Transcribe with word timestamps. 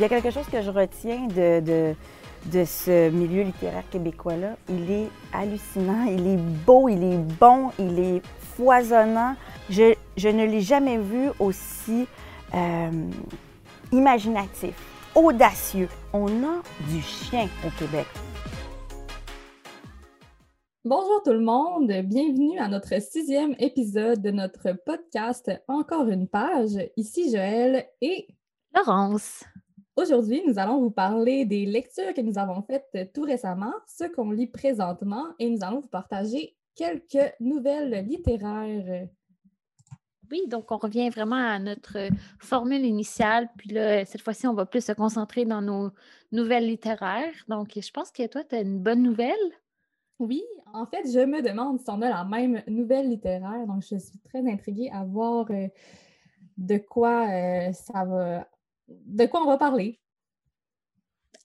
Il 0.00 0.04
y 0.04 0.06
a 0.06 0.08
quelque 0.08 0.30
chose 0.30 0.46
que 0.50 0.62
je 0.62 0.70
retiens 0.70 1.26
de, 1.26 1.60
de, 1.60 1.94
de 2.46 2.64
ce 2.64 3.10
milieu 3.10 3.42
littéraire 3.42 3.84
québécois-là. 3.90 4.56
Il 4.70 4.90
est 4.90 5.08
hallucinant, 5.30 6.04
il 6.04 6.26
est 6.26 6.38
beau, 6.38 6.88
il 6.88 7.04
est 7.04 7.18
bon, 7.38 7.68
il 7.78 7.98
est 7.98 8.22
foisonnant. 8.56 9.36
Je, 9.68 9.94
je 10.16 10.28
ne 10.30 10.46
l'ai 10.46 10.62
jamais 10.62 10.96
vu 10.96 11.28
aussi 11.38 12.06
euh, 12.54 12.90
imaginatif, 13.92 14.74
audacieux. 15.14 15.90
On 16.14 16.28
a 16.44 16.62
du 16.88 17.02
chien 17.02 17.46
au 17.66 17.70
Québec. 17.78 18.06
Bonjour 20.82 21.22
tout 21.22 21.34
le 21.34 21.44
monde, 21.44 21.92
bienvenue 22.06 22.58
à 22.58 22.68
notre 22.68 23.02
sixième 23.02 23.54
épisode 23.58 24.22
de 24.22 24.30
notre 24.30 24.72
podcast 24.86 25.50
Encore 25.68 26.08
une 26.08 26.26
page. 26.26 26.78
Ici 26.96 27.30
Joël 27.30 27.84
et 28.00 28.28
Laurence. 28.74 29.44
Aujourd'hui, 29.96 30.42
nous 30.46 30.58
allons 30.58 30.80
vous 30.80 30.90
parler 30.90 31.44
des 31.44 31.66
lectures 31.66 32.14
que 32.14 32.20
nous 32.20 32.38
avons 32.38 32.62
faites 32.62 33.12
tout 33.12 33.22
récemment, 33.22 33.72
ce 33.86 34.04
qu'on 34.04 34.30
lit 34.30 34.46
présentement, 34.46 35.26
et 35.38 35.48
nous 35.50 35.62
allons 35.62 35.80
vous 35.80 35.88
partager 35.88 36.56
quelques 36.74 37.34
nouvelles 37.40 38.06
littéraires. 38.06 39.08
Oui, 40.30 40.42
donc 40.46 40.70
on 40.70 40.78
revient 40.78 41.10
vraiment 41.10 41.36
à 41.36 41.58
notre 41.58 42.08
formule 42.38 42.84
initiale. 42.84 43.48
Puis 43.56 43.70
là, 43.70 44.04
cette 44.04 44.22
fois-ci, 44.22 44.46
on 44.46 44.54
va 44.54 44.64
plus 44.64 44.84
se 44.84 44.92
concentrer 44.92 45.44
dans 45.44 45.60
nos 45.60 45.90
nouvelles 46.30 46.66
littéraires. 46.66 47.34
Donc, 47.48 47.72
je 47.74 47.90
pense 47.90 48.12
que 48.12 48.26
toi, 48.28 48.44
tu 48.44 48.54
as 48.54 48.60
une 48.60 48.78
bonne 48.78 49.02
nouvelle. 49.02 49.34
Oui, 50.20 50.42
en 50.72 50.86
fait, 50.86 51.10
je 51.10 51.24
me 51.24 51.42
demande 51.42 51.80
si 51.80 51.86
on 51.88 52.00
a 52.02 52.08
la 52.08 52.24
même 52.24 52.62
nouvelle 52.68 53.08
littéraire. 53.08 53.66
Donc, 53.66 53.82
je 53.82 53.96
suis 53.96 54.18
très 54.20 54.46
intriguée 54.48 54.90
à 54.92 55.04
voir 55.04 55.46
euh, 55.50 55.66
de 56.56 56.78
quoi 56.78 57.28
euh, 57.28 57.72
ça 57.72 58.04
va. 58.04 58.46
De 58.90 59.26
quoi 59.26 59.42
on 59.42 59.46
va 59.46 59.58
parler? 59.58 60.00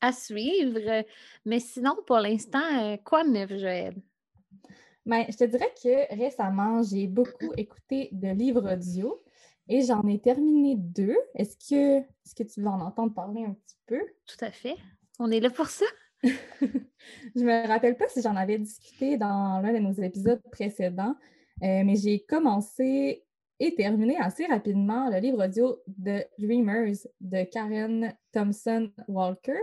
À 0.02 0.12
suivre. 0.12 1.04
Mais 1.46 1.60
sinon, 1.60 1.96
pour 2.06 2.18
l'instant, 2.18 2.64
euh, 2.82 2.98
quoi 3.04 3.24
de 3.24 3.30
neuf, 3.30 3.50
Joël? 3.50 3.96
Bien, 5.06 5.26
je 5.30 5.38
te 5.38 5.44
dirais 5.44 5.72
que 5.82 6.16
récemment, 6.16 6.82
j'ai 6.82 7.08
beaucoup 7.08 7.54
écouté 7.58 8.10
de 8.12 8.30
livres 8.30 8.74
audio 8.74 9.22
et 9.68 9.84
j'en 9.84 10.06
ai 10.08 10.20
terminé 10.20 10.76
deux. 10.76 11.18
Est-ce 11.36 11.58
que, 11.58 12.00
est 12.00 12.38
que 12.38 12.44
tu 12.44 12.62
veux 12.62 12.68
en 12.68 12.82
entendre 12.82 13.14
parler 13.14 13.46
un 13.46 13.54
petit 13.54 13.78
peu? 13.86 14.02
Tout 14.26 14.44
à 14.44 14.52
fait. 14.52 14.76
On 15.20 15.30
est 15.32 15.40
là 15.40 15.50
pour 15.50 15.68
ça. 15.68 15.86
je 16.24 17.44
me 17.44 17.68
rappelle 17.68 17.98
pas 17.98 18.08
si 18.08 18.22
j'en 18.22 18.36
avais 18.36 18.58
discuté 18.58 19.18
dans 19.18 19.60
l'un 19.62 19.74
de 19.74 19.80
nos 19.80 19.94
épisodes 19.94 20.42
précédents, 20.52 21.16
euh, 21.62 21.84
mais 21.84 21.96
j'ai 21.96 22.22
commencé 22.22 23.24
et 23.60 23.76
terminé 23.76 24.18
assez 24.18 24.46
rapidement 24.46 25.10
le 25.10 25.20
livre 25.20 25.46
audio 25.46 25.78
de 25.88 26.24
Dreamers 26.38 26.98
de 27.22 27.44
Karen 27.44 28.14
Thompson 28.32 28.92
Walker. 29.08 29.60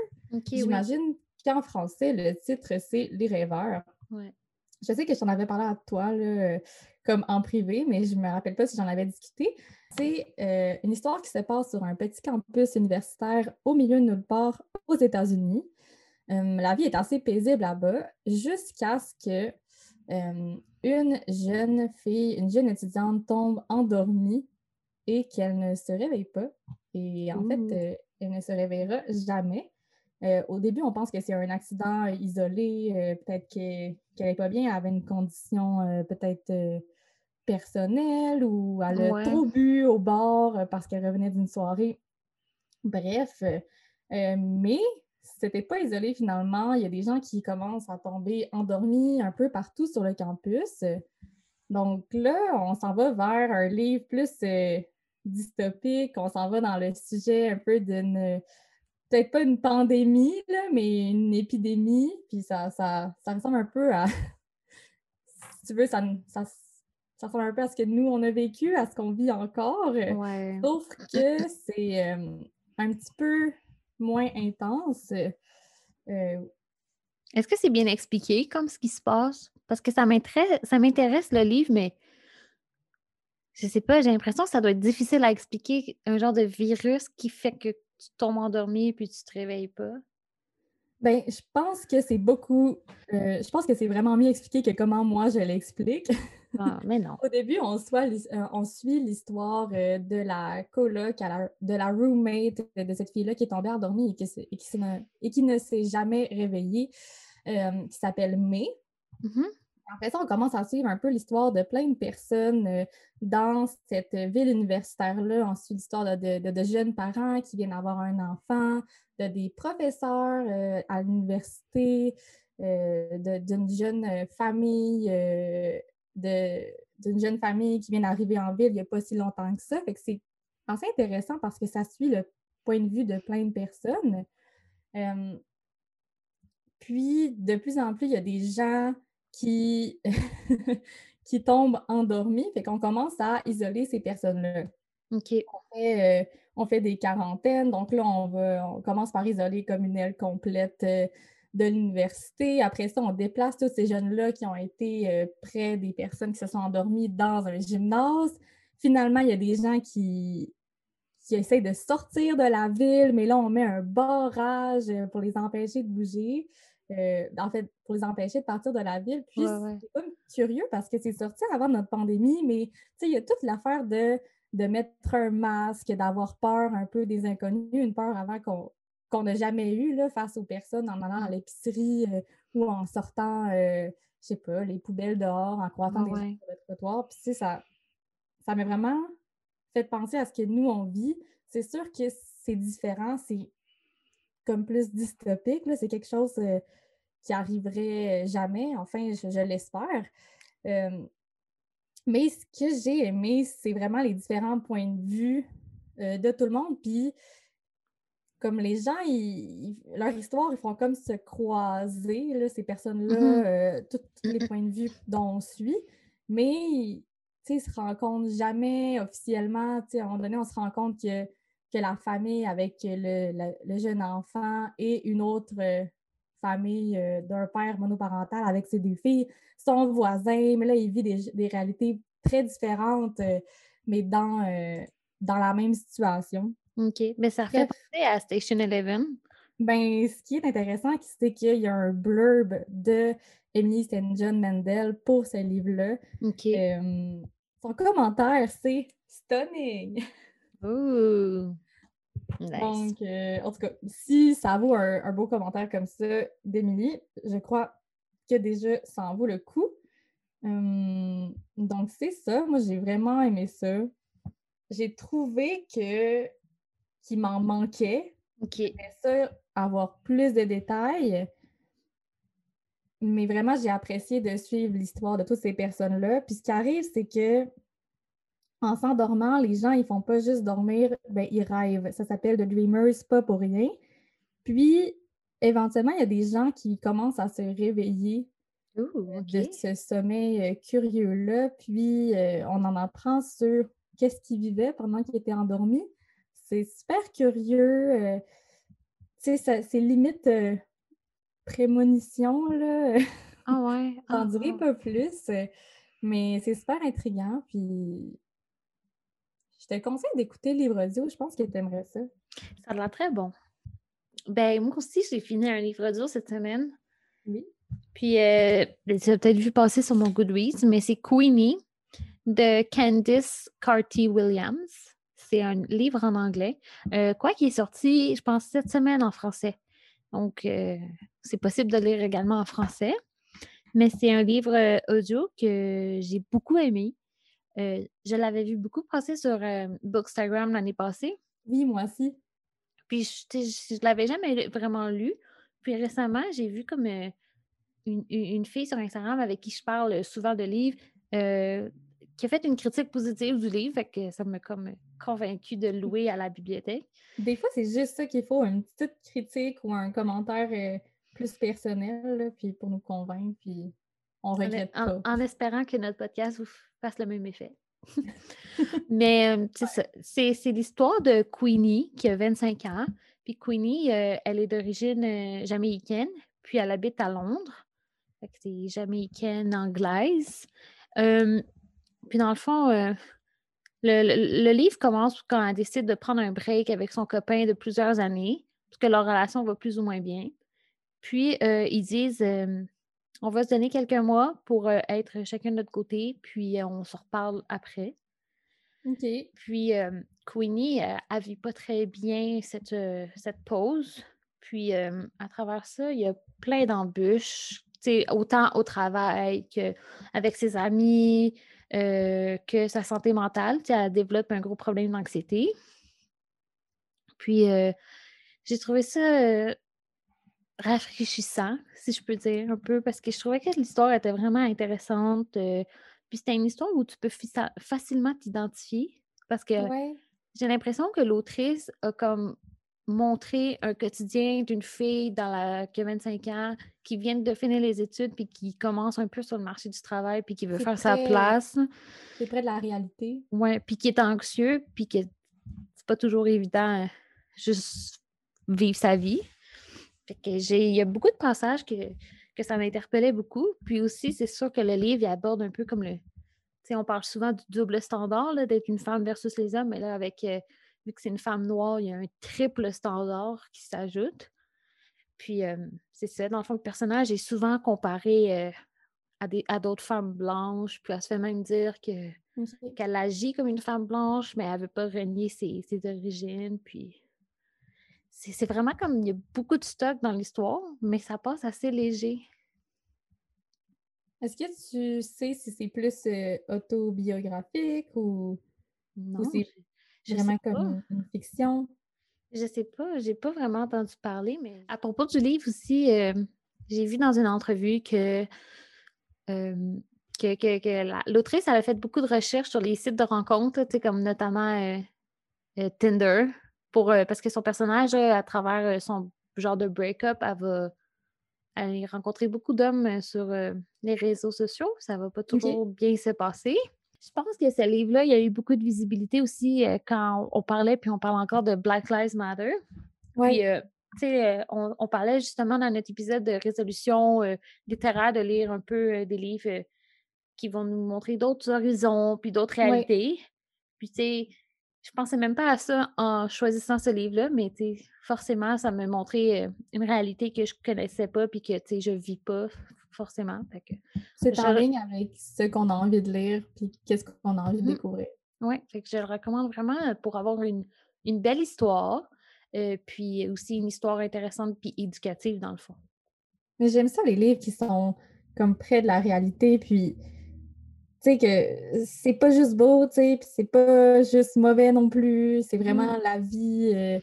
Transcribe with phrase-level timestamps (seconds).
[0.51, 3.83] J'imagine qu'en français, le titre, c'est Les rêveurs.
[4.11, 6.11] Je sais que je t'en avais parlé à toi,
[7.05, 9.57] comme en privé, mais je ne me rappelle pas si j'en avais discuté.
[9.97, 14.05] C'est euh, une histoire qui se passe sur un petit campus universitaire au milieu de
[14.05, 15.63] nulle part aux États-Unis
[16.29, 19.55] la vie est assez paisible là-bas jusqu'à ce que
[20.83, 24.47] une jeune fille, une jeune étudiante tombe endormie
[25.07, 26.51] et qu'elle ne se réveille pas.
[26.95, 29.71] Et en fait, euh, elle ne se réveillera jamais.
[30.23, 34.49] Euh, au début, on pense que c'est un accident isolé, euh, peut-être qu'elle n'est pas
[34.49, 35.79] bien, elle avait une condition
[36.09, 36.53] peut-être
[37.45, 41.99] personnelle ou elle a trop bu au bar parce qu'elle revenait d'une soirée.
[42.85, 43.43] Bref,
[44.11, 44.79] mais
[45.23, 46.75] c'était pas isolé finalement.
[46.75, 50.15] Il y a des gens qui commencent à tomber endormis un peu partout sur le
[50.15, 50.85] campus.
[51.71, 54.81] Donc là, on s'en va vers un livre plus euh,
[55.25, 56.13] dystopique.
[56.17, 58.41] On s'en va dans le sujet un peu d'une,
[59.09, 62.13] peut-être pas une pandémie, mais une épidémie.
[62.29, 64.07] Puis ça, ça, ressemble un peu à,
[65.61, 66.45] si tu veux, ça, ça,
[67.23, 69.95] ressemble un peu à ce que nous, on a vécu, à ce qu'on vit encore.
[70.63, 72.39] Sauf que c'est euh,
[72.79, 73.53] un petit peu
[74.03, 75.13] moins intense.
[76.09, 76.39] Euh,
[77.35, 79.51] Est-ce que c'est bien expliqué comme ce qui se passe?
[79.67, 81.95] Parce que ça m'intéresse le livre, mais
[83.55, 86.43] je sais pas, j'ai l'impression que ça doit être difficile à expliquer un genre de
[86.43, 89.93] virus qui fait que tu tombes endormi puis tu te réveilles pas.
[91.01, 92.79] Ben, je pense que c'est beaucoup.
[93.13, 96.09] Euh, je pense que c'est vraiment mieux expliqué que comment moi je l'explique.
[96.59, 97.17] Ah, mais non.
[97.23, 101.19] Au début, on, euh, on suit l'histoire euh, de la coloc,
[101.61, 104.49] de la roommate de cette fille-là qui est tombée endormie et qui,
[105.23, 106.91] et qui, ne s'est jamais réveillée,
[107.47, 108.69] qui s'appelle May.
[109.23, 109.47] Mm-hmm.
[109.95, 112.87] En fait, on commence à suivre un peu l'histoire de plein de personnes
[113.21, 115.49] dans cette ville universitaire-là.
[115.51, 118.81] On suit l'histoire de, jeunes parents qui viennent avoir un enfant,
[119.19, 120.47] de des professeurs
[120.89, 122.15] à l'université,
[122.59, 125.11] d'une jeune famille
[126.15, 129.63] d'une jeune famille qui vient d'arriver en ville il n'y a pas si longtemps que
[129.63, 129.81] ça.
[129.83, 130.21] Fait que c'est
[130.67, 132.25] assez intéressant parce que ça suit le
[132.65, 134.25] point de vue de plein de personnes.
[134.97, 135.39] Euh,
[136.79, 138.93] puis, de plus en plus, il y a des gens
[139.31, 140.01] qui,
[141.25, 142.47] qui tombent endormis.
[142.55, 144.65] Fait qu'on commence à isoler ces personnes-là.
[145.13, 145.33] OK.
[145.33, 146.25] Euh,
[146.57, 147.71] on fait, des quarantaines.
[147.71, 151.07] Donc là, on, va, on commence par isoler comme une aile complète euh,
[151.55, 152.63] de l'université.
[152.63, 156.39] Après ça, on déplace tous ces jeunes-là qui ont été euh, près des personnes qui
[156.39, 158.39] se sont endormies dans un gymnase.
[158.79, 160.53] Finalement, il y a des gens qui,
[161.27, 165.21] qui essayent de sortir de la ville, mais là, on met un barrage euh, pour
[165.21, 166.49] les empêcher de bouger.
[166.91, 169.25] Euh, en fait, pour les empêcher de partir de la ville.
[169.29, 169.43] Puis
[169.81, 170.03] c'est pas
[170.35, 172.71] curieux parce que c'est sorti avant notre pandémie, mais
[173.03, 174.19] il y a toute l'affaire de,
[174.53, 178.71] de mettre un masque, d'avoir peur un peu des inconnus, une peur avant qu'on
[179.13, 182.23] qu'on n'a jamais eu là, face aux personnes en allant à l'épicerie euh,
[182.55, 183.91] ou en sortant, euh,
[184.23, 187.09] je sais pas, les poubelles dehors, en croisant des gens sur le trottoir.
[187.09, 187.63] Puis, ça,
[188.47, 188.99] ça m'a vraiment
[189.75, 191.15] fait penser à ce que nous, on vit.
[191.47, 192.05] C'est sûr que
[192.43, 193.51] c'est différent, c'est
[194.47, 196.59] comme plus dystopique, c'est quelque chose euh,
[197.23, 200.05] qui arriverait jamais, enfin, je, l'espère.
[200.65, 205.47] mais ce que j'ai aimé, c'est vraiment les différents points de vue
[205.99, 206.81] de tout le monde.
[206.83, 207.13] Puis
[208.43, 208.97] comme les gens,
[209.97, 213.45] leur histoire, ils font comme se croiser, là, ces personnes-là, Mhm.
[213.47, 215.77] euh, tous les points de vue dont on suit,
[216.29, 216.53] mais
[217.49, 219.79] ils se rencontrent jamais officiellement.
[219.79, 223.55] À un moment donné, on se rend compte que, que la famille avec le, le-
[223.65, 225.85] le jeune enfant et une autre euh,
[226.41, 229.29] famille euh, d'un père monoparental avec ses deux filles
[229.59, 233.21] sont voisins, mais là, ils vivent des, des réalités très différentes,
[233.87, 234.41] mais dans,
[235.21, 236.53] dans la même situation.
[236.77, 237.03] OK.
[237.19, 239.07] Mais ça fait penser à Station Eleven.
[239.59, 243.15] Ben, ce qui est intéressant, c'est qu'il y a un blurb de
[243.55, 244.17] Emily St.
[244.17, 245.97] John Mandel pour ce livre-là.
[246.23, 246.47] OK.
[246.47, 247.21] Euh,
[247.61, 250.03] son commentaire, c'est stunning.
[250.65, 251.55] Ooh.
[252.41, 252.61] Nice.
[252.61, 256.99] Donc, euh, en tout cas, si ça vaut un, un beau commentaire comme ça d'Emily,
[257.25, 257.75] je crois
[258.29, 259.69] que déjà, ça en vaut le coup.
[260.43, 262.45] Hum, donc, c'est ça.
[262.47, 263.79] Moi, j'ai vraiment aimé ça.
[264.71, 266.27] J'ai trouvé que
[267.03, 268.15] qu'il m'en manquait.
[268.41, 268.57] OK.
[268.57, 271.29] J'aimerais ça avoir plus de détails.
[273.01, 276.21] Mais vraiment, j'ai apprécié de suivre l'histoire de toutes ces personnes-là.
[276.21, 277.49] Puis ce qui arrive, c'est que
[278.63, 281.91] en s'endormant, les gens, ils font pas juste dormir, ben, ils rêvent.
[281.91, 283.69] Ça s'appelle The Dreamers, pas pour rien.
[284.45, 284.95] Puis,
[285.41, 288.29] éventuellement, il y a des gens qui commencent à se réveiller
[288.79, 291.51] Ooh, de ce sommeil euh, curieux-là.
[291.59, 293.65] Puis, euh, on en apprend sur
[293.99, 295.85] qu'est-ce qu'ils vivaient pendant qu'ils étaient endormis.
[296.53, 297.93] C'est super curieux.
[297.93, 298.19] euh,
[299.25, 300.55] tu sais, c'est limite euh,
[301.47, 302.99] prémonition, là.
[303.47, 303.95] Ah ouais.
[304.11, 304.59] Ah, ah.
[304.59, 305.31] pas plus,
[306.03, 307.43] mais c'est super intriguant.
[307.49, 308.21] Puis,
[309.61, 311.09] je te conseille d'écouter le livre audio.
[311.09, 312.01] Je pense que tu aimerais ça.
[312.67, 313.33] Ça a l'air très bon.
[314.29, 316.71] Ben, moi aussi, j'ai fini un livre audio cette semaine.
[317.25, 317.47] Oui.
[317.95, 321.57] Puis, euh, ben, tu as peut-être vu passer sur mon Goodreads, mais c'est Queenie
[322.27, 324.92] de Candice Carty Williams.
[325.33, 326.59] C'est un livre en anglais.
[326.93, 329.59] Euh, quoi qui est sorti, je pense, cette semaine en français.
[330.13, 330.77] Donc, euh,
[331.23, 332.95] c'est possible de lire également en français.
[333.75, 336.95] Mais c'est un livre euh, audio que j'ai beaucoup aimé.
[337.59, 339.39] Euh, je l'avais vu beaucoup passer sur
[339.83, 341.17] Bookstagram l'année passée.
[341.47, 342.15] Oui, moi aussi.
[342.89, 343.39] Puis je,
[343.75, 345.15] je l'avais jamais vraiment lu.
[345.63, 347.13] Puis récemment, j'ai vu comme une,
[347.87, 350.79] une- une fille sur Instagram avec qui je parle souvent de livres
[351.15, 351.71] euh,
[352.17, 353.75] qui a fait une critique positive du livre.
[353.75, 354.73] Fait que ça m'a comme
[355.05, 356.87] convaincue de le louer à la bibliothèque.
[357.19, 360.79] Des fois, c'est juste ça qu'il faut, une petite critique ou un commentaire euh,
[361.15, 363.73] plus personnel, là, puis pour nous convaincre, puis
[364.23, 365.11] on regrette en- pas.
[365.13, 366.49] en espérant que notre podcast vous
[366.81, 367.53] fasse le même effet.
[368.89, 369.47] Mais euh,
[370.01, 370.35] c'est.
[370.35, 372.87] C'est l'histoire de Queenie qui a 25 ans.
[373.25, 376.09] Puis Queenie, euh, elle est d'origine euh, jamaïcaine,
[376.43, 377.67] puis elle habite à Londres.
[378.41, 380.47] C'est jamaïcaine anglaise.
[380.99, 381.43] Euh,
[382.13, 382.93] puis dans le fond, euh,
[383.83, 387.47] le, le- le livre commence quand elle décide de prendre un break avec son copain
[387.47, 390.29] de plusieurs années, parce que leur relation va plus ou moins bien.
[391.01, 392.63] Puis euh, ils disent euh,
[393.23, 396.99] on va se donner quelques mois pour être chacun de notre côté, puis on se
[396.99, 397.97] reparle après.
[398.85, 399.07] OK.
[399.37, 399.73] Puis
[400.27, 402.77] Queenie, elle vit pas très bien cette,
[403.17, 404.05] cette pause.
[404.41, 407.65] Puis euh, à travers ça, il y a plein d'embûches,
[408.11, 411.33] autant au travail qu'avec ses amis,
[411.75, 413.61] euh, que sa santé mentale.
[413.69, 415.53] Elle développe un gros problème d'anxiété.
[417.19, 417.73] Puis euh,
[418.45, 419.55] j'ai trouvé ça euh,
[420.59, 424.41] rafraîchissant, si je peux dire un peu, parce que je trouvais que l'histoire était vraiment
[424.41, 425.29] intéressante.
[425.33, 427.11] puis c'était une histoire où tu peux
[427.59, 429.95] facilement t'identifier parce que Ouais.
[430.39, 432.37] j'ai l'impression que l'autrice a comme
[432.93, 437.61] montré un quotidien d'une fille dans la, qui a 25 ans, qui vient de finir
[437.61, 440.59] les études, puis qui commence un peu sur le marché du travail, puis qui veut
[440.59, 441.59] faire sa place.
[442.19, 443.23] C'est près de la réalité.
[443.33, 444.99] Ouais, puis qui est anxieux, puis que
[445.75, 446.87] c'est pas toujours évident euh,
[447.37, 448.01] juste
[448.49, 449.21] vivre sa vie.
[450.07, 451.75] Fait que j'ai, il y a beaucoup de passages que,
[452.37, 453.49] que ça m'interpellait beaucoup.
[453.65, 455.95] Puis aussi, c'est sûr que le livre, il aborde un peu comme le.
[455.95, 459.69] Tu sais, on parle souvent du double standard, là, d'être une femme versus les hommes,
[459.71, 460.23] mais là, avec.
[460.25, 460.39] euh,
[460.87, 464.31] vu que c'est une femme noire, il y a un triple standard qui s'ajoute.
[465.19, 465.57] Puis, euh,
[465.93, 466.29] c'est ça.
[466.29, 468.51] Dans le fond, le personnage est souvent comparé euh,
[469.21, 472.11] à, des, à d'autres femmes blanches, puis elle se fait même dire que
[472.77, 476.59] qu'elle agit comme une femme blanche, mais elle veut pas renier ses, ses origines.
[476.59, 477.03] Puis
[478.11, 481.45] c'est c'est vraiment comme il y a beaucoup de stock dans l'histoire, mais ça passe
[481.45, 482.27] assez léger.
[484.23, 488.39] Est-ce que tu sais si c'est plus euh, autobiographique ou
[488.97, 489.47] Non, c'est
[490.09, 490.53] vraiment sais pas.
[490.53, 491.69] comme une fiction?
[492.33, 496.15] Je sais pas, j'ai pas vraiment entendu parler, mais à propos du livre aussi, euh,
[496.69, 498.25] j'ai vu dans une entrevue que,
[499.31, 499.77] euh,
[500.19, 503.05] que, que- que la- l'autrice elle a fait beaucoup de recherches sur les sites de
[503.05, 504.81] rencontres, comme notamment
[505.59, 506.27] euh, Tinder.
[506.71, 510.71] pour, parce que son personnage, à travers son genre de break-up, elle va
[511.55, 513.27] aller rencontrer beaucoup d'hommes sur
[513.83, 514.75] les réseaux sociaux.
[514.79, 516.57] Ça va pas toujours bien se passer.
[517.05, 520.43] Je pense que ce livre-là, il y a eu beaucoup de visibilité aussi quand on
[520.43, 522.53] parlait, puis on parle encore de Black Lives Matter.
[523.17, 523.43] Oui.
[524.49, 527.21] on, on, parlait justement dans notre épisode de résolution
[527.67, 529.65] littéraire de lire un peu des livres
[530.37, 533.21] qui vont nous montrer d'autres horizons, puis d'autres réalités.
[533.79, 534.29] Puis, tu sais,
[534.83, 537.53] je pensais même pas à ça en choisissant ce livre-là, mais
[538.05, 542.49] forcément, ça m'a montré une réalité que je connaissais pas puis que je vis pas
[542.93, 543.41] forcément.
[544.17, 547.63] C'est en ligne avec ce qu'on a envie de lire puis qu'est-ce qu'on a envie
[547.63, 547.75] de mmh.
[547.75, 548.07] découvrir.
[548.41, 550.65] Oui, fait que je le recommande vraiment pour avoir une,
[551.05, 552.03] belle histoire,
[552.87, 555.77] puis aussi une histoire intéressante puis éducative dans le fond.
[556.59, 557.95] Mais j'aime ça les livres qui sont
[558.37, 559.97] comme près de la réalité puis
[561.03, 564.89] tu sais, que c'est pas juste beau, tu sais, puis c'est pas juste mauvais non
[564.89, 567.01] plus, c'est vraiment la vie euh,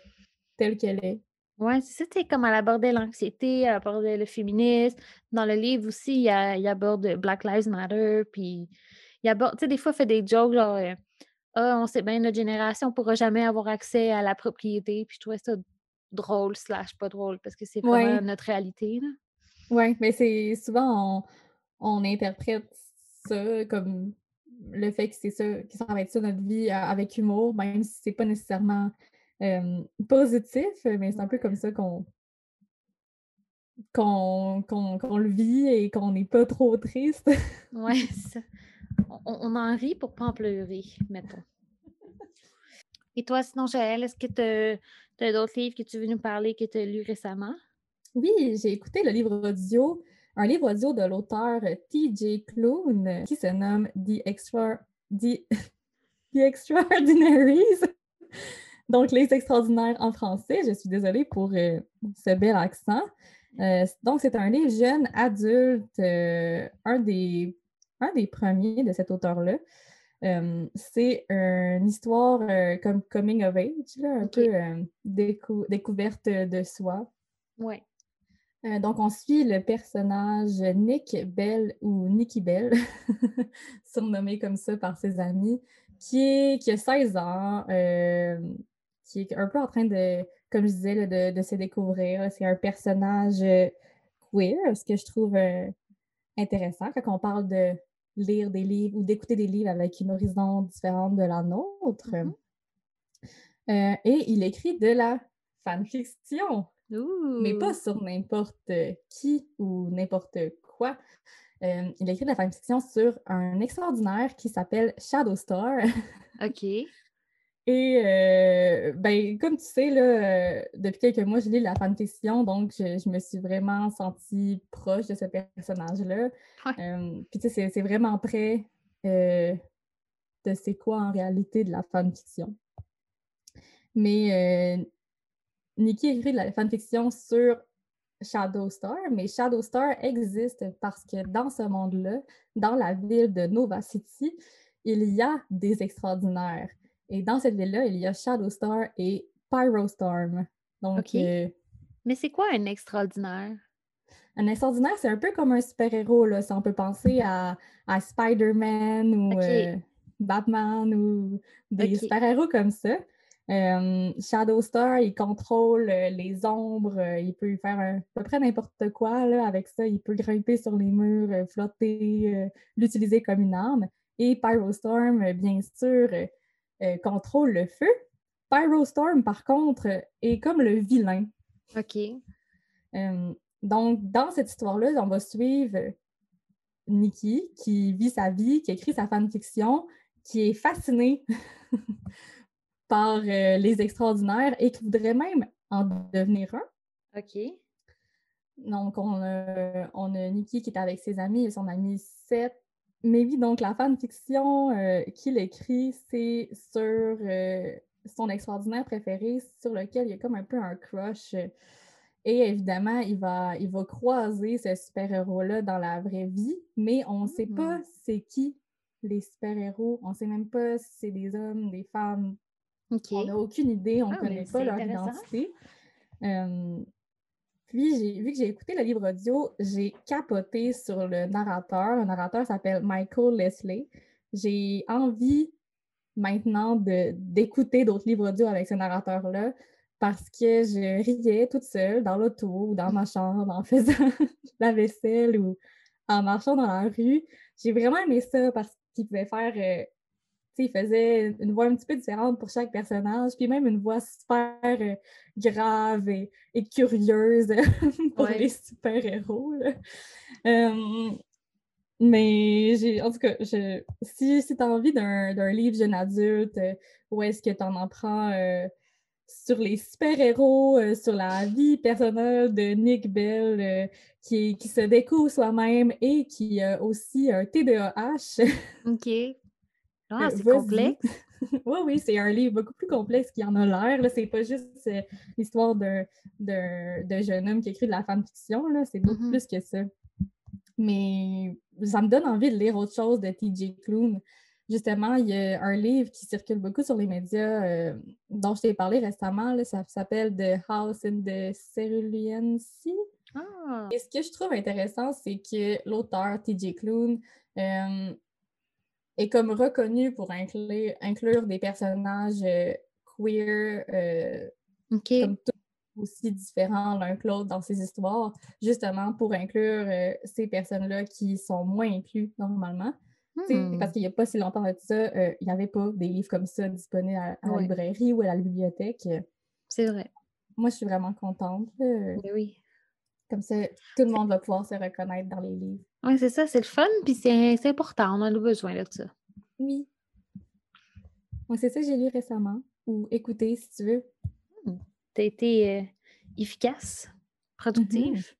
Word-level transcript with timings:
telle 0.56 0.78
qu'elle 0.78 1.04
est. 1.04 1.20
Oui, 1.60 1.82
c'est 1.82 2.04
ça, 2.04 2.06
tu 2.10 2.20
sais, 2.20 2.26
comme 2.26 2.46
elle 2.46 2.54
abordait 2.54 2.94
l'anxiété, 2.94 3.62
elle 3.62 3.76
abordait 3.76 4.16
le 4.16 4.26
féminisme. 4.26 4.98
Dans 5.34 5.44
le 5.44 5.56
livre 5.56 5.88
aussi, 5.90 6.16
il, 6.16 6.22
y 6.22 6.30
a, 6.30 6.56
il 6.56 6.66
aborde 6.68 7.16
Black 7.16 7.44
Lives 7.44 7.68
Matter, 7.68 8.24
puis 8.32 8.70
il 9.24 9.30
aborde, 9.30 9.58
tu 9.58 9.60
sais, 9.60 9.68
des 9.68 9.78
fois, 9.78 9.92
il 9.92 9.96
fait 9.96 10.06
des 10.06 10.26
jokes 10.26 10.54
genre, 10.54 10.78
euh, 10.78 10.96
ah, 11.56 11.80
on 11.82 11.86
sait 11.86 12.02
bien, 12.02 12.20
notre 12.20 12.38
génération 12.38 12.88
ne 12.88 12.94
pourra 12.94 13.16
jamais 13.16 13.44
avoir 13.44 13.68
accès 13.68 14.12
à 14.12 14.22
la 14.22 14.36
propriété, 14.36 15.04
puis 15.06 15.16
je 15.16 15.20
trouvais 15.20 15.38
ça 15.38 15.54
drôle, 16.14 16.56
slash 16.56 16.96
pas 16.98 17.10
drôle, 17.10 17.40
parce 17.40 17.58
que 17.58 17.66
c'est 17.66 17.82
vraiment 17.82 18.22
notre 18.22 18.46
réalité, 18.46 19.02
Oui, 19.70 19.98
mais 20.00 20.14
c'est 20.14 20.56
souvent, 20.56 21.18
on, 21.18 21.98
on 21.98 22.06
interprète 22.06 22.74
ça, 23.28 23.66
comme 23.66 24.14
le 24.72 24.92
fait 24.92 25.10
que 25.10 25.16
c'est 25.16 25.32
ça, 25.32 25.44
que 25.44 25.76
ça 25.76 25.86
va 25.86 26.02
être 26.02 26.12
ça 26.12 26.22
notre 26.22 26.42
vie 26.42 26.70
avec 26.72 27.18
humour, 27.18 27.54
même 27.54 27.84
si 27.84 28.00
c'est 28.02 28.12
pas 28.14 28.26
nécessairement 28.26 28.92
positif, 30.08 30.66
mais 30.86 31.12
c'est 31.12 31.20
un 31.20 31.28
peu 31.28 31.38
comme 31.38 31.56
ça 31.56 31.72
qu'on 31.72 32.06
qu'on 33.94 35.18
le 35.18 35.30
vit 35.30 35.68
et 35.68 35.90
qu'on 35.90 36.12
n'est 36.12 36.26
pas 36.26 36.46
trop 36.46 36.76
triste. 36.78 37.30
oui, 37.72 38.08
ça. 38.08 38.42
On, 39.26 39.56
en 39.56 39.76
rit 39.78 39.96
pour 39.96 40.14
pas 40.14 40.26
en 40.26 40.34
pleurer, 40.34 40.84
mettons. 41.10 41.42
Et 43.16 43.24
toi, 43.24 43.44
sinon, 43.44 43.68
Jaël, 43.68 44.04
est-ce 44.04 44.16
que 44.16 44.28
tu 44.28 45.24
as, 45.24 45.32
d'autres 45.32 45.54
livres 45.58 45.76
que 45.76 45.84
tu 45.84 46.00
veux 46.00 46.08
nous 46.08 46.20
parler 46.20 46.56
que 46.56 46.66
tu 46.66 46.78
as 46.78 46.86
lus 46.86 47.04
récemment? 47.04 47.56
Oui, 48.16 48.32
j'ai 48.62 48.72
écouté 48.72 49.02
le 49.04 49.12
livre 49.12 49.50
audio 49.50 50.04
un 50.36 50.48
livre 50.48 50.72
audio 50.72 50.94
de 50.94 51.04
l'auteur 51.04 51.60
T.J. 51.90 52.46
Klune 52.46 53.26
qui 53.28 53.36
se 53.36 53.48
nomme 53.48 53.90
The, 53.90 54.22
Extra... 54.26 54.80
The... 55.12 55.44
Extraordinaries. 56.34 57.84
Donc, 58.90 59.12
Les 59.12 59.34
Extraordinaires 59.34 59.98
en 60.00 60.12
français. 60.12 60.62
Je 60.68 60.74
suis 60.74 60.90
désolée 60.90 61.26
pour 61.26 61.52
euh, 61.54 61.80
ce 62.16 62.36
bel 62.36 62.56
accent. 62.56 63.02
Euh, 63.60 63.86
donc, 64.04 64.22
c'est 64.22 64.36
un 64.36 64.50
livre 64.50 64.72
jeune, 64.72 65.10
adulte, 65.14 66.00
euh, 66.00 66.68
un, 66.86 67.00
des, 67.00 67.58
un 68.00 68.12
des 68.14 68.28
premiers 68.28 68.84
de 68.84 68.92
cet 68.92 69.12
auteur-là. 69.12 69.58
c'est 70.76 71.26
une 71.30 71.88
histoire 71.88 72.40
comme 72.82 73.02
coming 73.04 73.44
of 73.44 73.56
age, 73.56 74.04
un 74.04 74.28
peu 74.28 74.52
découverte 75.06 76.28
de 76.28 76.64
soi. 76.64 77.12
Oui. 77.58 77.82
Euh, 78.66 78.80
donc, 78.80 79.00
on 79.00 79.10
suit 79.10 79.46
le 79.46 79.60
personnage 79.60 80.60
Nick 80.76 81.16
Bell 81.28 81.76
ou 81.82 82.10
Nicky 82.10 82.42
Bell, 82.42 82.74
surnommé 83.86 84.38
comme 84.38 84.58
ça 84.58 84.76
par 84.76 84.98
ses 84.98 85.20
amis, 85.20 85.62
qui, 85.98 86.22
est, 86.22 86.62
qui 86.62 86.72
a 86.72 86.78
16 86.78 87.16
ans, 87.16 87.66
euh, 87.70 88.38
qui 89.10 89.22
est 89.22 89.34
un 89.36 89.48
peu 89.48 89.60
en 89.60 89.68
train 89.68 89.86
de, 89.86 90.24
comme 90.52 90.68
je 90.68 90.74
disais, 90.74 91.08
de, 91.08 91.42
se 91.42 91.56
découvrir. 91.56 92.32
C'est 92.32 92.46
un 92.46 92.56
personnage 92.56 93.42
euh, 93.42 93.70
queer, 94.32 94.76
ce 94.76 94.86
que 94.86 94.96
je 94.96 95.06
trouve 95.06 95.36
intéressant 96.38 96.92
quand 96.94 97.16
on 97.16 97.20
parle 97.20 97.48
de 97.48 97.74
lire 98.16 98.50
des 98.50 98.64
livres 98.64 98.98
ou 98.98 99.04
d'écouter 99.04 99.36
des 99.36 99.48
livres 99.48 99.70
avec 99.70 100.00
une 100.00 100.12
horizon 100.12 100.64
différente 100.64 101.16
de 101.16 101.24
la 101.24 101.44
nôtre. 101.44 102.10
Mm-hmm. 103.68 103.98
et 104.06 104.24
il 104.28 104.44
écrit 104.44 104.78
de 104.78 104.88
la 104.88 105.20
fanfiction 105.66 106.68
mais 107.42 107.54
pas 107.54 107.74
sur 107.74 108.02
n'importe 108.02 108.72
qui 109.10 109.48
ou 109.58 109.90
n'importe 109.92 110.38
quoi. 110.64 110.98
Euh, 111.62 111.92
il 112.00 112.10
écrit 112.10 112.26
de 112.26 112.30
la 112.30 112.36
fanfiction 112.36 112.80
sur 112.80 113.20
un 113.26 113.60
extraordinaire 113.60 114.36
qui 114.36 114.50
s'appelle 114.50 114.94
Shadow 114.98 115.36
Star. 115.36 115.80
OK. 116.42 116.66
Et 117.72 118.02
euh, 118.04 118.94
ben, 118.94 119.38
comme 119.38 119.56
tu 119.56 119.64
sais, 119.64 119.92
là, 119.92 120.02
euh, 120.02 120.64
depuis 120.74 120.98
quelques 120.98 121.20
mois, 121.20 121.40
je 121.40 121.52
lis 121.52 121.60
la 121.60 121.76
fanfiction, 121.76 122.44
donc 122.44 122.74
je, 122.76 123.08
me 123.08 123.20
suis 123.20 123.38
vraiment 123.38 123.92
sentie 123.92 124.60
proche 124.72 125.06
de 125.06 125.14
ce 125.14 125.26
personnage-là. 125.26 126.30
puis 126.66 127.40
tu 127.40 127.48
sais, 127.48 127.70
c'est 127.70 127.82
vraiment 127.84 128.18
près 128.18 128.66
de 129.04 129.56
c'est 130.56 130.74
quoi 130.74 131.00
en 131.00 131.12
réalité 131.12 131.64
de 131.64 131.70
la 131.70 131.84
fanfiction. 131.84 132.56
Mais 133.94 134.84
Nikki 135.78 136.08
écrit 136.08 136.32
de 136.32 136.38
la 136.38 136.52
fanfiction 136.52 137.12
sur 137.12 137.62
Shadow 138.20 138.72
Star, 138.72 138.98
mais 139.12 139.28
Shadow 139.28 139.62
Star 139.62 139.94
existe 140.04 140.66
parce 140.82 141.04
que 141.04 141.22
dans 141.28 141.52
ce 141.52 141.62
monde-là, 141.62 142.18
dans 142.56 142.74
la 142.74 142.96
ville 142.96 143.32
de 143.32 143.46
Nova 143.46 143.84
City, 143.84 144.36
il 144.86 145.04
y 145.14 145.22
a 145.22 145.40
des 145.52 145.84
extraordinaires. 145.84 146.70
Et 147.10 147.24
dans 147.24 147.40
cette 147.40 147.56
ville-là, 147.56 147.86
il 147.86 147.98
y 147.98 148.08
a 148.08 148.14
Shadow 148.14 148.50
Star 148.50 148.86
et 148.98 149.28
Pyrostorm. 149.52 150.46
Donc, 150.82 151.16
euh, 151.16 151.48
mais 152.06 152.16
c'est 152.16 152.30
quoi 152.30 152.48
un 152.54 152.66
extraordinaire? 152.66 153.56
Un 154.36 154.48
extraordinaire, 154.48 154.98
c'est 154.98 155.10
un 155.10 155.18
peu 155.18 155.32
comme 155.32 155.52
un 155.52 155.62
super-héros. 155.62 156.26
Là. 156.26 156.42
Si 156.42 156.52
on 156.54 156.62
peut 156.62 156.74
penser 156.74 157.22
à, 157.24 157.58
Spider-Man 158.00 159.14
ou 159.14 159.40
euh, 159.40 159.76
Batman 160.20 160.94
ou 160.94 161.42
des 161.72 161.96
super-héros 161.96 162.48
comme 162.48 162.72
ça. 162.72 162.98
Euh, 163.50 164.12
Shadow 164.20 164.62
Star, 164.62 165.00
il 165.00 165.16
contrôle 165.16 165.90
euh, 165.90 166.10
les 166.12 166.46
ombres, 166.46 167.00
il 167.18 167.34
peut 167.34 167.58
faire 167.58 167.80
à 167.80 167.94
peu 168.14 168.24
près 168.24 168.40
n'importe 168.40 168.90
quoi 168.94 169.26
là, 169.26 169.46
avec 169.48 169.68
ça. 169.68 169.88
Il 169.88 170.00
peut 170.00 170.14
grimper 170.14 170.56
sur 170.56 170.76
les 170.76 170.92
murs, 170.92 171.48
flotter, 171.50 172.50
l'utiliser 172.78 173.22
comme 173.22 173.42
une 173.42 173.56
arme. 173.56 173.88
Et 174.20 174.36
Pyrostorm, 174.36 175.34
bien 175.34 175.60
sûr, 175.76 176.10
contrôle 177.04 177.52
le 177.52 177.66
feu. 177.66 177.90
Pyrostorm, 178.50 179.24
par 179.24 179.44
contre, 179.44 179.88
est 180.22 180.40
comme 180.40 180.62
le 180.62 180.80
vilain. 180.80 181.26
OK. 181.76 181.98
donc, 183.62 184.00
dans 184.02 184.32
cette 184.32 184.50
histoire-là, 184.50 184.90
on 184.98 185.08
va 185.08 185.20
suivre 185.20 185.94
Nikki, 186.90 187.52
qui 187.56 187.94
vit 187.94 188.10
sa 188.10 188.30
vie, 188.30 188.62
qui 188.62 188.72
écrit 188.72 188.94
sa 188.94 189.08
fanfiction, 189.08 189.88
qui 190.24 190.50
est 190.50 190.54
fascinée 190.54 191.24
par 192.88 193.18
euh, 193.18 193.58
les 193.58 193.82
extraordinaires 193.82 194.56
et 194.60 194.72
qui 194.72 194.84
voudrait 194.84 195.14
même 195.14 195.46
en 195.70 195.86
devenir 196.14 196.54
un. 196.56 197.20
OK. 197.20 197.38
Donc, 198.58 198.98
on 198.98 199.22
a, 199.22 199.90
on 199.94 200.14
a 200.16 200.30
Nikki 200.30 200.62
qui 200.62 200.70
est 200.70 200.78
avec 200.78 201.00
ses 201.00 201.20
amis 201.20 201.46
et 201.46 201.52
son 201.52 201.68
ami 201.68 202.00
Seth. 202.28 202.59
Mais 203.04 203.26
oui, 203.26 203.38
donc 203.38 203.62
la 203.62 203.74
fanfiction 203.74 204.72
euh, 204.72 205.02
qu'il 205.16 205.38
écrit, 205.38 205.96
c'est 206.10 206.50
sur 206.54 206.82
euh, 206.84 207.76
son 208.06 208.30
extraordinaire 208.30 208.84
préféré, 208.84 209.40
sur 209.62 209.74
lequel 209.74 210.08
il 210.08 210.12
y 210.12 210.14
a 210.14 210.18
comme 210.18 210.36
un 210.36 210.44
peu 210.44 210.58
un 210.58 210.76
crush. 210.76 211.34
Et 212.26 212.40
évidemment, 212.40 213.00
il 213.00 213.18
va, 213.18 213.56
il 213.58 213.70
va 213.70 213.86
croiser 213.86 214.58
ce 214.58 214.76
super-héros-là 214.76 215.62
dans 215.62 215.78
la 215.78 216.02
vraie 216.02 216.28
vie, 216.28 216.58
mais 216.76 217.04
on 217.08 217.22
ne 217.22 217.28
sait 217.28 217.48
pas 217.48 217.78
hmm. 217.78 217.84
c'est 218.04 218.22
qui 218.22 218.58
les 219.02 219.22
super-héros. 219.22 220.00
On 220.04 220.10
ne 220.10 220.14
sait 220.14 220.28
même 220.28 220.50
pas 220.50 220.78
si 220.78 220.90
c'est 221.00 221.12
des 221.12 221.34
hommes, 221.34 221.72
des 221.72 221.84
femmes, 221.94 222.36
on 222.92 223.26
n'a 223.26 223.38
aucune 223.38 223.70
idée, 223.70 224.04
on 224.04 224.10
ne 224.10 224.16
ah, 224.16 224.18
connaît 224.18 224.46
pas 224.52 224.64
leur 224.64 224.80
identité. 224.80 225.54
Puis, 227.70 228.20
vu 228.22 228.32
que 228.32 228.38
j'ai 228.38 228.48
écouté 228.48 228.74
le 228.76 228.84
livre 228.84 229.08
audio, 229.08 229.52
j'ai 229.60 229.94
capoté 230.08 230.74
sur 230.74 231.08
le 231.08 231.28
narrateur. 231.28 231.98
Le 231.98 232.04
narrateur 232.04 232.46
s'appelle 232.46 232.82
Michael 232.82 233.36
Leslie. 233.36 233.88
J'ai 234.34 234.84
envie 234.88 235.52
maintenant 236.16 236.76
d'écouter 236.76 237.86
d'autres 237.86 238.08
livres 238.08 238.30
audio 238.30 238.48
avec 238.48 238.68
ce 238.68 238.74
narrateur-là 238.74 239.54
parce 240.00 240.30
que 240.32 240.64
je 240.64 241.04
riais 241.04 241.48
toute 241.48 241.64
seule 241.64 242.04
dans 242.04 242.18
l'auto 242.18 242.48
ou 242.48 242.76
dans 242.76 242.92
ma 242.92 243.06
chambre 243.06 243.52
en 243.52 243.64
faisant 243.64 243.94
la 244.60 244.74
vaisselle 244.74 245.40
ou 245.40 245.56
en 246.08 246.24
marchant 246.24 246.56
dans 246.56 246.66
la 246.66 246.90
rue. 246.90 247.24
J'ai 247.62 247.72
vraiment 247.72 247.98
aimé 247.98 248.20
ça 248.20 248.52
parce 248.52 248.76
qu'il 248.96 249.06
pouvait 249.06 249.26
faire. 249.28 249.86
Euh, 250.60 250.64
il 250.64 250.72
faisait 250.72 251.36
une 251.40 251.54
voix 251.54 251.66
un 251.66 251.76
petit 251.76 251.86
peu 251.86 251.96
différente 251.96 252.40
pour 252.40 252.50
chaque 252.50 252.72
personnage, 252.72 253.34
puis 253.38 253.48
même 253.48 253.68
une 253.68 253.80
voix 253.80 254.00
super 254.00 254.56
euh, 254.66 254.96
grave 255.38 256.10
et, 256.10 256.30
curieuse 256.74 257.48
pour 258.16 258.28
les 258.28 258.50
super-héros. 258.50 259.54
mais 262.00 262.76
j'ai, 262.78 263.02
en 263.02 263.12
tout 263.12 263.20
cas, 263.20 263.36
je, 263.40 263.82
si, 264.02 264.42
si 264.42 264.56
tu 264.56 264.64
as 264.64 264.68
envie 264.68 264.94
d'un 264.94 265.52
livre 265.52 265.78
jeune 265.78 265.94
adulte, 265.94 266.58
euh, 266.58 266.74
où 267.12 267.24
est-ce 267.24 267.42
que 267.42 267.50
tu 267.50 267.64
en, 267.64 267.76
en 267.76 267.88
prends 267.88 268.32
sur 269.30 269.58
les 269.58 269.78
super-héros, 269.78 270.78
euh, 270.80 270.96
sur 270.96 271.14
la 271.14 271.46
vie 271.46 271.78
personnelle 271.78 272.54
de 272.54 272.74
Nick 272.74 273.12
Bell, 273.12 273.60
euh, 273.60 273.88
qui, 274.22 274.58
qui, 274.58 274.68
se 274.68 274.82
découvre 274.82 275.30
soi-même 275.30 275.94
et 276.02 276.26
qui 276.26 276.62
a 276.62 276.82
aussi 276.82 277.32
un 277.32 277.46
TDAH. 277.46 278.44
OK. 278.86 279.10
Ah, 280.10 280.30
c'est 280.30 280.44
complexe. 280.44 281.06
oui, 281.66 281.80
oui, 281.86 282.00
c'est 282.00 282.18
un 282.18 282.30
livre 282.30 282.56
beaucoup 282.56 282.74
plus 282.74 282.88
complexe 282.88 283.32
qu'il 283.32 283.46
en 283.46 283.56
a 283.56 283.66
l'air. 283.66 284.12
C'est 284.14 284.26
pas 284.26 284.44
juste 284.44 284.68
euh, 284.88 285.02
l'histoire 285.38 285.76
d'un 285.76 287.22
jeune 287.22 287.50
homme 287.50 287.62
qui 287.62 287.70
écrit 287.70 287.86
de 287.86 287.92
la 287.92 288.04
fanfiction, 288.04 288.64
c'est 288.86 289.00
beaucoup 289.00 289.24
mm-hmm. 289.24 289.30
plus 289.30 289.48
que 289.48 289.60
ça. 289.60 289.80
Mais 290.78 291.58
ça 291.84 292.02
me 292.02 292.08
donne 292.08 292.26
envie 292.26 292.52
de 292.52 292.58
lire 292.58 292.76
autre 292.76 292.94
chose 292.94 293.20
de 293.20 293.30
TJ 293.30 293.78
Klune. 293.84 294.20
Justement, 294.70 295.16
il 295.16 295.28
y 295.28 295.34
a 295.34 295.62
un 295.64 295.76
livre 295.76 296.12
qui 296.12 296.26
circule 296.26 296.60
beaucoup 296.60 296.84
sur 296.84 296.96
les 296.96 297.08
médias 297.08 297.64
euh, 297.64 297.94
dont 298.30 298.54
je 298.54 298.62
t'ai 298.62 298.74
parlé 298.74 299.00
récemment. 299.00 299.56
ça 299.64 299.84
s'appelle 299.88 300.36
The 300.36 300.64
House 300.68 301.04
in 301.04 301.22
the 301.22 301.56
Cerulean 301.74 302.58
Sea. 302.60 302.94
Ah. 303.36 303.90
Et 303.92 303.98
ce 303.98 304.08
que 304.08 304.22
je 304.22 304.32
trouve 304.32 304.54
intéressant, 304.54 305.12
c'est 305.12 305.38
que 305.38 305.90
l'auteur, 305.90 306.42
T.J. 306.44 306.76
Klune, 306.76 307.20
euh, 307.58 308.14
est 309.20 309.30
comme 309.30 309.52
reconnu 309.52 310.14
pour 310.14 310.32
inclure, 310.32 311.46
des 311.46 311.60
personnages 311.60 312.42
euh, 312.44 312.74
queer, 313.18 313.86
comme 314.90 315.38
aussi 315.98 316.32
différents 316.32 316.98
l'un 316.98 317.18
que 317.18 317.28
l'autre 317.28 317.46
dans 317.46 317.62
ses 317.62 317.82
histoires, 317.82 318.34
justement 318.62 319.14
pour 319.14 319.34
inclure 319.34 319.86
ces 320.24 320.48
personnes-là 320.48 321.04
qui 321.04 321.38
sont 321.38 321.66
moins 321.66 321.92
inclus 321.92 322.32
normalement. 322.38 322.94
Hmm. 323.36 323.78
Parce 323.80 323.92
qu'il 323.92 324.02
n'y 324.02 324.08
a 324.08 324.12
pas 324.12 324.26
si 324.26 324.38
longtemps 324.38 324.64
de 324.64 324.76
ça, 324.80 324.96
euh, 324.96 325.34
il 325.40 325.48
n'y 325.48 325.54
avait 325.54 325.68
pas 325.68 325.90
des 325.94 326.08
livres 326.08 326.28
comme 326.28 326.46
ça 326.46 326.68
disponibles 326.68 327.18
à, 327.18 327.38
la 327.44 327.62
librairie 327.62 328.14
ou 328.14 328.22
à 328.22 328.28
la 328.28 328.36
bibliothèque. 328.36 329.08
C'est 329.70 329.86
vrai. 329.86 330.12
Moi, 330.58 330.70
je 330.70 330.76
suis 330.76 330.86
vraiment 330.86 331.14
contente. 331.14 331.70
oui. 332.34 332.62
Comme 333.30 333.42
ça, 333.42 333.56
tout 333.96 334.06
le 334.06 334.12
monde 334.12 334.30
va 334.30 334.40
pouvoir 334.40 334.66
se 334.66 334.74
reconnaître 334.74 335.30
dans 335.30 335.40
les 335.40 335.56
livres. 335.56 335.84
Oui, 336.04 336.18
c'est 336.18 336.30
ça, 336.30 336.48
c'est 336.48 336.60
le 336.60 336.66
fun, 336.66 336.88
puis 337.04 337.14
c'est 337.14 337.66
important, 337.66 338.18
on 338.18 338.22
a 338.22 338.32
besoin 338.32 338.74
de 338.74 338.86
ça. 338.90 339.06
Oui. 339.60 339.88
Moi, 341.48 341.58
c'est 341.58 341.70
ça 341.70 341.82
que 341.82 341.86
j'ai 341.86 341.98
lu 341.98 342.08
récemment, 342.08 342.62
ou 342.88 343.08
écouté, 343.12 343.56
si 343.56 343.70
tu 343.70 343.84
veux. 343.86 344.06
Hmm. 344.66 344.78
Tu 345.14 345.22
as 345.22 345.24
été 345.26 345.70
euh, 345.70 345.84
efficace, 346.38 347.10
productive. 347.58 348.20
Mm-hmm. 348.20 348.36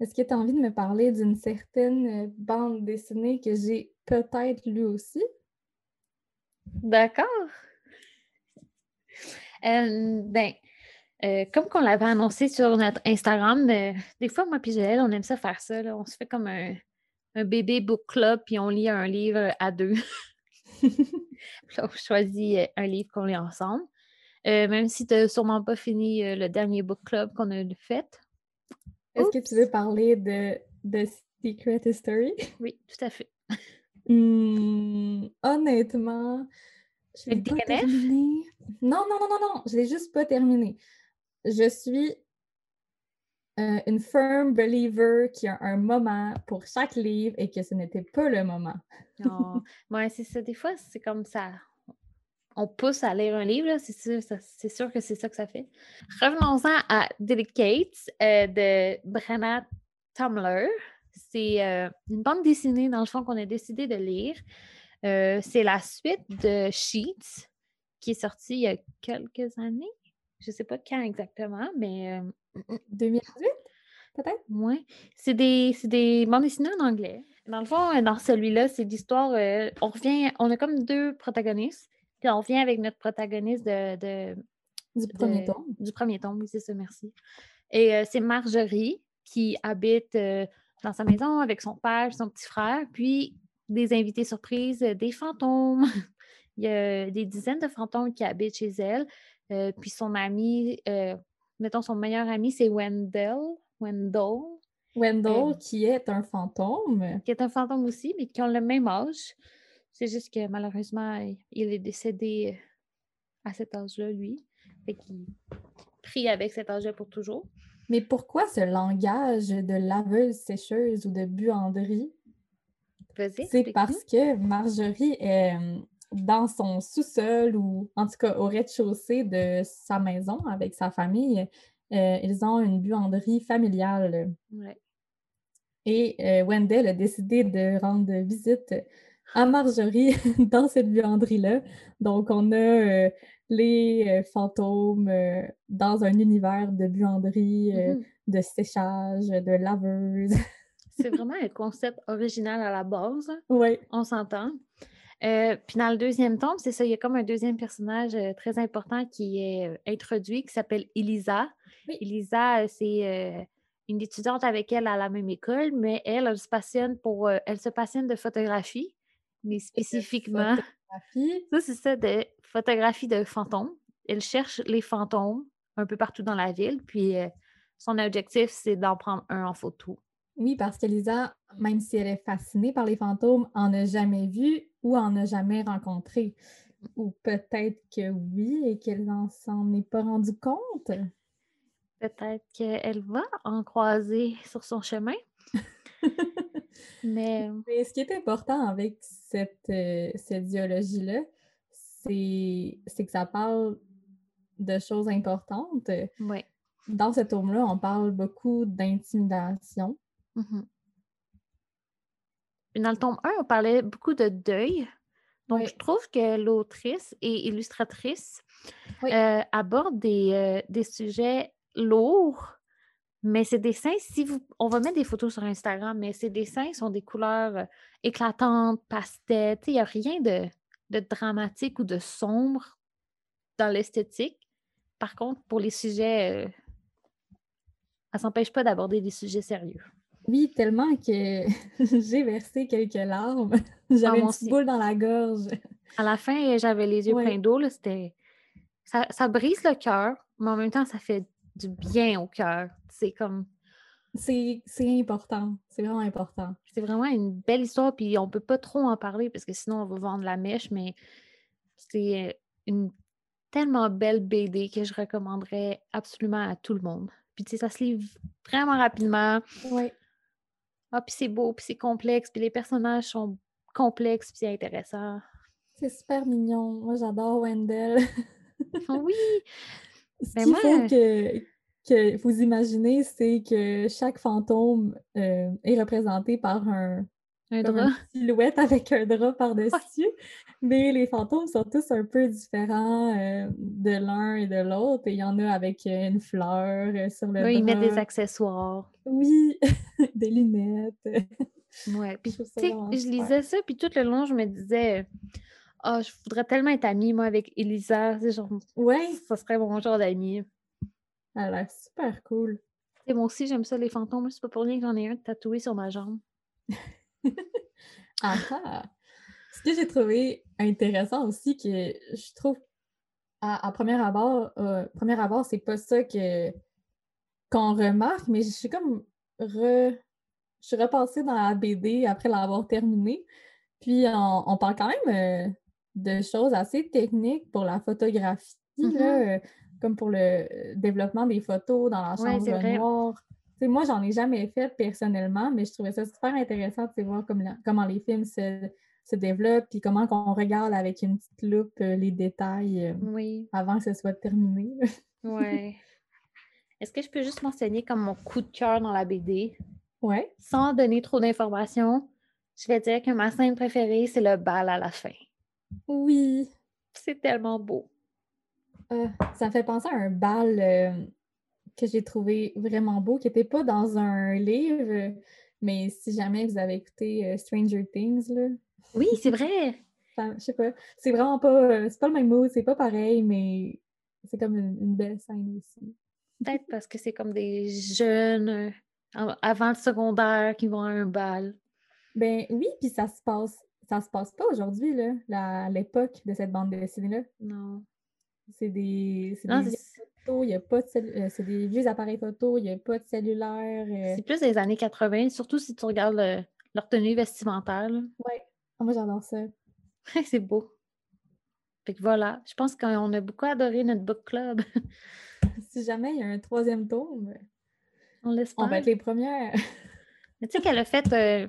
Est-ce 0.00 0.14
que 0.14 0.22
tu 0.22 0.32
as 0.32 0.38
envie 0.38 0.52
de 0.52 0.60
me 0.60 0.72
parler 0.72 1.10
d'une 1.10 1.34
certaine 1.34 2.26
euh, 2.26 2.30
bande 2.36 2.84
dessinée 2.84 3.40
que 3.40 3.54
j'ai 3.54 3.92
peut-être 4.06 4.64
lue 4.66 4.84
aussi? 4.84 5.22
D'accord. 6.66 7.26
Euh, 9.64 10.22
ben, 10.24 10.52
euh, 11.24 11.44
comme 11.52 11.68
qu'on 11.68 11.80
l'avait 11.80 12.04
annoncé 12.04 12.48
sur 12.48 12.76
notre 12.76 13.00
Instagram, 13.04 13.66
des 13.66 14.28
fois, 14.28 14.46
moi 14.46 14.58
et 14.64 15.00
on 15.00 15.10
aime 15.10 15.22
ça 15.22 15.36
faire 15.36 15.60
ça. 15.60 15.82
On 15.96 16.04
se 16.04 16.16
fait 16.16 16.26
comme 16.26 16.46
un, 16.46 16.74
bébé 17.44 17.80
book 17.80 18.02
club, 18.06 18.40
puis 18.46 18.58
on 18.58 18.68
lit 18.68 18.88
un 18.88 19.06
livre 19.06 19.52
à 19.58 19.70
deux. 19.70 19.94
on 20.82 21.88
choisit 21.94 22.70
un 22.76 22.86
livre 22.86 23.10
qu'on 23.12 23.24
lit 23.24 23.36
ensemble. 23.36 23.84
même 24.44 24.88
si 24.88 25.06
tu 25.06 25.14
n'as 25.14 25.28
sûrement 25.28 25.62
pas 25.62 25.76
fini 25.76 26.36
le 26.36 26.48
dernier 26.48 26.82
book 26.82 27.00
club 27.04 27.32
qu'on 27.34 27.50
a 27.50 27.62
fait, 27.78 28.06
est-ce 29.18 29.38
que 29.38 29.48
tu 29.48 29.54
veux 29.56 29.70
parler 29.70 30.16
de 30.16 30.58
The 30.88 31.08
Secret 31.44 31.80
History? 31.84 32.32
Oui, 32.60 32.78
tout 32.86 33.04
à 33.04 33.10
fait. 33.10 33.28
Hmm, 34.08 35.26
honnêtement, 35.42 36.46
je 37.16 37.30
l'ai 37.30 37.42
pas 37.42 37.56
terminé. 37.66 38.44
Non, 38.80 39.04
non, 39.08 39.18
non, 39.20 39.28
non, 39.28 39.38
non, 39.40 39.62
je 39.66 39.76
l'ai 39.76 39.86
juste 39.86 40.12
pas 40.12 40.24
terminé. 40.24 40.78
Je 41.44 41.68
suis 41.68 42.14
euh, 43.58 43.80
une 43.86 43.98
firm 43.98 44.54
believer 44.54 45.30
qu'il 45.32 45.46
y 45.46 45.50
a 45.50 45.58
un 45.60 45.76
moment 45.76 46.32
pour 46.46 46.64
chaque 46.64 46.94
livre 46.94 47.34
et 47.38 47.50
que 47.50 47.62
ce 47.62 47.74
n'était 47.74 48.02
pas 48.02 48.28
le 48.28 48.44
moment. 48.44 48.76
non, 49.18 49.62
ouais, 49.90 50.08
c'est 50.10 50.24
ça. 50.24 50.42
Des 50.42 50.54
fois, 50.54 50.76
c'est 50.76 51.00
comme 51.00 51.24
ça 51.24 51.50
on 52.60 52.66
pousse 52.66 53.04
à 53.04 53.14
lire 53.14 53.36
un 53.36 53.44
livre, 53.44 53.78
c'est 53.78 53.92
sûr, 53.92 54.92
que 54.92 55.00
c'est 55.00 55.14
ça 55.14 55.28
que 55.28 55.36
ça 55.36 55.46
fait. 55.46 55.68
Revenons-en 56.20 56.82
à 56.88 57.08
Delicates 57.20 58.10
euh, 58.20 58.48
de 58.48 58.98
Brenna 59.04 59.64
Tumler. 60.12 60.68
C'est 61.30 61.64
euh, 61.64 61.88
une 62.10 62.22
bande 62.22 62.42
dessinée, 62.42 62.88
dans 62.88 62.98
le 62.98 63.06
fond, 63.06 63.22
qu'on 63.22 63.36
a 63.36 63.46
décidé 63.46 63.86
de 63.86 63.94
lire. 63.94 64.34
C'est 65.04 65.62
la 65.62 65.78
suite 65.78 66.28
de 66.42 66.68
Sheets, 66.72 67.46
qui 68.00 68.10
est 68.10 68.20
sortie 68.20 68.54
il 68.54 68.60
y 68.62 68.66
a 68.66 68.76
quelques 69.00 69.56
années. 69.56 69.92
Je 70.40 70.50
ne 70.50 70.54
sais 70.54 70.64
pas 70.64 70.78
quand 70.78 71.00
exactement, 71.00 71.68
mais. 71.76 72.20
2018, 72.90 73.22
peut-être? 74.14 74.42
Oui. 74.50 74.84
C'est 75.16 75.34
des, 75.34 75.76
des 75.84 76.26
bandes 76.26 76.42
dessinées 76.42 76.70
en 76.80 76.86
anglais. 76.86 77.24
Dans 77.46 77.60
le 77.60 77.66
fond, 77.66 78.02
dans 78.02 78.18
celui-là, 78.18 78.68
c'est 78.68 78.84
l'histoire. 78.84 79.30
on 79.80 79.88
revient, 79.88 80.30
on 80.38 80.50
a 80.50 80.56
comme 80.56 80.84
deux 80.84 81.16
protagonistes 81.16 81.90
puis 82.20 82.28
on 82.28 82.40
vient 82.40 82.60
avec 82.60 82.78
notre 82.80 82.98
protagoniste 82.98 83.64
de, 83.64 84.34
du 84.96 85.08
premier 85.08 85.44
tome. 85.44 85.64
Du 85.78 85.92
premier 85.92 86.18
tome, 86.18 86.38
oui, 86.40 86.48
c'est 86.48 86.60
ça, 86.60 86.74
merci. 86.74 87.12
Et 87.70 87.94
euh, 87.94 88.04
c'est 88.10 88.20
Marjorie 88.20 89.00
qui 89.24 89.56
habite 89.62 90.14
euh, 90.14 90.46
dans 90.82 90.92
sa 90.92 91.04
maison 91.04 91.40
avec 91.40 91.60
son 91.60 91.76
père, 91.76 92.12
son 92.12 92.28
petit 92.28 92.46
frère, 92.46 92.84
puis 92.92 93.36
des 93.68 93.92
invités 93.92 94.24
surprises, 94.24 94.82
euh, 94.82 94.94
des 94.94 95.12
fantômes. 95.12 95.86
Il 96.56 96.64
y 96.64 96.66
a 96.66 97.08
des 97.08 97.24
dizaines 97.24 97.60
de 97.60 97.68
fantômes 97.68 98.12
qui 98.12 98.24
habitent 98.24 98.56
chez 98.56 98.72
elle. 98.78 99.06
Puis 99.48 99.90
son 99.90 100.14
ami, 100.14 100.80
mettons 101.58 101.82
son 101.82 101.94
meilleur 101.94 102.28
ami, 102.28 102.52
c'est 102.52 102.68
Wendell. 102.68 103.38
Wendell. 103.80 104.58
Wendell, 104.96 105.56
qui 105.58 105.84
est 105.84 106.08
un 106.08 106.22
fantôme. 106.22 107.20
Qui 107.24 107.30
est 107.30 107.40
un 107.40 107.48
fantôme 107.48 107.84
aussi, 107.84 108.14
mais 108.18 108.26
qui 108.26 108.42
ont 108.42 108.48
le 108.48 108.60
même 108.60 108.88
âge. 108.88 109.34
C'est 109.92 110.08
juste 110.08 110.32
que 110.32 110.46
malheureusement, 110.48 111.18
il 111.52 111.72
est 111.72 111.78
décédé 111.78 112.56
euh, 112.56 113.50
à 113.50 113.52
cet 113.52 113.74
âge-là, 113.74 114.10
lui. 114.10 114.44
Fait 114.86 114.94
qu'il 114.94 115.26
prie 116.02 116.28
avec 116.28 116.52
cet 116.52 116.70
âge-là 116.70 116.92
pour 116.92 117.08
toujours. 117.08 117.46
Mais 117.88 118.00
pourquoi 118.00 118.46
ce 118.46 118.60
langage 118.60 119.48
de 119.48 119.74
laveuse, 119.74 120.36
sécheuse 120.36 121.06
ou 121.06 121.10
de 121.10 121.24
buanderie? 121.24 122.12
C'est 123.50 123.72
parce 123.72 124.04
que 124.04 124.36
Marjorie 124.36 125.16
est 125.18 125.56
euh, 125.56 125.78
dans 126.12 126.46
son 126.46 126.80
sous-sol 126.80 127.56
ou 127.56 127.90
en 127.96 128.06
tout 128.06 128.16
cas 128.18 128.36
au 128.38 128.46
rez-de-chaussée 128.46 129.24
de 129.24 129.62
sa 129.64 129.98
maison 129.98 130.40
avec 130.46 130.74
sa 130.74 130.90
famille. 130.90 131.46
Euh, 131.92 132.18
ils 132.22 132.44
ont 132.44 132.60
une 132.60 132.80
buanderie 132.80 133.40
familiale. 133.40 134.32
Et 135.86 136.42
Wendell 136.44 136.86
a 136.86 136.92
décidé 136.92 137.44
de 137.44 137.80
rendre 137.80 138.12
visite 138.22 138.74
à 139.34 139.46
Marjorie 139.46 140.14
dans 140.38 140.68
cette 140.68 140.90
buanderie-là. 140.90 141.60
Donc, 142.00 142.28
on 142.30 142.52
a 142.52 142.56
euh, 142.56 143.10
les 143.48 144.06
euh, 144.08 144.22
fantômes 144.22 145.08
euh, 145.08 145.42
dans 145.68 146.04
un 146.04 146.12
univers 146.18 146.70
de 146.72 146.86
buanderie, 146.86 147.72
mm-hmm. 147.72 148.04
de 148.28 148.40
séchage, 148.40 149.28
de 149.28 149.62
laveuse. 149.62 150.34
C'est 150.98 151.10
vraiment 151.10 151.34
un 151.40 151.48
concept 151.48 152.00
original 152.08 152.60
à 152.60 152.70
la 152.70 152.84
base. 152.84 153.30
Oui. 153.48 153.78
On 153.90 154.04
s'entend. 154.04 154.50
Puis 155.20 155.76
dans 155.76 155.90
le 155.90 155.96
deuxième 155.96 156.38
tome, 156.38 156.58
c'est 156.58 156.72
ça, 156.72 156.84
il 156.84 156.90
y 156.90 156.94
a 156.94 156.96
comme 156.96 157.16
un 157.16 157.22
deuxième 157.22 157.56
personnage 157.56 158.16
très 158.36 158.58
important 158.58 159.04
qui 159.06 159.38
est 159.38 159.80
introduit, 159.86 160.42
qui 160.42 160.52
s'appelle 160.52 160.86
Elisa. 160.94 161.48
Elisa, 161.88 162.68
c'est 162.68 163.48
une 163.88 164.00
étudiante 164.00 164.44
avec 164.44 164.72
elle 164.72 164.86
à 164.86 164.96
la 164.96 165.08
même 165.08 165.28
école, 165.28 165.72
mais 165.72 166.02
elle, 166.04 166.26
elle 166.26 166.38
se 166.38 166.48
passionne 166.48 166.98
pour, 166.98 167.30
elle 167.30 167.58
se 167.58 167.68
passionne 167.68 168.06
de 168.06 168.16
photographie 168.16 168.94
mais 169.44 169.58
spécifiquement. 169.58 170.56
Ça, 171.52 171.60
c'est 171.60 171.74
ça, 171.74 171.96
de 171.96 172.24
photographie 172.42 173.08
de 173.08 173.22
fantômes. 173.22 173.74
Elle 174.08 174.22
cherche 174.22 174.62
les 174.64 174.80
fantômes 174.80 175.44
un 175.76 175.84
peu 175.84 175.98
partout 175.98 176.22
dans 176.22 176.34
la 176.34 176.52
ville, 176.52 176.82
puis 176.82 177.16
euh, 177.16 177.28
son 177.76 177.98
objectif, 177.98 178.50
c'est 178.50 178.74
d'en 178.74 178.96
prendre 178.96 179.22
un 179.28 179.44
en 179.44 179.52
photo. 179.52 179.98
Oui, 180.38 180.54
parce 180.54 180.78
qu'Elisa, 180.78 181.34
même 181.58 181.80
si 181.80 181.96
elle 181.96 182.06
est 182.06 182.22
fascinée 182.24 182.72
par 182.72 182.84
les 182.84 182.96
fantômes, 182.96 183.48
en 183.54 183.72
a 183.72 183.84
jamais 183.84 184.28
vu 184.28 184.62
ou 184.84 184.96
en 184.96 185.16
a 185.16 185.26
jamais 185.26 185.62
rencontré. 185.62 186.36
Ou 186.96 187.10
peut-être 187.24 187.82
que 187.94 188.10
oui 188.10 188.62
et 188.64 188.78
qu'elle 188.78 189.04
n'en 189.04 189.28
s'en 189.28 189.72
est 189.72 189.82
pas 189.82 190.02
rendue 190.02 190.36
compte. 190.36 190.92
Peut-être 191.98 192.44
qu'elle 192.54 193.02
va 193.02 193.22
en 193.42 193.64
croiser 193.64 194.36
sur 194.44 194.62
son 194.62 194.80
chemin. 194.80 195.16
Mais... 197.02 197.50
Mais 197.66 197.82
ce 197.82 197.92
qui 197.92 198.00
est 198.00 198.12
important 198.12 198.64
avec 198.64 198.98
cette, 199.00 199.58
euh, 199.70 200.10
cette 200.14 200.46
biologie-là, 200.46 201.20
c'est 201.72 203.04
que 203.04 203.10
ça 203.10 203.26
parle 203.26 203.76
de 204.60 204.78
choses 204.78 205.08
importantes. 205.08 205.90
Oui. 206.20 206.44
Dans 206.86 207.12
ce 207.12 207.20
tome-là, 207.20 207.66
on 207.66 207.76
parle 207.76 208.12
beaucoup 208.12 208.64
d'intimidation. 208.64 209.98
Mhm. 210.38 210.66
Dans 212.76 212.90
le 212.90 212.96
tome 212.96 213.18
1, 213.24 213.30
on 213.40 213.44
parlait 213.44 213.82
beaucoup 213.82 214.14
de 214.14 214.28
deuil. 214.28 214.88
Donc, 215.48 215.66
je 215.66 215.74
trouve 215.76 216.06
que 216.10 216.36
l'autrice 216.36 217.16
et 217.22 217.48
illustratrice 217.48 218.42
euh, 219.04 219.40
aborde 219.50 219.98
des, 219.98 220.32
euh, 220.32 220.62
des, 220.68 220.84
sujets 220.84 221.52
lourds, 221.74 222.58
mais 223.22 223.44
ces 223.44 223.58
dessins, 223.58 223.94
si 223.98 224.24
vous, 224.24 224.46
on 224.58 224.68
va 224.68 224.78
mettre 224.80 224.96
des 224.96 225.04
photos 225.04 225.32
sur 225.32 225.42
Instagram, 225.42 225.98
mais 225.98 226.12
ces 226.12 226.28
dessins 226.28 226.72
sont 226.74 226.90
des 226.90 227.00
couleurs 227.00 227.56
euh, 227.56 227.64
éclatantes, 228.02 228.82
pastel. 228.88 229.58
Il 229.66 229.72
n'y 229.72 229.80
a 229.80 229.84
rien 229.84 230.20
de, 230.20 230.48
de, 230.90 231.00
dramatique 231.00 231.78
ou 231.78 231.84
de 231.84 231.98
sombre 231.98 232.78
dans 233.56 233.72
l'esthétique. 233.72 234.50
Par 234.98 235.16
contre, 235.16 235.40
pour 235.48 235.60
les 235.60 235.70
sujets, 235.70 236.04
elle 236.04 236.52
ne 238.12 238.18
s'empêche 238.18 238.52
pas 238.52 238.64
d'aborder 238.64 239.00
des 239.00 239.10
sujets 239.10 239.42
sérieux. 239.42 239.82
Oui, 240.28 240.52
tellement 240.54 240.94
que 240.94 241.46
j'ai 241.80 242.22
versé 242.22 242.66
quelques 242.66 242.94
larmes. 242.94 243.50
J'avais 243.90 244.18
ah, 244.18 244.24
une 244.24 244.28
petite 244.28 244.50
boule 244.50 244.66
dans 244.66 244.76
la 244.76 244.94
gorge. 244.94 245.48
À 245.96 246.02
la 246.02 246.18
fin, 246.18 246.58
j'avais 246.58 246.86
les 246.86 247.08
yeux 247.08 247.14
pleins 247.14 247.38
d'eau. 247.38 247.66
C'était... 247.70 248.14
Ça, 248.84 249.06
ça, 249.08 249.26
brise 249.26 249.64
le 249.64 249.74
cœur, 249.74 250.14
mais 250.38 250.50
en 250.50 250.56
même 250.56 250.70
temps, 250.70 250.84
ça 250.84 250.98
fait 250.98 251.24
du 251.56 251.68
bien 251.68 252.20
au 252.20 252.26
cœur. 252.26 252.68
C'est 252.90 253.12
comme... 253.12 253.46
C'est 254.14 254.62
important. 255.00 255.56
C'est 255.70 255.82
vraiment 255.82 256.00
important. 256.00 256.54
C'est 256.74 256.82
vraiment 256.82 257.06
une 257.06 257.32
belle 257.32 257.62
histoire, 257.62 257.96
puis 257.96 258.18
on 258.18 258.28
peut 258.28 258.40
pas 258.40 258.58
trop 258.58 258.80
en 258.80 258.96
parler 258.98 259.30
parce 259.30 259.46
que 259.46 259.54
sinon, 259.54 259.82
on 259.82 259.86
va 259.86 259.98
vendre 259.98 260.24
la 260.24 260.36
mèche, 260.36 260.70
mais 260.70 260.94
c'est 261.76 262.38
une 262.66 262.90
tellement 263.50 263.88
belle 263.88 264.20
BD 264.20 264.68
que 264.68 264.84
je 264.84 264.92
recommanderais 264.92 265.80
absolument 265.94 266.46
à 266.46 266.54
tout 266.54 266.74
le 266.74 266.82
monde. 266.82 267.10
Puis, 267.34 267.44
tu 267.44 267.52
sais, 267.52 267.56
ça 267.56 267.70
se 267.70 267.82
livre 267.82 268.04
vraiment 268.50 268.76
rapidement. 268.76 269.40
Oui. 269.70 269.90
Ah, 270.92 271.02
puis 271.02 271.14
c'est 271.16 271.28
beau, 271.28 271.52
puis 271.52 271.64
c'est 271.66 271.76
complexe, 271.76 272.30
puis 272.30 272.40
les 272.40 272.50
personnages 272.50 273.08
sont 273.08 273.36
complexes, 273.74 274.32
puis 274.32 274.46
intéressants. 274.46 275.20
C'est 275.74 275.90
super 275.90 276.26
mignon. 276.26 276.72
Moi, 276.72 276.96
j'adore 276.96 277.42
Wendell. 277.42 278.02
oui! 278.88 279.14
Ce 280.20 280.34
ben, 280.34 280.44
qu'il 280.44 280.56
faut 280.56 280.88
que, 280.88 281.38
que 281.88 282.16
vous 282.22 282.42
imaginez, 282.42 283.04
c'est 283.04 283.42
que 283.48 283.86
chaque 283.88 284.18
fantôme 284.18 284.98
euh, 285.16 285.50
est 285.62 285.78
représenté 285.78 286.36
par 286.36 286.68
un, 286.68 287.06
un 287.50 287.62
drap. 287.62 287.86
Une 287.86 287.94
silhouette 288.20 288.58
avec 288.58 288.92
un 288.92 289.06
drap 289.06 289.32
par-dessus. 289.32 290.08
Mais 290.60 290.92
les 290.92 291.06
fantômes 291.06 291.46
sont 291.46 291.64
tous 291.64 291.90
un 291.90 292.04
peu 292.04 292.28
différents 292.28 293.16
euh, 293.16 293.48
de 293.56 293.90
l'un 293.90 294.36
et 294.36 294.46
de 294.46 294.60
l'autre. 294.60 295.04
il 295.06 295.14
y 295.14 295.22
en 295.22 295.38
a 295.38 295.50
avec 295.50 295.86
euh, 295.86 296.08
une 296.08 296.20
fleur 296.20 296.92
euh, 296.94 297.08
sur 297.10 297.28
le 297.28 297.44
oui, 297.44 297.56
ils 297.58 297.64
mettent 297.64 297.80
des 297.80 297.96
accessoires. 297.96 298.90
Oui, 299.04 299.58
des 300.14 300.30
lunettes. 300.30 300.94
Ouais, 301.94 302.18
puis 302.18 302.32
je 302.32 303.08
lisais 303.08 303.42
ça, 303.42 303.58
puis 303.64 303.76
tout 303.76 303.90
le 303.94 304.02
long, 304.02 304.26
je 304.26 304.34
me 304.34 304.44
disais... 304.44 305.06
oh, 305.84 306.00
je 306.02 306.10
voudrais 306.24 306.44
tellement 306.44 306.70
être 306.70 306.84
amie, 306.84 307.12
moi, 307.12 307.24
avec 307.24 307.52
Elisa. 307.56 308.18
Genre, 308.18 308.58
ouais. 308.76 309.12
Ça 309.28 309.36
serait 309.36 309.58
mon 309.58 309.78
genre 309.80 309.98
d'amie. 309.98 310.42
Elle 311.36 311.42
a 311.42 311.50
l'air 311.50 311.70
super 311.70 312.22
cool. 312.24 312.58
Et 313.06 313.14
moi 313.14 313.24
aussi, 313.24 313.46
j'aime 313.46 313.64
ça, 313.64 313.78
les 313.78 313.88
fantômes. 313.88 314.28
C'est 314.28 314.42
pas 314.42 314.48
pour 314.48 314.64
rien 314.64 314.80
que 314.80 314.86
j'en 314.86 314.96
ai 314.96 315.08
un 315.08 315.16
tatoué 315.16 315.60
sur 315.60 315.74
ma 315.74 315.88
jambe. 315.88 316.18
ah, 318.22 318.36
ah. 318.64 318.82
Ce 319.52 319.62
que 319.62 319.74
j'ai 319.74 319.86
trouvé 319.86 320.44
intéressant 320.58 321.26
aussi, 321.26 321.56
que 321.56 321.68
je 321.68 322.34
trouve 322.34 322.56
à, 323.40 323.66
à 323.66 323.72
premier 323.72 324.00
abord, 324.00 324.50
euh, 324.58 324.86
premier 324.94 325.18
abord, 325.18 325.44
c'est 325.44 325.58
pas 325.58 325.76
ça 325.76 326.04
que 326.04 326.50
qu'on 327.50 327.74
remarque, 327.74 328.28
mais 328.28 328.42
je 328.42 328.50
suis 328.50 328.68
comme 328.68 329.02
re... 329.40 329.92
je 329.92 329.96
suis 330.60 330.76
repassée 330.76 331.22
dans 331.22 331.34
la 331.34 331.54
BD 331.54 332.04
après 332.06 332.28
l'avoir 332.28 332.66
terminée. 332.66 333.24
Puis 333.80 334.04
on, 334.06 334.56
parle 334.58 334.74
quand 334.76 334.88
même 334.88 335.48
euh, 335.48 335.52
de 335.94 336.20
choses 336.20 336.52
assez 336.52 336.90
techniques 336.90 337.50
pour 337.50 337.64
la 337.64 337.80
photographie, 337.80 338.56
mm-hmm. 338.78 339.02
euh, 339.02 339.38
comme 339.80 339.96
pour 339.96 340.10
le 340.10 340.74
développement 340.74 341.26
des 341.26 341.40
photos 341.40 341.90
dans 341.90 342.02
la 342.02 342.16
chambre 342.16 342.76
noire 342.76 343.22
moi, 343.66 343.84
j'en 343.84 344.02
ai 344.02 344.12
jamais 344.12 344.48
fait 344.48 344.68
personnellement, 344.76 345.50
mais 345.50 345.64
je 345.64 345.72
trouvais 345.72 345.92
ça 345.92 346.04
super 346.04 346.34
intéressant 346.34 346.86
de 346.96 347.02
voir 347.02 347.24
comment 347.64 347.86
les 347.86 348.00
films 348.00 348.24
se, 348.24 348.70
développent 349.12 349.66
puis 349.70 349.80
comment 349.80 350.06
on 350.10 350.34
regarde 350.34 350.74
avec 350.74 351.02
une 351.02 351.18
petite 351.18 351.42
loupe 351.42 351.80
euh, 351.80 351.96
les 351.96 352.10
détails 352.10 352.94
euh, 352.94 353.42
avant 353.52 353.78
que 353.78 353.84
ce 353.84 353.94
soit 353.94 354.12
terminé. 354.12 354.70
oui. 355.24 355.76
Est-ce 356.80 356.92
que 356.92 357.02
je 357.02 357.08
peux 357.08 357.22
juste 357.22 357.42
mentionner 357.42 357.82
comme 357.82 358.00
mon 358.00 358.14
coup 358.14 358.42
de 358.42 358.46
cœur 358.46 358.80
dans 358.80 358.92
la 358.92 359.04
BD? 359.04 359.56
Oui. 360.02 360.18
Sans 360.38 360.74
donner 360.74 361.02
trop 361.02 361.20
d'informations, 361.20 362.06
je 362.56 362.68
vais 362.68 362.80
dire 362.80 363.02
que 363.02 363.10
ma 363.10 363.30
scène 363.30 363.56
préférée, 363.56 364.06
c'est 364.06 364.20
le 364.20 364.36
bal 364.36 364.68
à 364.68 364.78
la 364.78 364.90
fin. 364.90 365.14
Oui. 365.88 366.48
C'est 366.92 367.20
tellement 367.20 367.58
beau. 367.58 367.88
Euh, 368.92 369.08
ça 369.34 369.46
me 369.46 369.50
fait 369.50 369.64
penser 369.64 369.88
à 369.88 369.96
un 369.96 370.10
bal 370.10 371.08
que 371.78 371.86
j'ai 371.86 372.02
trouvé 372.02 372.52
vraiment 372.56 373.00
beau, 373.00 373.18
qui 373.18 373.28
n'était 373.28 373.44
pas 373.44 373.62
dans 373.62 373.98
un 373.98 374.34
livre, 374.34 375.14
mais 375.62 375.90
si 375.90 376.12
jamais 376.12 376.46
vous 376.46 376.58
avez 376.58 376.74
écouté 376.74 377.26
euh, 377.26 377.36
Stranger 377.36 377.86
Things, 377.92 378.28
là. 378.32 378.48
Oui, 378.94 379.06
c'est 379.22 379.30
vrai! 379.30 379.82
Je 380.18 380.38
sais 380.38 380.52
pas. 380.52 380.72
C'est 380.98 381.12
vraiment 381.12 381.38
pas. 381.38 381.62
Euh, 381.62 381.88
c'est 381.88 382.00
pas 382.00 382.08
le 382.08 382.14
même 382.14 382.28
mot, 382.28 382.48
c'est 382.48 382.62
pas 382.62 382.74
pareil, 382.74 383.22
mais 383.22 383.78
c'est 384.24 384.38
comme 384.38 384.56
une, 384.56 384.96
belle 384.96 385.20
scène 385.20 385.56
aussi. 385.56 385.94
Peut-être 386.44 386.64
parce 386.68 386.86
que 386.86 386.98
c'est 386.98 387.12
comme 387.12 387.32
des 387.32 387.68
jeunes 387.68 388.48
euh, 388.48 388.70
avant 389.42 389.70
le 389.70 389.74
secondaire 389.74 390.56
qui 390.56 390.66
vont 390.66 390.82
à 390.82 390.88
un 390.88 391.06
bal. 391.06 391.56
Ben 392.14 392.44
oui, 392.50 392.66
puis 392.80 392.90
ça 392.90 393.06
se 393.06 393.22
passe. 393.22 393.56
Ça 393.88 394.00
se 394.00 394.10
passe 394.10 394.32
pas 394.32 394.44
aujourd'hui, 394.50 394.94
là, 395.28 395.70
l'époque 395.70 396.20
de 396.26 396.34
cette 396.34 396.52
bande 396.52 396.70
dessinée-là. 396.70 397.22
Non. 397.40 397.82
C'est 398.58 398.68
des, 398.68 399.38
des 399.44 399.76
il 400.28 400.54
a 400.54 400.60
pas 400.60 400.82
de 400.82 400.88
euh, 400.96 401.28
c'est 401.30 401.42
des 401.42 401.66
vieux 401.66 401.86
appareils 401.86 402.18
photo, 402.18 402.58
il 402.58 402.62
n'y 402.62 402.70
a 402.70 402.76
pas 402.76 402.98
de 402.98 403.04
cellulaire. 403.06 403.86
Euh. 403.88 404.14
C'est 404.16 404.26
plus 404.26 404.40
des 404.40 404.58
années 404.58 404.76
80, 404.76 405.30
surtout 405.30 405.58
si 405.58 405.74
tu 405.74 405.84
regardes 405.84 406.44
leur 406.74 406.88
tenue 406.88 407.14
vestimentaire. 407.14 407.88
Oui, 407.90 408.34
ah, 408.78 408.84
moi 408.84 408.92
j'adore 408.92 409.22
ça. 409.22 409.38
c'est 410.24 410.40
beau. 410.40 410.74
Fait 411.86 411.94
que 411.94 412.02
voilà, 412.02 412.42
je 412.46 412.54
pense 412.54 412.76
qu'on 412.76 413.12
a 413.12 413.20
beaucoup 413.20 413.46
adoré 413.46 413.82
notre 413.84 414.02
book 414.02 414.24
club. 414.24 414.60
si 415.70 415.84
jamais 415.84 416.12
il 416.12 416.20
y 416.20 416.22
a 416.22 416.26
un 416.26 416.38
troisième 416.38 416.86
tome, 416.86 417.32
on 418.22 418.36
On 418.56 418.66
va 418.66 418.78
être 418.78 418.86
les 418.86 418.96
premières. 418.96 419.52
tu 420.42 420.48
sais 420.50 420.60
qu'elle 420.60 420.78
a 420.78 420.84
fait 420.84 421.12
euh, 421.12 421.48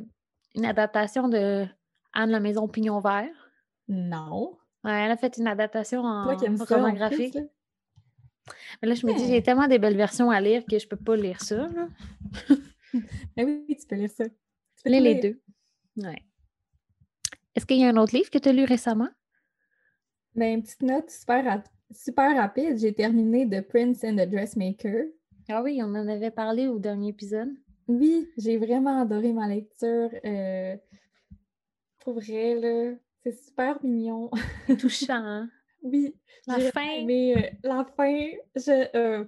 une 0.55 0.65
adaptation 0.65 1.27
de 1.27 1.65
Anne 2.13 2.31
la 2.31 2.39
maison 2.39 2.67
pignon 2.67 2.99
vert? 2.99 3.51
Non. 3.87 4.57
Ouais, 4.83 5.03
elle 5.03 5.11
a 5.11 5.17
fait 5.17 5.37
une 5.37 5.47
adaptation 5.47 6.03
en 6.03 6.35
roman 6.35 6.93
graphique. 6.93 7.37
Mais 8.81 8.87
là, 8.87 8.95
je 8.95 9.05
me 9.05 9.13
dis, 9.13 9.27
j'ai 9.27 9.43
tellement 9.43 9.67
des 9.67 9.79
belles 9.79 9.97
versions 9.97 10.31
à 10.31 10.41
lire 10.41 10.63
que 10.69 10.79
je 10.79 10.87
peux 10.87 10.97
pas 10.97 11.15
lire 11.15 11.41
ça. 11.41 11.69
Mais 13.37 13.43
oui, 13.45 13.77
tu 13.79 13.87
peux 13.87 13.95
lire 13.95 14.09
ça. 14.09 14.25
Tu 14.27 14.89
lire 14.91 15.01
les 15.01 15.15
deux. 15.15 15.41
Ouais. 15.97 16.23
Est-ce 17.55 17.65
qu'il 17.65 17.77
y 17.77 17.83
a 17.83 17.89
un 17.89 17.97
autre 17.97 18.15
livre 18.15 18.29
que 18.29 18.37
tu 18.37 18.49
as 18.49 18.53
lu 18.53 18.63
récemment? 18.63 19.09
Ben, 20.35 20.55
une 20.55 20.63
petite 20.63 20.81
note 20.81 21.09
super, 21.09 21.63
super 21.91 22.35
rapide. 22.35 22.77
J'ai 22.77 22.93
terminé 22.93 23.47
The 23.49 23.61
Prince 23.67 24.03
and 24.03 24.15
the 24.15 24.29
Dressmaker. 24.29 25.05
Ah 25.49 25.61
oui, 25.63 25.81
on 25.83 25.95
en 25.95 26.07
avait 26.07 26.31
parlé 26.31 26.67
au 26.67 26.79
dernier 26.79 27.09
épisode. 27.09 27.49
Oui, 27.87 28.29
j'ai 28.37 28.57
vraiment 28.57 29.01
adoré 29.01 29.33
ma 29.33 29.47
lecture. 29.47 30.09
Euh, 30.23 30.77
pour 31.99 32.13
vrai, 32.13 32.55
là, 32.55 32.93
c'est 33.23 33.33
super 33.33 33.83
mignon. 33.83 34.29
Touchant, 34.79 35.15
hein? 35.15 35.49
Oui. 35.81 36.15
La 36.47 36.59
fin. 36.71 37.05
Mais 37.05 37.35
euh, 37.37 37.49
la 37.63 37.85
fin, 37.85 38.31
je. 38.55 38.97
Euh, 38.97 39.25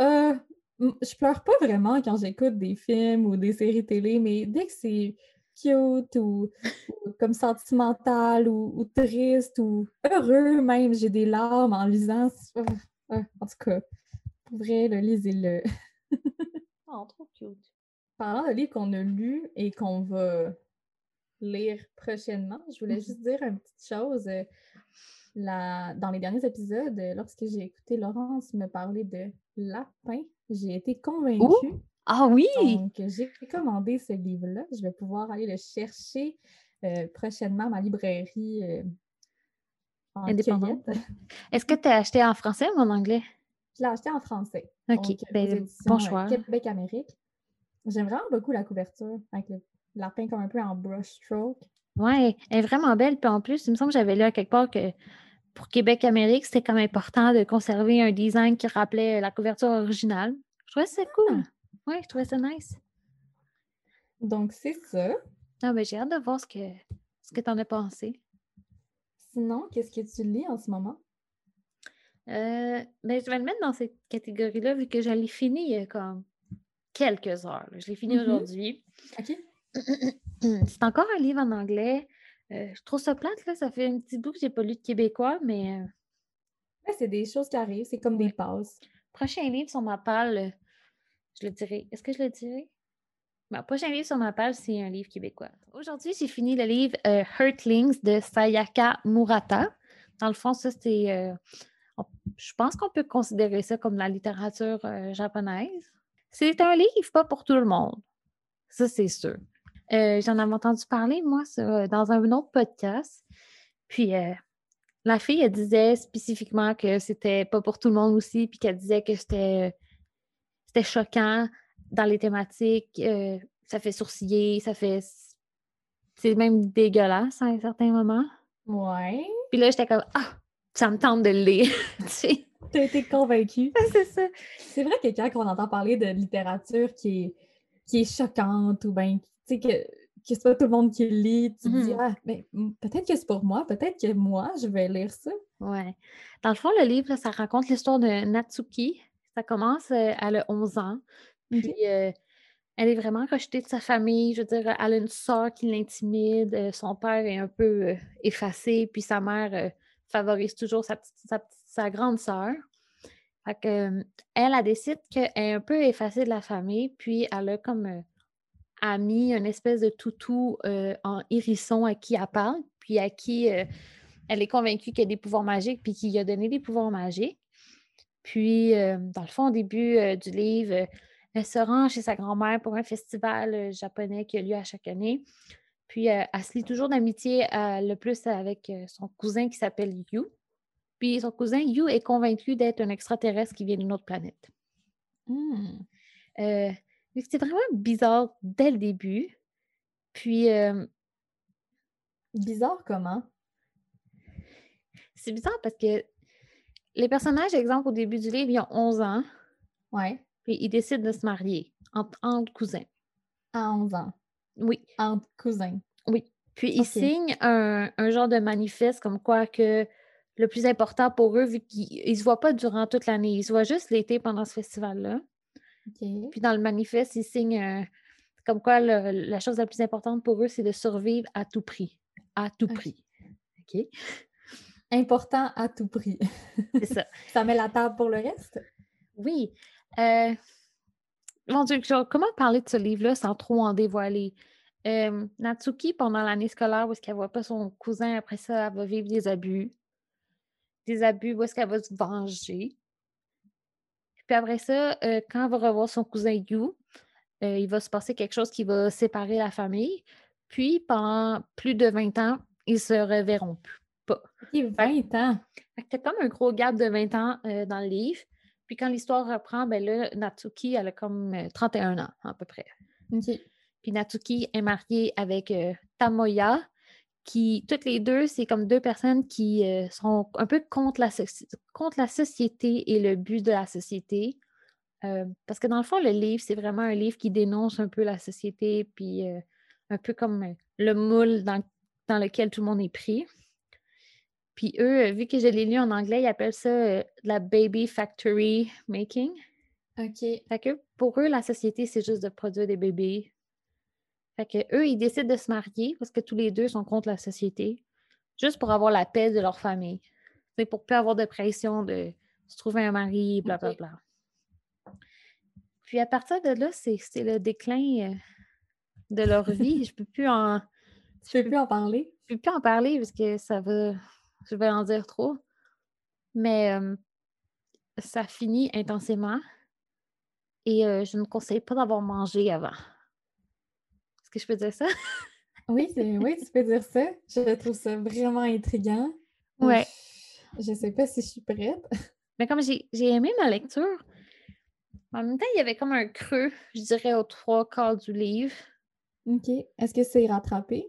euh, 0.00 0.34
je 0.78 1.16
pleure 1.16 1.42
pas 1.42 1.56
vraiment 1.60 2.00
quand 2.00 2.16
j'écoute 2.16 2.56
des 2.56 2.76
films 2.76 3.26
ou 3.26 3.36
des 3.36 3.52
séries 3.52 3.84
télé, 3.84 4.18
mais 4.20 4.46
dès 4.46 4.66
que 4.66 4.72
c'est 4.72 5.16
cute 5.60 6.16
ou, 6.16 6.50
comme 7.18 7.34
sentimental 7.34 8.48
ou, 8.48 8.84
triste 8.94 9.58
ou 9.58 9.88
heureux 10.08 10.60
même, 10.60 10.94
j'ai 10.94 11.10
des 11.10 11.26
larmes 11.26 11.72
en 11.72 11.84
lisant. 11.86 12.30
en 13.08 13.22
tout 13.22 13.64
cas, 13.64 13.80
pour 14.44 14.58
vrai, 14.58 14.88
lisez-le. 14.88 15.62
oh, 16.86 17.06
trop 17.08 17.28
cute. 17.36 17.74
parlant 18.16 18.46
de 18.46 18.52
livres 18.52 18.70
qu'on 18.72 18.92
a 18.92 19.02
lus 19.02 19.50
et 19.56 19.72
qu'on 19.72 20.02
va 20.02 20.52
lire 21.40 21.84
prochainement, 21.96 22.60
je 22.72 22.80
voulais 22.80 23.00
juste 23.00 23.20
dire 23.20 23.42
une 23.42 23.58
petite 23.58 23.84
chose. 23.86 24.28
La- 25.40 25.94
Dans 25.94 26.10
les 26.10 26.18
derniers 26.18 26.44
épisodes, 26.44 26.98
euh, 26.98 27.14
lorsque 27.14 27.46
j'ai 27.46 27.62
écouté 27.66 27.96
Laurence 27.96 28.52
me 28.54 28.66
parler 28.66 29.04
de 29.04 29.30
lapin, 29.56 30.20
j'ai 30.50 30.74
été 30.74 30.98
convaincue. 30.98 31.74
Ah 32.06 32.26
oui! 32.28 32.46
Donc, 32.60 32.92
j'ai 33.06 33.30
commandé 33.48 33.98
ce 33.98 34.14
livre-là. 34.14 34.64
Je 34.76 34.82
vais 34.82 34.90
pouvoir 34.90 35.30
aller 35.30 35.46
le 35.46 35.56
chercher 35.56 36.36
euh, 36.84 37.06
prochainement 37.14 37.66
à 37.66 37.68
ma 37.68 37.80
librairie 37.80 38.64
euh, 38.64 38.82
en 40.16 40.24
Indépendante. 40.24 40.84
cueillette. 40.84 41.02
Est-ce 41.52 41.64
que 41.64 41.74
tu 41.74 41.86
as 41.86 41.98
acheté 41.98 42.24
en 42.24 42.34
français 42.34 42.66
ou 42.76 42.80
en 42.80 42.90
anglais? 42.90 43.22
Je 43.76 43.84
l'ai 43.84 43.90
acheté 43.90 44.10
en 44.10 44.20
français. 44.20 44.68
OK, 44.90 44.96
Donc, 44.96 45.20
ben, 45.32 45.66
bon 45.86 45.98
choix. 46.00 46.24
Québec-Amérique. 46.26 47.16
J'aime 47.86 48.06
vraiment 48.08 48.22
beaucoup 48.32 48.50
la 48.50 48.64
couverture 48.64 49.20
avec 49.30 49.48
le 49.50 49.62
lapin 49.94 50.26
comme 50.26 50.40
un 50.40 50.48
peu 50.48 50.60
en 50.60 50.74
brush 50.74 51.10
stroke. 51.22 51.62
Ouais, 51.96 52.36
elle 52.50 52.58
est 52.58 52.66
vraiment 52.66 52.96
belle. 52.96 53.18
Puis 53.18 53.30
en 53.30 53.40
plus, 53.40 53.66
il 53.66 53.70
me 53.70 53.76
semble 53.76 53.92
que 53.92 53.98
j'avais 53.98 54.16
lu 54.16 54.22
à 54.22 54.32
quelque 54.32 54.50
part 54.50 54.70
que 54.70 54.92
pour 55.54 55.68
Québec-Amérique, 55.68 56.44
c'était 56.46 56.62
comme 56.62 56.76
important 56.76 57.32
de 57.32 57.44
conserver 57.44 58.00
un 58.02 58.12
design 58.12 58.56
qui 58.56 58.66
rappelait 58.66 59.20
la 59.20 59.30
couverture 59.30 59.68
originale. 59.68 60.34
Je 60.66 60.72
trouvais 60.72 60.86
ça 60.86 61.04
cool. 61.14 61.42
Ouais, 61.86 62.00
je 62.02 62.08
trouvais 62.08 62.24
ça 62.24 62.36
nice. 62.36 62.74
Donc, 64.20 64.52
c'est 64.52 64.74
ça. 64.86 65.10
Ah, 65.62 65.72
ben, 65.72 65.84
j'ai 65.84 65.96
hâte 65.98 66.10
de 66.10 66.22
voir 66.22 66.40
ce 66.40 66.46
que, 66.46 66.58
ce 67.22 67.32
que 67.34 67.40
tu 67.40 67.50
en 67.50 67.58
as 67.58 67.64
pensé. 67.64 68.20
Sinon, 69.32 69.68
qu'est-ce 69.72 69.90
que 69.90 70.00
tu 70.06 70.22
lis 70.28 70.46
en 70.48 70.58
ce 70.58 70.70
moment? 70.70 71.00
Euh, 72.28 72.82
ben, 73.04 73.20
je 73.24 73.30
vais 73.30 73.38
le 73.38 73.44
mettre 73.44 73.60
dans 73.62 73.72
cette 73.72 73.94
catégorie-là 74.08 74.74
vu 74.74 74.86
que 74.88 75.00
je 75.00 75.10
l'ai 75.10 75.26
fini 75.28 75.70
il 75.70 75.70
y 75.72 75.76
a 75.76 75.86
comme 75.86 76.24
quelques 76.92 77.46
heures. 77.46 77.68
Je 77.72 77.86
l'ai 77.86 77.94
fini 77.96 78.16
Mhm. 78.16 78.22
aujourd'hui. 78.22 78.84
OK. 79.18 79.32
C'est 80.66 80.82
encore 80.82 81.06
un 81.16 81.20
livre 81.22 81.40
en 81.40 81.50
anglais. 81.52 82.06
Euh, 82.52 82.68
je 82.74 82.82
trouve 82.84 83.00
ça 83.00 83.14
plate, 83.14 83.44
là. 83.46 83.54
Ça 83.54 83.70
fait 83.70 83.86
un 83.86 84.00
petit 84.00 84.18
bout 84.18 84.32
que 84.32 84.38
j'ai 84.40 84.50
pas 84.50 84.62
lu 84.62 84.74
de 84.74 84.80
québécois, 84.80 85.38
mais 85.44 85.80
euh, 85.80 85.84
Ouais, 86.86 86.94
c'est 86.98 87.08
des 87.08 87.26
choses 87.26 87.48
qui 87.48 87.56
arrivent. 87.56 87.86
C'est 87.86 88.00
comme 88.00 88.16
des 88.16 88.32
passes. 88.32 88.80
prochain 89.12 89.42
livre 89.50 89.68
sur 89.68 89.82
ma 89.82 89.98
pile, 89.98 90.38
euh, 90.38 90.50
je 91.40 91.46
le 91.46 91.52
dirai. 91.52 91.86
Est-ce 91.92 92.02
que 92.02 92.12
je 92.12 92.22
le 92.22 92.30
dirai? 92.30 92.70
Mon 93.50 93.62
prochain 93.62 93.88
livre 93.88 94.06
sur 94.06 94.16
ma 94.16 94.32
page, 94.32 94.54
c'est 94.56 94.80
un 94.82 94.90
livre 94.90 95.08
québécois. 95.08 95.50
Aujourd'hui, 95.72 96.12
j'ai 96.18 96.28
fini 96.28 96.54
le 96.56 96.64
livre 96.64 96.96
euh, 97.06 97.24
Hurtlings 97.38 97.98
de 98.02 98.20
Sayaka 98.20 99.00
Murata. 99.04 99.74
Dans 100.18 100.28
le 100.28 100.34
fond, 100.34 100.52
ça, 100.54 100.70
c'est. 100.70 101.10
euh, 101.10 101.34
on- 101.96 102.04
je 102.36 102.52
pense 102.54 102.76
qu'on 102.76 102.90
peut 102.90 103.04
considérer 103.04 103.62
ça 103.62 103.76
comme 103.78 103.96
la 103.96 104.08
littérature 104.08 104.78
euh, 104.84 105.12
japonaise. 105.14 105.90
C'est 106.30 106.60
un 106.60 106.74
livre 106.76 107.10
pas 107.12 107.24
pour 107.24 107.44
tout 107.44 107.54
le 107.54 107.64
monde. 107.64 107.96
Ça, 108.68 108.86
c'est 108.88 109.08
sûr. 109.08 109.36
Euh, 109.92 110.20
J'en 110.20 110.38
avais 110.38 110.52
entendu 110.52 110.84
parler, 110.88 111.22
moi, 111.22 111.44
ça, 111.44 111.86
dans 111.88 112.12
un 112.12 112.30
autre 112.32 112.50
podcast. 112.52 113.24
Puis, 113.88 114.14
euh, 114.14 114.32
la 115.04 115.18
fille, 115.18 115.40
elle 115.42 115.52
disait 115.52 115.96
spécifiquement 115.96 116.74
que 116.74 116.98
c'était 116.98 117.44
pas 117.44 117.62
pour 117.62 117.78
tout 117.78 117.88
le 117.88 117.94
monde 117.94 118.14
aussi, 118.14 118.46
puis 118.46 118.58
qu'elle 118.58 118.76
disait 118.76 119.02
que 119.02 119.14
c'était 119.14 119.74
choquant 120.82 121.48
dans 121.90 122.04
les 122.04 122.18
thématiques. 122.18 122.98
euh, 122.98 123.38
ça 123.66 123.78
fait 123.80 123.92
sourciller, 123.92 124.60
ça 124.60 124.74
fait. 124.74 125.00
C'est 126.16 126.34
même 126.34 126.70
dégueulasse 126.70 127.40
à 127.42 127.46
un 127.46 127.58
certain 127.60 127.90
moment. 127.92 128.24
Ouais. 128.66 129.24
Puis 129.50 129.58
là, 129.60 129.70
j'étais 129.70 129.86
comme 129.86 130.04
Ah, 130.14 130.32
ça 130.74 130.90
me 130.90 130.98
tente 130.98 131.22
de 131.22 131.30
le 131.30 131.44
lire. 131.44 131.72
T'as 132.72 132.82
été 132.84 133.02
convaincue. 133.02 133.72
c'est 133.92 134.04
ça. 134.04 134.22
C'est 134.58 134.84
vrai 134.84 134.94
que 135.02 135.08
quand 135.08 135.30
on 135.36 135.46
entend 135.48 135.68
parler 135.68 135.96
de 135.96 136.06
littérature 136.06 136.92
qui 136.94 137.24
est, 137.24 137.34
qui 137.86 138.00
est 138.00 138.16
choquante 138.16 138.84
ou 138.84 138.92
bien, 138.92 139.18
sais, 139.48 139.60
que, 139.60 139.68
que 139.68 140.34
c'est 140.34 140.42
pas 140.42 140.54
tout 140.54 140.64
le 140.64 140.70
monde 140.70 140.92
qui 140.92 141.08
lit, 141.08 141.54
tu 141.60 141.70
te 141.70 141.76
dis, 141.82 141.92
Mhm. 141.94 142.00
ah, 142.00 142.14
mais 142.24 142.46
mm, 142.52 142.70
peut-être 142.80 143.06
que 143.08 143.16
c'est 143.16 143.26
pour 143.26 143.44
moi, 143.44 143.66
peut-être 143.66 144.00
que 144.00 144.12
moi, 144.12 144.50
je 144.60 144.66
vais 144.68 144.88
lire 144.88 145.10
ça. 145.10 145.30
Ouais. 145.60 145.94
Dans 146.42 146.50
le 146.50 146.54
fond, 146.56 146.70
le 146.80 146.86
livre, 146.86 147.16
ça 147.16 147.30
raconte 147.30 147.68
l'histoire 147.68 147.98
de 147.98 148.24
Natsuki. 148.26 149.00
Ça 149.36 149.42
commence, 149.42 149.90
euh, 149.90 150.12
elle 150.20 150.36
a 150.36 150.44
11 150.48 150.78
ans. 150.78 150.98
Puis, 151.50 151.74
euh, 151.86 152.10
elle 152.76 152.88
est 152.88 152.94
vraiment 152.94 153.26
rejetée 153.30 153.60
de 153.60 153.66
sa 153.66 153.80
famille. 153.80 154.34
Je 154.34 154.42
veux 154.42 154.46
dire, 154.46 154.76
elle 154.78 154.92
a 154.92 154.96
une 154.96 155.08
sœur 155.08 155.52
qui 155.52 155.70
l'intimide. 155.70 156.54
euh, 156.54 156.72
son 156.72 156.94
père 156.94 157.24
est 157.26 157.38
un 157.38 157.48
peu 157.48 157.96
effacé. 158.22 158.88
Puis 158.92 159.02
sa 159.02 159.20
mère 159.20 159.72
favorise 160.08 160.54
toujours 160.54 160.84
sa, 160.84 160.96
petite- 160.96 161.14
sa, 161.28 161.38
petite- 161.38 161.58
sa 161.66 161.90
grande 161.90 162.18
sœur. 162.18 162.52
Fait 163.44 163.54
que, 163.60 164.04
elle, 164.34 164.52
elle 164.56 164.62
décide 164.64 164.98
qu'elle 165.10 165.30
est 165.34 165.52
un 165.54 165.60
peu 165.60 165.82
effacée 165.82 166.24
de 166.24 166.28
la 166.28 166.40
famille. 166.40 166.90
Puis 166.98 167.26
elle 167.36 167.48
a 167.48 167.58
comme 167.58 168.02
euh, 168.82 168.86
ami 168.86 169.32
une 169.32 169.46
espèce 169.46 169.80
de 169.80 169.88
toutou 169.88 170.58
euh, 170.64 170.94
en 171.04 171.22
hérisson 171.30 171.84
à 171.84 171.94
qui 171.94 172.14
elle 172.14 172.26
parle. 172.32 172.60
Puis 172.80 172.98
à 172.98 173.10
qui 173.10 173.50
euh, 173.50 173.64
elle 174.28 174.42
est 174.42 174.48
convaincue 174.48 174.90
qu'il 174.90 174.98
y 174.98 175.02
a 175.02 175.06
des 175.06 175.16
pouvoirs 175.16 175.44
magiques. 175.44 175.82
Puis 175.82 175.94
qui 175.94 176.10
lui 176.10 176.18
a 176.18 176.24
donné 176.24 176.48
des 176.48 176.60
pouvoirs 176.60 176.90
magiques. 176.90 177.38
Puis, 178.22 178.74
euh, 178.74 178.98
dans 178.98 179.22
le 179.22 179.28
fond, 179.28 179.48
au 179.48 179.50
début 179.50 179.96
du 180.18 180.30
livre, 180.30 180.86
elle 181.32 181.46
se 181.46 181.58
rend 181.58 181.88
chez 181.88 182.02
sa 182.02 182.14
grand-mère 182.14 182.60
pour 182.60 182.74
un 182.76 182.82
festival 182.82 183.72
japonais 183.72 184.26
qui 184.26 184.36
a 184.36 184.42
lieu 184.42 184.54
à 184.54 184.64
chaque 184.64 184.86
année. 184.86 185.22
Puis, 185.86 186.06
elle 186.06 186.26
se 186.44 186.52
lie 186.52 186.64
toujours 186.64 186.90
d'amitié 186.90 187.46
le 187.52 187.94
plus 187.94 188.26
avec 188.26 188.70
son 188.86 189.08
cousin 189.16 189.48
qui 189.48 189.56
s'appelle 189.56 190.04
Yu. 190.12 190.26
Puis, 190.98 191.20
son 191.20 191.30
cousin 191.30 191.60
Yu 191.60 191.88
est 191.88 192.02
convaincu 192.02 192.54
d'être 192.54 192.82
un 192.82 192.90
extraterrestre 192.90 193.54
qui 193.54 193.64
vient 193.64 193.76
d'une 193.76 193.92
autre 193.94 194.04
planète. 194.04 194.50
Hmm. 195.26 195.78
C'est 197.16 197.38
vraiment 197.38 197.58
bizarre 197.72 198.30
dès 198.42 198.70
le 198.70 198.78
début. 198.78 199.38
Puis, 200.12 200.50
euh, 200.50 200.86
Bizarre 202.34 202.82
comment? 202.86 203.22
c'est 205.14 205.32
bizarre 205.32 205.58
parce 205.62 205.74
que 205.76 206.04
les 206.94 207.08
personnages, 207.08 207.54
exemple, 207.54 207.88
au 207.88 207.92
début 207.92 208.18
du 208.18 208.30
livre, 208.30 208.50
ils 208.50 208.60
ont 208.60 208.66
11 208.70 209.00
ans, 209.00 209.24
Ouais. 209.92 210.22
puis 210.44 210.56
ils 210.60 210.68
décident 210.68 211.02
de 211.02 211.12
se 211.12 211.26
marier 211.26 211.72
entre, 211.92 212.18
entre 212.22 212.52
cousins. 212.52 212.84
À 213.52 213.72
11 213.72 213.94
ans. 213.94 214.12
Oui. 214.56 214.84
Entre 214.98 215.26
cousins. 215.36 215.80
Puis 216.54 216.72
ils 216.74 216.84
signent 216.84 217.36
un, 217.40 217.90
un 217.96 218.10
genre 218.10 218.28
de 218.28 218.38
manifeste 218.40 219.00
comme 219.00 219.20
quoi 219.20 219.46
que 219.46 219.86
le 220.36 220.48
plus 220.48 220.66
important 220.66 221.10
pour 221.10 221.36
eux, 221.36 221.44
vu 221.44 221.60
qu'ils 221.60 222.08
ne 222.10 222.14
se 222.14 222.22
voient 222.24 222.40
pas 222.40 222.52
durant 222.52 222.86
toute 222.86 223.06
l'année, 223.06 223.34
ils 223.36 223.44
se 223.44 223.52
voient 223.52 223.62
juste 223.64 223.90
l'été 223.90 224.18
pendant 224.20 224.44
ce 224.44 224.54
festival-là. 224.54 225.20
Puis 226.30 226.40
dans 226.40 226.52
le 226.52 226.58
manifeste, 226.60 227.16
ils 227.16 227.24
signent 227.24 227.86
comme 228.46 228.60
quoi 228.62 228.80
le- 228.80 229.10
la 229.28 229.40
chose 229.40 229.58
la 229.58 229.66
plus 229.66 229.80
importante 229.80 230.24
pour 230.24 230.42
eux, 230.42 230.48
c'est 230.48 230.62
de 230.62 230.72
survivre 230.72 231.28
à 231.34 231.44
tout 231.44 231.60
prix. 231.62 231.98
À 232.34 232.50
tout 232.50 232.66
prix. 232.68 233.04
OK? 233.60 233.80
Important 234.90 235.50
à 235.54 235.68
tout 235.68 235.86
prix. 235.86 236.18
C'est 236.74 236.86
ça. 236.86 237.06
ça 237.32 237.44
met 237.44 237.54
la 237.54 237.68
table 237.68 237.94
pour 237.96 238.08
le 238.08 238.16
reste? 238.18 238.58
Oui. 239.16 239.52
Euh, 239.98 240.34
Mon 241.48 241.64
Dieu, 241.64 241.82
genre, 241.82 242.08
comment 242.08 242.26
parler 242.36 242.60
de 242.62 242.68
ce 242.68 242.76
livre-là 242.78 243.14
sans 243.14 243.34
trop 243.34 243.60
en 243.62 243.74
dévoiler? 243.74 244.34
Euh, 244.86 245.26
Natsuki, 245.38 245.92
pendant 245.92 246.22
l'année 246.22 246.48
scolaire, 246.48 246.88
où 246.88 246.92
est-ce 246.92 247.00
qu'elle 247.02 247.14
voit 247.16 247.30
pas 247.32 247.42
son 247.42 247.70
cousin, 247.70 248.14
après 248.16 248.36
ça, 248.38 248.68
elle 248.68 248.74
va 248.74 248.86
vivre 248.86 249.08
des 249.08 249.28
abus. 249.28 249.72
Des 250.86 251.02
abus 251.02 251.34
où 251.34 251.42
est-ce 251.42 251.54
qu'elle 251.54 251.68
va 251.68 251.82
se 251.82 251.92
venger. 251.94 252.76
Puis 254.28 254.36
après 254.36 254.58
ça, 254.58 254.96
euh, 255.02 255.20
quand 255.30 255.46
elle 255.46 255.50
va 255.50 255.68
revoir 255.68 255.88
son 255.88 256.04
cousin 256.04 256.44
Yu, 256.48 256.60
euh, 257.42 257.58
il 257.58 257.66
va 257.66 257.80
se 257.80 257.88
passer 257.88 258.14
quelque 258.14 258.34
chose 258.34 258.50
qui 258.50 258.62
va 258.62 258.90
séparer 258.90 259.38
la 259.38 259.50
famille. 259.50 260.04
Puis, 260.48 260.80
pendant 260.80 261.40
plus 261.56 261.74
de 261.74 261.86
20 261.86 262.18
ans, 262.18 262.38
ils 262.66 262.78
se 262.78 262.92
reverront 262.92 263.56
plus. 263.56 263.80
Pas. 264.04 264.22
OK, 264.42 264.62
20 264.76 265.14
ans. 265.14 265.38
Fait 265.90 265.98
comme 265.98 266.14
un 266.20 266.28
gros 266.28 266.52
gap 266.52 266.76
de 266.76 266.84
20 266.84 267.14
ans 267.14 267.38
euh, 267.46 267.64
dans 267.64 267.80
le 267.80 267.86
livre. 267.86 268.20
Puis 268.66 268.76
quand 268.76 268.88
l'histoire 268.88 269.26
reprend, 269.26 269.66
ben 269.66 269.82
là, 269.82 270.10
Natsuki, 270.14 270.74
elle 270.74 270.88
a 270.88 270.92
comme 270.92 271.32
euh, 271.32 271.48
31 271.54 271.98
ans 271.98 272.10
à 272.22 272.34
peu 272.34 272.44
près. 272.44 272.66
Puis 273.10 273.92
Natsuki 273.92 274.50
est 274.52 274.60
mariée 274.60 275.14
avec 275.16 275.52
Tamoya, 275.96 276.60
qui, 277.28 277.66
toutes 277.68 277.84
les 277.84 278.00
deux, 278.00 278.26
c'est 278.26 278.46
comme 278.46 278.66
deux 278.66 278.80
personnes 278.80 279.28
qui 279.28 279.62
euh, 279.62 279.86
sont 279.90 280.30
un 280.34 280.46
peu 280.46 280.64
contre 280.70 280.98
la, 280.98 281.10
contre 281.74 282.00
la 282.00 282.08
société 282.08 282.90
et 282.90 283.00
le 283.00 283.16
but 283.16 283.44
de 283.44 283.50
la 283.50 283.66
société. 283.66 284.38
Euh, 285.04 285.26
parce 285.46 285.60
que 285.60 285.66
dans 285.66 285.76
le 285.76 285.82
fond, 285.82 286.00
le 286.02 286.08
livre, 286.08 286.42
c'est 286.44 286.54
vraiment 286.54 286.82
un 286.82 286.94
livre 286.94 287.18
qui 287.18 287.30
dénonce 287.30 287.80
un 287.80 287.88
peu 287.88 288.02
la 288.02 288.18
société, 288.18 288.88
puis 288.94 289.28
euh, 289.28 289.40
un 289.90 289.98
peu 289.98 290.14
comme 290.14 290.54
le 290.78 290.94
moule 290.94 291.44
dans, 291.44 291.62
dans 292.08 292.18
lequel 292.18 292.48
tout 292.48 292.62
le 292.62 292.66
monde 292.66 292.80
est 292.80 292.88
pris. 292.92 293.26
Puis 294.54 294.74
eux, 294.80 295.10
vu 295.12 295.26
que 295.26 295.38
je 295.38 295.48
l'ai 295.48 295.66
lu 295.66 295.78
en 295.78 295.90
anglais, 295.90 296.22
ils 296.22 296.26
appellent 296.26 296.54
ça 296.54 297.04
la 297.24 297.40
baby 297.40 297.86
factory 297.86 298.70
making. 298.88 299.30
OK. 299.98 300.20
Fait 300.48 300.58
que 300.58 300.80
pour 300.96 301.20
eux, 301.20 301.28
la 301.28 301.42
société, 301.42 301.84
c'est 301.84 302.04
juste 302.04 302.22
de 302.22 302.30
produire 302.30 302.66
des 302.66 302.78
bébés. 302.78 303.30
Fait 304.38 304.46
que 304.46 304.76
eux, 304.76 304.86
ils 304.86 304.96
décident 304.96 305.34
de 305.34 305.36
se 305.36 305.50
marier 305.50 305.96
parce 305.98 306.12
que 306.12 306.20
tous 306.20 306.36
les 306.36 306.52
deux 306.52 306.68
sont 306.68 306.84
contre 306.84 307.08
la 307.08 307.16
société, 307.16 307.82
juste 308.40 308.60
pour 308.60 308.70
avoir 308.70 308.92
la 308.92 309.04
paix 309.04 309.32
de 309.32 309.40
leur 309.40 309.58
famille. 309.58 310.00
C'est 310.56 310.64
pour 310.64 310.86
pas 310.86 310.98
avoir 310.98 311.16
de 311.16 311.24
pression 311.24 311.82
de 311.82 312.12
se 312.46 312.56
trouver 312.56 312.84
un 312.84 312.92
mari, 312.92 313.42
blablabla. 313.42 314.00
Puis 315.86 315.98
à 315.98 316.06
partir 316.06 316.40
de 316.40 316.50
là, 316.50 316.68
c'est 316.70 317.00
le 317.16 317.38
déclin 317.38 318.12
euh, 318.12 318.14
de 319.10 319.24
leur 319.24 319.50
vie. 319.50 319.84
je 319.86 319.92
peux 319.92 320.04
plus 320.04 320.28
en. 320.28 320.60
Je 321.26 321.32
peux 321.32 321.48
plus 321.48 321.58
en 321.58 321.66
parler? 321.66 322.14
Je 322.28 322.36
peux 322.36 322.40
plus 322.40 322.52
en 322.52 322.60
parler 322.60 322.98
parce 322.98 323.10
que 323.10 323.38
ça 323.38 323.60
va. 323.60 323.94
Je 324.48 324.54
vais 324.54 324.70
en 324.70 324.84
dire 324.84 325.04
trop. 325.04 325.36
Mais 326.36 326.78
euh, 326.78 326.94
ça 327.98 328.22
finit 328.22 328.70
intensément. 328.72 329.40
Et 330.64 330.86
euh, 330.86 331.04
je 331.04 331.16
ne 331.16 331.24
conseille 331.24 331.60
pas 331.60 331.74
d'avoir 331.74 332.02
mangé 332.02 332.52
avant. 332.52 332.70
Est-ce 334.28 334.30
que 334.30 334.38
je 334.40 334.46
peux 334.46 334.56
dire 334.56 334.72
ça? 334.74 334.86
oui, 335.68 335.88
oui, 335.96 336.36
tu 336.36 336.50
peux 336.52 336.62
dire 336.62 336.82
ça. 336.82 337.06
Je 337.28 337.54
trouve 337.54 337.74
ça 337.74 337.96
vraiment 337.96 338.42
intriguant. 338.42 339.10
Ouais. 339.58 339.86
Je 340.58 340.70
ne 340.70 340.76
sais 340.76 340.92
pas 340.92 341.06
si 341.06 341.22
je 341.22 341.26
suis 341.26 341.40
prête. 341.40 341.84
Mais 342.38 342.46
comme 342.46 342.60
j'ai 342.60 342.86
aimé 342.92 343.32
ma 343.38 343.48
lecture, 343.48 344.04
en 345.12 345.22
même 345.22 345.38
temps, 345.38 345.46
il 345.54 345.58
y 345.58 345.60
avait 345.60 345.76
comme 345.76 345.92
un 345.92 346.06
creux, 346.06 346.52
je 346.74 346.82
dirais, 346.82 347.14
aux 347.14 347.22
trois 347.22 347.66
quarts 347.66 347.96
du 347.96 348.12
livre. 348.12 348.54
OK. 349.24 349.48
Est-ce 349.78 349.94
que 349.94 350.02
c'est 350.04 350.26
rattrapé? 350.26 350.86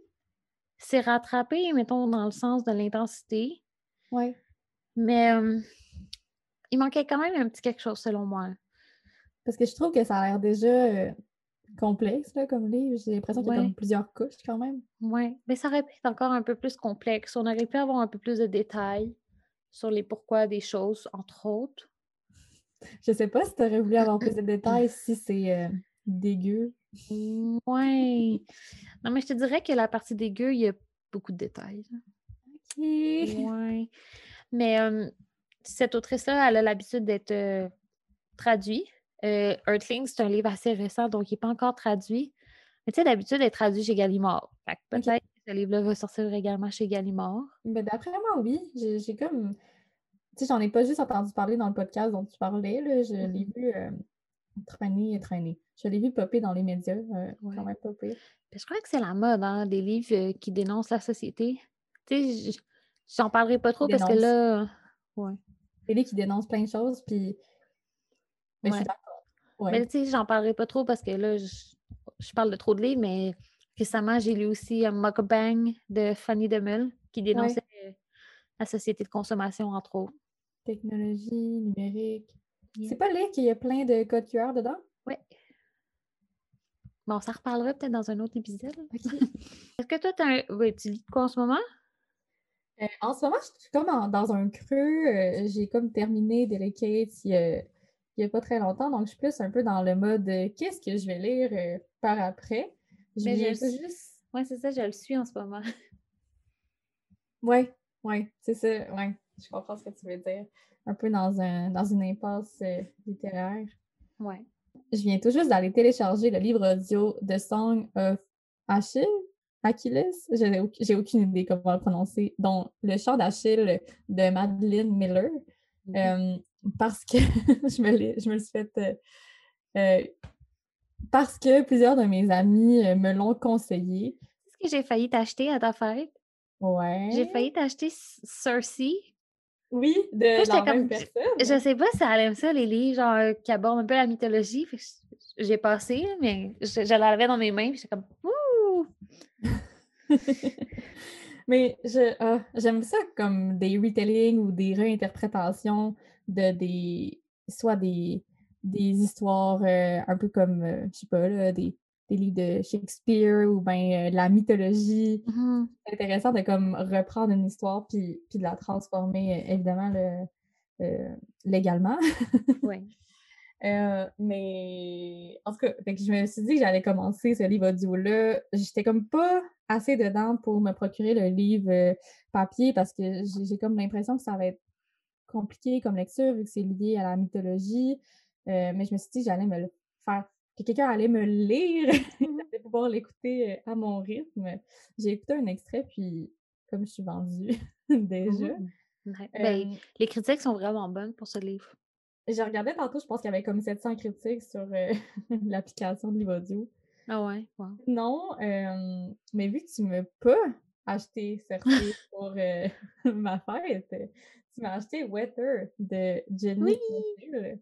C'est 0.77 0.99
rattrapé, 0.99 1.71
mettons, 1.73 2.07
dans 2.07 2.25
le 2.25 2.31
sens 2.31 2.63
de 2.65 2.71
l'intensité. 2.71 3.63
Oui. 4.11 4.35
Mais 4.97 5.31
euh, 5.31 5.59
il 6.71 6.79
manquait 6.79 7.05
quand 7.05 7.17
même 7.17 7.41
un 7.41 7.47
petit 7.47 7.61
quelque 7.61 7.81
chose, 7.81 7.99
selon 7.99 8.25
moi. 8.25 8.49
Parce 9.45 9.57
que 9.57 9.65
je 9.65 9.73
trouve 9.73 9.93
que 9.93 10.03
ça 10.03 10.17
a 10.17 10.27
l'air 10.27 10.39
déjà 10.39 10.67
euh, 10.67 11.11
complexe 11.79 12.33
là, 12.35 12.45
comme 12.45 12.69
livre. 12.69 12.97
J'ai 13.03 13.15
l'impression 13.15 13.41
qu'il 13.41 13.53
y 13.53 13.55
a 13.55 13.61
comme 13.61 13.73
plusieurs 13.73 14.13
couches 14.13 14.37
quand 14.45 14.57
même. 14.57 14.81
Oui, 15.01 15.37
mais 15.47 15.55
ça 15.55 15.67
aurait 15.67 15.83
pu 15.83 15.91
être 15.93 16.11
encore 16.11 16.31
un 16.31 16.41
peu 16.41 16.55
plus 16.55 16.75
complexe. 16.75 17.35
On 17.35 17.45
aurait 17.45 17.65
pu 17.65 17.77
avoir 17.77 17.99
un 17.99 18.07
peu 18.07 18.19
plus 18.19 18.39
de 18.39 18.45
détails 18.45 19.15
sur 19.71 19.89
les 19.89 20.03
pourquoi 20.03 20.47
des 20.47 20.61
choses, 20.61 21.07
entre 21.13 21.45
autres. 21.45 21.89
Je 23.05 23.11
sais 23.11 23.27
pas 23.27 23.43
si 23.45 23.55
tu 23.55 23.61
aurais 23.61 23.81
voulu 23.81 23.97
avoir 23.97 24.19
plus 24.19 24.35
de 24.35 24.41
détails 24.41 24.89
si 24.89 25.15
c'est 25.15 25.53
euh, 25.53 25.69
dégueu. 26.05 26.73
Oui. 27.09 28.45
Non, 29.03 29.11
mais 29.11 29.21
je 29.21 29.27
te 29.27 29.33
dirais 29.33 29.61
que 29.61 29.73
la 29.73 29.87
partie 29.87 30.15
dégueu, 30.15 30.53
il 30.53 30.61
y 30.61 30.67
a 30.67 30.73
beaucoup 31.11 31.31
de 31.31 31.37
détails. 31.37 31.83
OK. 31.87 32.77
Oui. 32.77 33.89
Mais 34.51 34.77
cette 35.63 35.95
autrice-là, 35.95 36.49
elle 36.49 36.57
a 36.57 36.61
l'habitude 36.61 37.05
d'être 37.05 37.31
euh, 37.31 37.69
traduite. 38.37 38.87
Euh, 39.23 39.55
Earthling, 39.67 40.07
c'est 40.07 40.21
un 40.21 40.29
livre 40.29 40.49
assez 40.49 40.73
récent, 40.73 41.09
donc 41.09 41.31
il 41.31 41.33
n'est 41.33 41.39
pas 41.39 41.47
encore 41.47 41.75
traduit. 41.75 42.33
Mais 42.87 42.93
tu 42.93 43.01
sais, 43.01 43.03
d'habitude, 43.03 43.37
il 43.41 43.45
est 43.45 43.49
traduit 43.49 43.83
chez 43.83 43.95
Gallimard. 43.95 44.49
peut-être 44.89 45.19
que 45.19 45.41
ce 45.47 45.53
livre-là 45.53 45.81
va 45.81 45.95
sortir 45.95 46.33
également 46.33 46.69
chez 46.69 46.87
Gallimard. 46.87 47.43
Ben, 47.65 47.83
D'après 47.83 48.11
moi, 48.11 48.41
oui. 48.41 48.59
J'ai 48.75 49.15
comme 49.15 49.55
tu 50.39 50.45
sais, 50.45 50.53
j'en 50.53 50.61
ai 50.61 50.69
pas 50.69 50.85
juste 50.85 51.01
entendu 51.01 51.33
parler 51.33 51.57
dans 51.57 51.67
le 51.67 51.73
podcast 51.73 52.11
dont 52.13 52.23
tu 52.23 52.37
parlais, 52.37 52.81
là. 52.81 53.03
Je 53.03 53.13
l'ai 53.13 53.27
mm-hmm. 53.27 53.53
vu 53.55 53.73
euh, 53.75 53.91
traîner 54.67 55.15
et 55.15 55.19
traîner. 55.19 55.59
Je 55.75 55.89
l'ai 55.89 55.99
vu 55.99 56.13
popper 56.13 56.39
dans 56.39 56.53
les 56.53 56.63
médias, 56.63 56.95
euh, 56.95 57.31
quand 57.41 57.65
même 57.65 57.75
popper. 57.81 58.15
Je 58.55 58.65
crois 58.65 58.79
que 58.79 58.87
c'est 58.87 59.01
la 59.01 59.13
mode, 59.13 59.43
hein, 59.43 59.65
des 59.65 59.81
livres 59.81 60.13
euh, 60.13 60.31
qui 60.31 60.51
dénoncent 60.51 60.91
la 60.91 61.01
société. 61.01 61.59
Tu 62.07 62.51
sais, 62.51 62.59
j'en 63.17 63.29
parlerai 63.29 63.59
pas 63.59 63.73
trop 63.73 63.87
parce 63.89 64.05
que 64.05 64.17
là. 64.17 64.69
Ouais. 65.17 65.33
Des 65.87 65.93
livres 65.93 66.07
qui 66.07 66.15
dénoncent 66.15 66.47
plein 66.47 66.63
de 66.63 66.69
choses, 66.69 67.01
puis. 67.05 67.37
Mais 68.63 68.71
je 68.71 68.75
suis 68.75 68.85
d'accord. 68.85 69.25
Mais 69.71 69.85
tu 69.85 70.05
sais, 70.05 70.11
j'en 70.11 70.25
parlerai 70.25 70.53
pas 70.53 70.65
trop 70.65 70.85
parce 70.85 71.01
que 71.01 71.11
là, 71.11 71.37
je, 71.37 72.33
parle 72.33 72.49
de 72.49 72.55
trop 72.55 72.73
de 72.75 72.81
livres, 72.81 73.01
mais 73.01 73.33
récemment, 73.77 74.19
j'ai 74.19 74.33
lu 74.33 74.45
aussi 74.45 74.85
un 74.85 74.91
Mukbang 74.91 75.73
de 75.89 76.13
Fanny 76.13 76.47
Demel 76.47 76.89
qui 77.11 77.21
dénonçait 77.21 77.63
la 78.59 78.65
société 78.65 79.03
de 79.03 79.09
consommation, 79.09 79.69
entre 79.69 79.95
autres. 79.95 80.13
Technologie, 80.65 81.61
numérique. 81.61 82.35
C'est 82.87 82.95
pas 82.95 83.11
là 83.11 83.21
qu'il 83.33 83.45
y 83.45 83.49
a 83.49 83.55
plein 83.55 83.85
de 83.85 84.03
codes 84.03 84.27
QR 84.27 84.53
dedans? 84.53 84.77
Oui. 85.07 85.15
Bon, 87.07 87.19
ça 87.19 87.31
reparlera 87.31 87.73
peut-être 87.73 87.91
dans 87.91 88.11
un 88.11 88.19
autre 88.19 88.37
épisode. 88.37 88.75
Est-ce 88.93 89.87
que 89.87 89.99
toi, 89.99 90.11
as 90.19 90.23
un... 90.23 90.41
oui, 90.55 90.75
tu 90.75 90.89
lis 90.91 91.03
quoi 91.11 91.23
en 91.23 91.27
ce 91.27 91.39
moment? 91.39 91.57
Euh, 92.81 92.87
en 93.01 93.13
ce 93.13 93.25
moment, 93.25 93.37
je 93.41 93.61
suis 93.61 93.71
comme 93.71 93.87
dans 94.11 94.31
un 94.31 94.49
creux. 94.49 95.07
Euh, 95.07 95.47
j'ai 95.47 95.67
comme 95.67 95.91
terminé 95.91 96.45
Delicate 96.45 97.25
il 97.25 97.65
n'y 98.19 98.25
a, 98.25 98.29
pas 98.29 98.41
très 98.41 98.59
longtemps, 98.59 98.89
donc 98.89 99.03
je 99.03 99.09
suis 99.09 99.17
plus 99.17 99.39
un 99.41 99.49
peu 99.49 99.63
dans 99.63 99.81
le 99.81 99.95
mode 99.95 100.27
euh, 100.29 100.49
qu'est-ce 100.57 100.81
que 100.81 100.97
je 100.97 101.05
vais 101.07 101.19
lire 101.19 101.79
par 102.01 102.19
après? 102.19 102.73
Je 103.15 103.25
Mais 103.25 103.35
juste. 103.35 103.63
Oui, 104.33 104.45
c'est 104.45 104.57
ça, 104.57 104.69
je 104.69 104.81
le 104.81 104.91
suis 104.91 105.17
en 105.17 105.25
ce 105.25 105.37
moment. 105.37 105.61
Oui, 107.41 107.69
oui, 108.03 108.27
c'est 108.41 108.53
ça, 108.53 108.67
oui 108.67 109.13
je 109.41 109.49
comprends 109.49 109.77
ce 109.77 109.83
que 109.83 109.89
tu 109.89 110.05
veux 110.05 110.17
dire. 110.17 110.45
Un 110.85 110.93
peu 110.93 111.09
dans, 111.09 111.39
un, 111.39 111.69
dans 111.69 111.85
une 111.85 112.03
impasse 112.03 112.57
euh, 112.61 112.81
littéraire. 113.05 113.65
Ouais. 114.19 114.43
Je 114.91 114.99
viens 114.99 115.19
tout 115.19 115.31
juste 115.31 115.49
d'aller 115.49 115.71
télécharger 115.71 116.29
le 116.29 116.39
livre 116.39 116.73
audio 116.73 117.15
The 117.27 117.37
Song 117.37 117.89
of 117.95 118.19
Achille. 118.67 119.05
Achilles, 119.61 120.05
j'ai 120.79 120.95
aucune 120.95 121.21
idée 121.21 121.45
comment 121.45 121.73
le 121.73 121.79
prononcer, 121.79 122.33
dont 122.39 122.69
le 122.81 122.97
chant 122.97 123.17
d'Achille 123.17 123.81
de 124.07 124.29
Madeleine 124.29 124.95
Miller. 124.95 125.29
Euh, 125.95 126.37
parce 126.77 127.05
que 127.05 127.17
je, 127.67 127.81
me 127.81 128.19
je 128.19 128.29
me 128.29 128.37
suis 128.37 128.51
fait. 128.51 128.99
Euh, 129.77 130.03
parce 131.11 131.37
que 131.37 131.61
plusieurs 131.61 131.95
de 131.95 132.03
mes 132.03 132.29
amis 132.29 132.83
me 132.95 133.13
l'ont 133.13 133.33
conseillé. 133.33 134.17
Est-ce 134.47 134.57
que 134.57 134.77
j'ai 134.77 134.83
failli 134.83 135.09
t'acheter 135.09 135.49
à 135.49 135.59
ta 135.59 135.73
fête? 135.73 136.11
Ouais. 136.59 137.09
J'ai 137.13 137.27
failli 137.27 137.53
t'acheter 137.53 137.89
Cersei 137.89 138.93
oui, 139.71 139.95
de 140.11 140.47
la 140.47 140.63
même 140.63 140.87
personne. 140.87 141.07
Je 141.39 141.59
sais 141.59 141.75
pas 141.75 141.85
si 141.93 142.03
elle 142.03 142.21
aime 142.21 142.35
ça, 142.35 142.51
les 142.51 142.65
livres 142.65 142.95
genre, 142.95 143.13
euh, 143.13 143.33
qui 143.33 143.51
abordent 143.51 143.79
un 143.79 143.85
peu 143.85 143.93
la 143.93 144.07
mythologie. 144.07 144.67
J'ai 145.37 145.57
passé, 145.57 146.07
mais 146.19 146.53
je, 146.61 146.97
l'avais 146.97 147.27
dans 147.27 147.37
mes 147.37 147.51
mains, 147.51 147.69
puis 147.69 147.79
j'étais 147.79 147.89
comme 147.89 148.05
Ouh! 148.23 148.87
mais 151.47 151.77
ah, 152.19 152.39
j'aime 152.55 152.81
ça 152.81 152.97
comme 153.15 153.59
des 153.59 153.77
retellings 153.77 154.39
ou 154.39 154.51
des 154.51 154.73
réinterprétations 154.73 155.95
de 156.29 156.51
des. 156.51 157.21
soit 157.47 157.75
des, 157.75 158.23
des 158.63 158.81
histoires 158.81 159.61
euh, 159.63 159.99
un 160.07 160.17
peu 160.17 160.29
comme, 160.29 160.63
euh, 160.63 160.85
je 160.93 160.99
sais 160.99 161.07
pas, 161.07 161.27
là, 161.27 161.51
des, 161.51 161.75
des 162.09 162.17
livres 162.17 162.35
de 162.35 162.61
Shakespeare 162.61 163.49
ou 163.49 163.61
bien 163.61 164.07
euh, 164.07 164.09
de 164.11 164.15
la 164.15 164.29
mythologie. 164.29 165.23
Mmh 165.27 165.65
c'est 165.85 165.93
intéressant 165.93 166.31
de 166.31 166.41
comme 166.41 166.75
reprendre 166.75 167.33
une 167.33 167.45
histoire 167.45 167.87
puis, 167.87 168.21
puis 168.29 168.39
de 168.39 168.43
la 168.43 168.55
transformer, 168.55 169.43
évidemment, 169.47 169.93
euh, 170.81 171.15
légalement. 171.45 171.97
oui. 172.63 172.87
mais 174.19 175.41
en 175.45 175.51
tout 175.51 175.57
cas, 175.57 175.73
je 175.85 176.11
me 176.11 176.25
suis 176.27 176.43
dit 176.43 176.53
que 176.55 176.59
j'allais 176.59 176.81
commencer 176.81 177.35
ce 177.35 177.43
livre 177.43 177.69
audio-là. 177.69 178.39
J'étais 178.53 178.83
comme 178.83 179.05
pas 179.05 179.41
assez 179.67 179.97
dedans 179.97 180.37
pour 180.37 180.61
me 180.61 180.71
procurer 180.71 181.13
le 181.13 181.27
livre 181.35 181.95
papier 182.31 182.71
parce 182.71 182.93
que 182.93 183.03
j'ai 183.47 183.57
comme 183.57 183.75
l'impression 183.75 184.15
que 184.15 184.23
ça 184.23 184.37
va 184.37 184.45
être 184.45 184.61
compliqué 185.31 185.81
comme 185.81 185.95
lecture 185.95 186.33
vu 186.33 186.43
que 186.43 186.49
c'est 186.49 186.63
lié 186.63 186.97
à 186.97 187.03
la 187.03 187.15
mythologie. 187.15 187.99
mais 188.45 188.85
je 188.85 188.93
me 188.93 188.97
suis 188.97 189.09
dit 189.11 189.19
que 189.19 189.25
j'allais 189.25 189.45
me 189.45 189.59
le 189.59 189.71
faire 190.05 190.25
que 190.59 190.63
quelqu'un 190.63 190.89
allait 190.89 191.07
me 191.07 191.23
lire, 191.23 191.89
j'allais 192.19 192.59
pouvoir 192.61 192.89
l'écouter 192.89 193.53
euh, 193.53 193.71
à 193.71 193.75
mon 193.75 193.99
rythme. 193.99 194.59
J'ai 194.97 195.11
écouté 195.11 195.33
un 195.33 195.45
extrait, 195.45 195.85
puis 195.87 196.29
comme 196.69 196.85
je 196.85 196.91
suis 196.91 197.03
vendue 197.03 197.57
déjà. 197.89 198.53
Ben, 199.33 199.75
les 199.97 200.07
critiques 200.07 200.41
sont 200.41 200.53
vraiment 200.53 200.89
bonnes 200.89 201.13
pour 201.13 201.27
ce 201.27 201.39
livre. 201.39 201.73
J'ai 202.27 202.43
regardé 202.43 202.75
tantôt, 202.75 202.99
je 202.99 203.07
pense 203.07 203.21
qu'il 203.21 203.31
y 203.31 203.33
avait 203.33 203.41
comme 203.41 203.61
700 203.61 203.95
critiques 203.95 204.43
sur 204.43 204.67
euh, 204.71 204.93
l'application 205.45 206.11
de 206.11 206.19
livre 206.19 206.37
audio. 206.37 206.69
Ah 207.07 207.25
ouais, 207.25 207.47
wow. 207.57 207.69
Non, 207.87 208.35
mais 208.37 209.47
vu 209.47 209.61
que 209.61 209.73
tu 209.73 209.81
me 209.81 210.03
peux 210.19 210.35
acheter 210.89 211.37
Cersei 211.47 211.93
pour 212.11 212.33
euh, 212.37 212.67
ma 213.13 213.39
fête, 213.39 213.87
tu 214.53 214.61
m'as 214.61 214.75
acheté 214.75 215.03
Weather 215.03 215.67
de 215.77 216.21
Jenny 216.35 216.61
oui! 216.61 217.59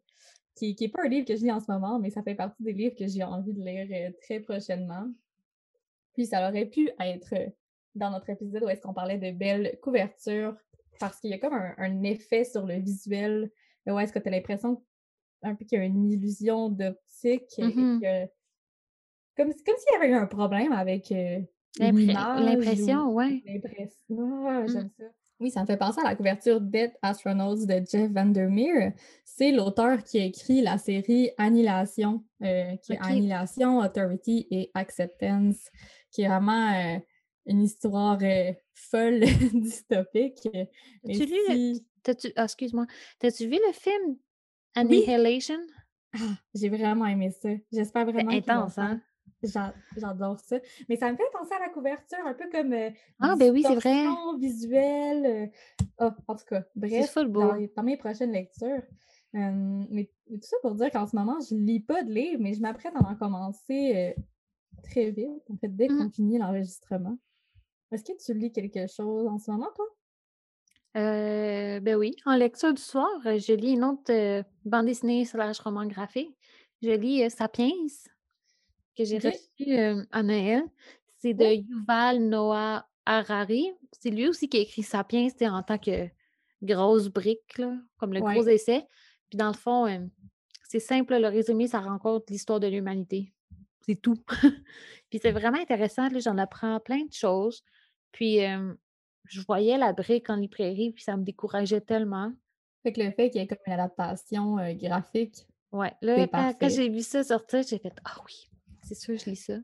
qui 0.55 0.75
n'est 0.79 0.89
pas 0.89 1.03
un 1.03 1.07
livre 1.07 1.27
que 1.27 1.35
je 1.35 1.43
lis 1.43 1.51
en 1.51 1.59
ce 1.59 1.71
moment, 1.71 1.99
mais 1.99 2.09
ça 2.09 2.23
fait 2.23 2.35
partie 2.35 2.63
des 2.63 2.73
livres 2.73 2.95
que 2.95 3.07
j'ai 3.07 3.23
envie 3.23 3.53
de 3.53 3.61
lire 3.61 3.87
euh, 3.91 4.11
très 4.21 4.39
prochainement. 4.39 5.07
Puis 6.13 6.25
ça 6.25 6.47
aurait 6.47 6.65
pu 6.65 6.89
être 6.99 7.33
euh, 7.33 7.49
dans 7.93 8.09
notre 8.09 8.29
épisode 8.29 8.63
où 8.63 8.69
est-ce 8.69 8.81
qu'on 8.81 8.93
parlait 8.93 9.17
de 9.17 9.31
belles 9.31 9.77
couvertures, 9.81 10.55
parce 10.99 11.19
qu'il 11.19 11.29
y 11.29 11.33
a 11.33 11.37
comme 11.37 11.53
un, 11.53 12.03
effet 12.03 12.43
sur 12.43 12.65
le 12.65 12.75
visuel, 12.75 13.51
où 13.85 13.99
est-ce 13.99 14.11
que 14.11 14.19
tu 14.19 14.27
as 14.27 14.31
l'impression 14.31 14.83
un 15.43 15.53
peu 15.53 15.65
qu'il 15.65 15.77
y 15.77 15.81
a 15.81 15.85
une 15.85 16.11
illusion 16.11 16.69
d'optique, 16.69 17.53
mm-hmm. 17.57 18.29
comme, 19.35 19.53
comme 19.53 19.77
s'il 19.77 19.93
y 19.93 19.95
avait 19.95 20.09
eu 20.09 20.15
un 20.15 20.25
problème 20.25 20.71
avec 20.71 21.11
euh, 21.11 21.39
l'impression, 21.79 23.11
ouais. 23.13 23.41
L'impression, 23.45 24.47
ah, 24.47 24.65
j'aime 24.67 24.85
mm. 24.85 24.91
ça. 24.97 25.05
Oui, 25.39 25.51
ça 25.51 25.61
me 25.61 25.67
fait 25.67 25.77
penser 25.77 25.99
à 26.01 26.03
la 26.03 26.15
couverture 26.15 26.59
Dead 26.59 26.91
Astronauts 27.03 27.65
de 27.65 27.81
Jeff 27.89 28.11
Vandermeer. 28.11 28.93
C'est 29.23 29.51
l'auteur 29.51 30.03
qui 30.03 30.19
a 30.19 30.25
écrit 30.25 30.61
la 30.61 30.79
série 30.79 31.29
Annihilation, 31.37 32.23
euh, 32.41 32.75
qui 32.77 32.93
est 32.93 32.97
Annihilation, 32.99 33.77
Authority 33.77 34.47
et 34.49 34.71
Acceptance, 34.73 35.69
qui 36.11 36.23
est 36.23 36.27
vraiment 36.27 36.73
euh, 36.73 36.97
une 37.45 37.61
histoire 37.61 38.17
euh, 38.23 38.51
folle, 38.73 39.19
dystopique. 39.53 40.47
As-tu 41.07 41.25
lu 41.25 41.37
le... 41.49 41.79
Ah, 42.35 42.45
excuse-moi. 42.45 42.87
T'as-tu 43.19 43.43
vu 43.43 43.59
le 43.67 43.73
film 43.73 44.17
Annihilation? 44.73 45.59
j'ai 46.55 46.69
vraiment 46.69 47.05
aimé 47.05 47.29
ça. 47.29 47.49
J'espère 47.71 48.05
vraiment 48.05 48.31
C'est 48.31 48.49
intense, 48.49 48.77
hein? 48.79 49.01
J'a- 49.43 49.73
J'adore 49.95 50.39
ça. 50.39 50.57
Mais 50.89 50.95
ça 50.97 51.11
me 51.11 51.17
fait 51.17 51.29
penser 51.31 51.53
à 51.53 51.59
la 51.59 51.69
couverture, 51.69 52.17
un 52.25 52.33
peu 52.33 52.49
comme 52.51 52.73
euh, 52.73 52.89
Ah, 53.19 53.35
ben 53.37 53.51
oui, 53.51 53.63
c'est 53.63 53.75
vrai. 53.75 54.05
visuelle. 54.39 55.25
euh, 55.25 55.47
ah, 55.99 56.15
en 56.27 56.35
tout 56.35 56.45
cas, 56.45 56.63
bref, 56.75 56.91
dans, 57.15 57.67
dans 57.75 57.83
mes 57.83 57.97
prochaines 57.97 58.31
lectures. 58.31 58.81
Euh, 59.35 59.51
mais, 59.91 60.09
mais 60.29 60.37
tout 60.39 60.47
ça 60.47 60.57
pour 60.61 60.73
dire 60.75 60.89
qu'en 60.91 61.05
ce 61.05 61.15
moment, 61.15 61.37
je 61.39 61.53
lis 61.55 61.79
pas 61.81 62.03
de 62.03 62.11
livres, 62.11 62.41
mais 62.41 62.53
je 62.53 62.61
m'apprête 62.61 62.95
à 62.95 62.99
en 63.07 63.15
commencer 63.15 64.15
euh, 64.17 64.21
très 64.83 65.11
vite, 65.11 65.43
en 65.51 65.57
fait, 65.57 65.67
dès 65.69 65.87
Mhm. 65.89 65.97
qu'on 65.97 66.09
finit 66.09 66.37
l'enregistrement. 66.39 67.17
Est-ce 67.91 68.03
que 68.03 68.17
tu 68.17 68.33
lis 68.33 68.51
quelque 68.51 68.87
chose 68.87 69.27
en 69.27 69.37
ce 69.39 69.51
moment, 69.51 69.69
toi? 69.75 69.85
Ben 70.95 71.95
oui, 71.95 72.15
en 72.25 72.35
lecture 72.35 72.73
du 72.73 72.81
soir, 72.81 73.07
je 73.23 73.53
lis 73.53 73.73
une 73.73 73.83
autre 73.83 74.43
bande 74.65 74.85
dessinée 74.87 75.25
slash 75.25 75.59
roman 75.59 75.85
graphique. 75.85 76.35
Je 76.81 76.89
lis 76.91 77.29
Sapiens, 77.29 77.69
que 78.97 79.05
j'ai 79.05 79.17
reçu 79.17 79.77
euh, 79.77 80.03
à 80.11 80.23
Noël. 80.23 80.63
C'est 81.17 81.33
de 81.33 81.45
Yuval 81.45 82.19
Noah 82.19 82.87
Harari. 83.05 83.71
C'est 83.99 84.09
lui 84.09 84.27
aussi 84.27 84.49
qui 84.49 84.57
a 84.57 84.61
écrit 84.61 84.83
Sapiens, 84.83 85.29
c'était 85.29 85.47
en 85.47 85.63
tant 85.63 85.77
que 85.77 86.07
grosse 86.61 87.07
brique, 87.07 87.57
là, 87.57 87.73
comme 87.97 88.13
le 88.13 88.21
gros 88.21 88.47
essai. 88.47 88.85
Puis 89.29 89.37
dans 89.37 89.47
le 89.47 89.57
fond, 89.57 89.87
euh, 89.87 89.99
c'est 90.67 90.79
simple, 90.79 91.17
le 91.17 91.27
résumé, 91.27 91.67
ça 91.67 91.79
rencontre 91.79 92.25
l'histoire 92.29 92.59
de 92.59 92.67
l'humanité. 92.67 93.33
C'est 93.81 94.01
tout. 94.01 94.17
Puis 95.09 95.19
c'est 95.21 95.31
vraiment 95.31 95.59
intéressant, 95.59 96.09
j'en 96.19 96.37
apprends 96.37 96.79
plein 96.79 97.05
de 97.05 97.13
choses. 97.13 97.63
Puis 98.11 98.43
euh, 98.43 98.73
je 99.25 99.41
voyais 99.41 99.77
la 99.77 99.93
brique 99.93 100.29
en 100.29 100.35
librairie, 100.35 100.91
puis 100.91 101.03
ça 101.03 101.15
me 101.15 101.23
décourageait 101.23 101.81
tellement. 101.81 102.33
Fait 102.83 102.91
que 102.91 103.01
le 103.01 103.11
fait 103.11 103.29
qu'il 103.29 103.41
y 103.41 103.43
ait 103.43 103.47
comme 103.47 103.57
une 103.65 103.73
adaptation 103.73 104.57
euh, 104.57 104.73
graphique, 104.73 105.45
Ouais, 105.71 105.93
là, 106.01 106.27
quand, 106.27 106.69
j'ai 106.69 106.87
vu 106.87 107.01
ça 107.01 107.23
sortir, 107.23 107.61
j'ai 107.61 107.77
fait 107.77 107.93
Ah 108.05 108.21
oui, 108.25 108.49
c'est 108.87 108.95
sûr, 108.95 109.17
je 109.17 109.29
lis 109.29 109.35
ça. 109.35 109.57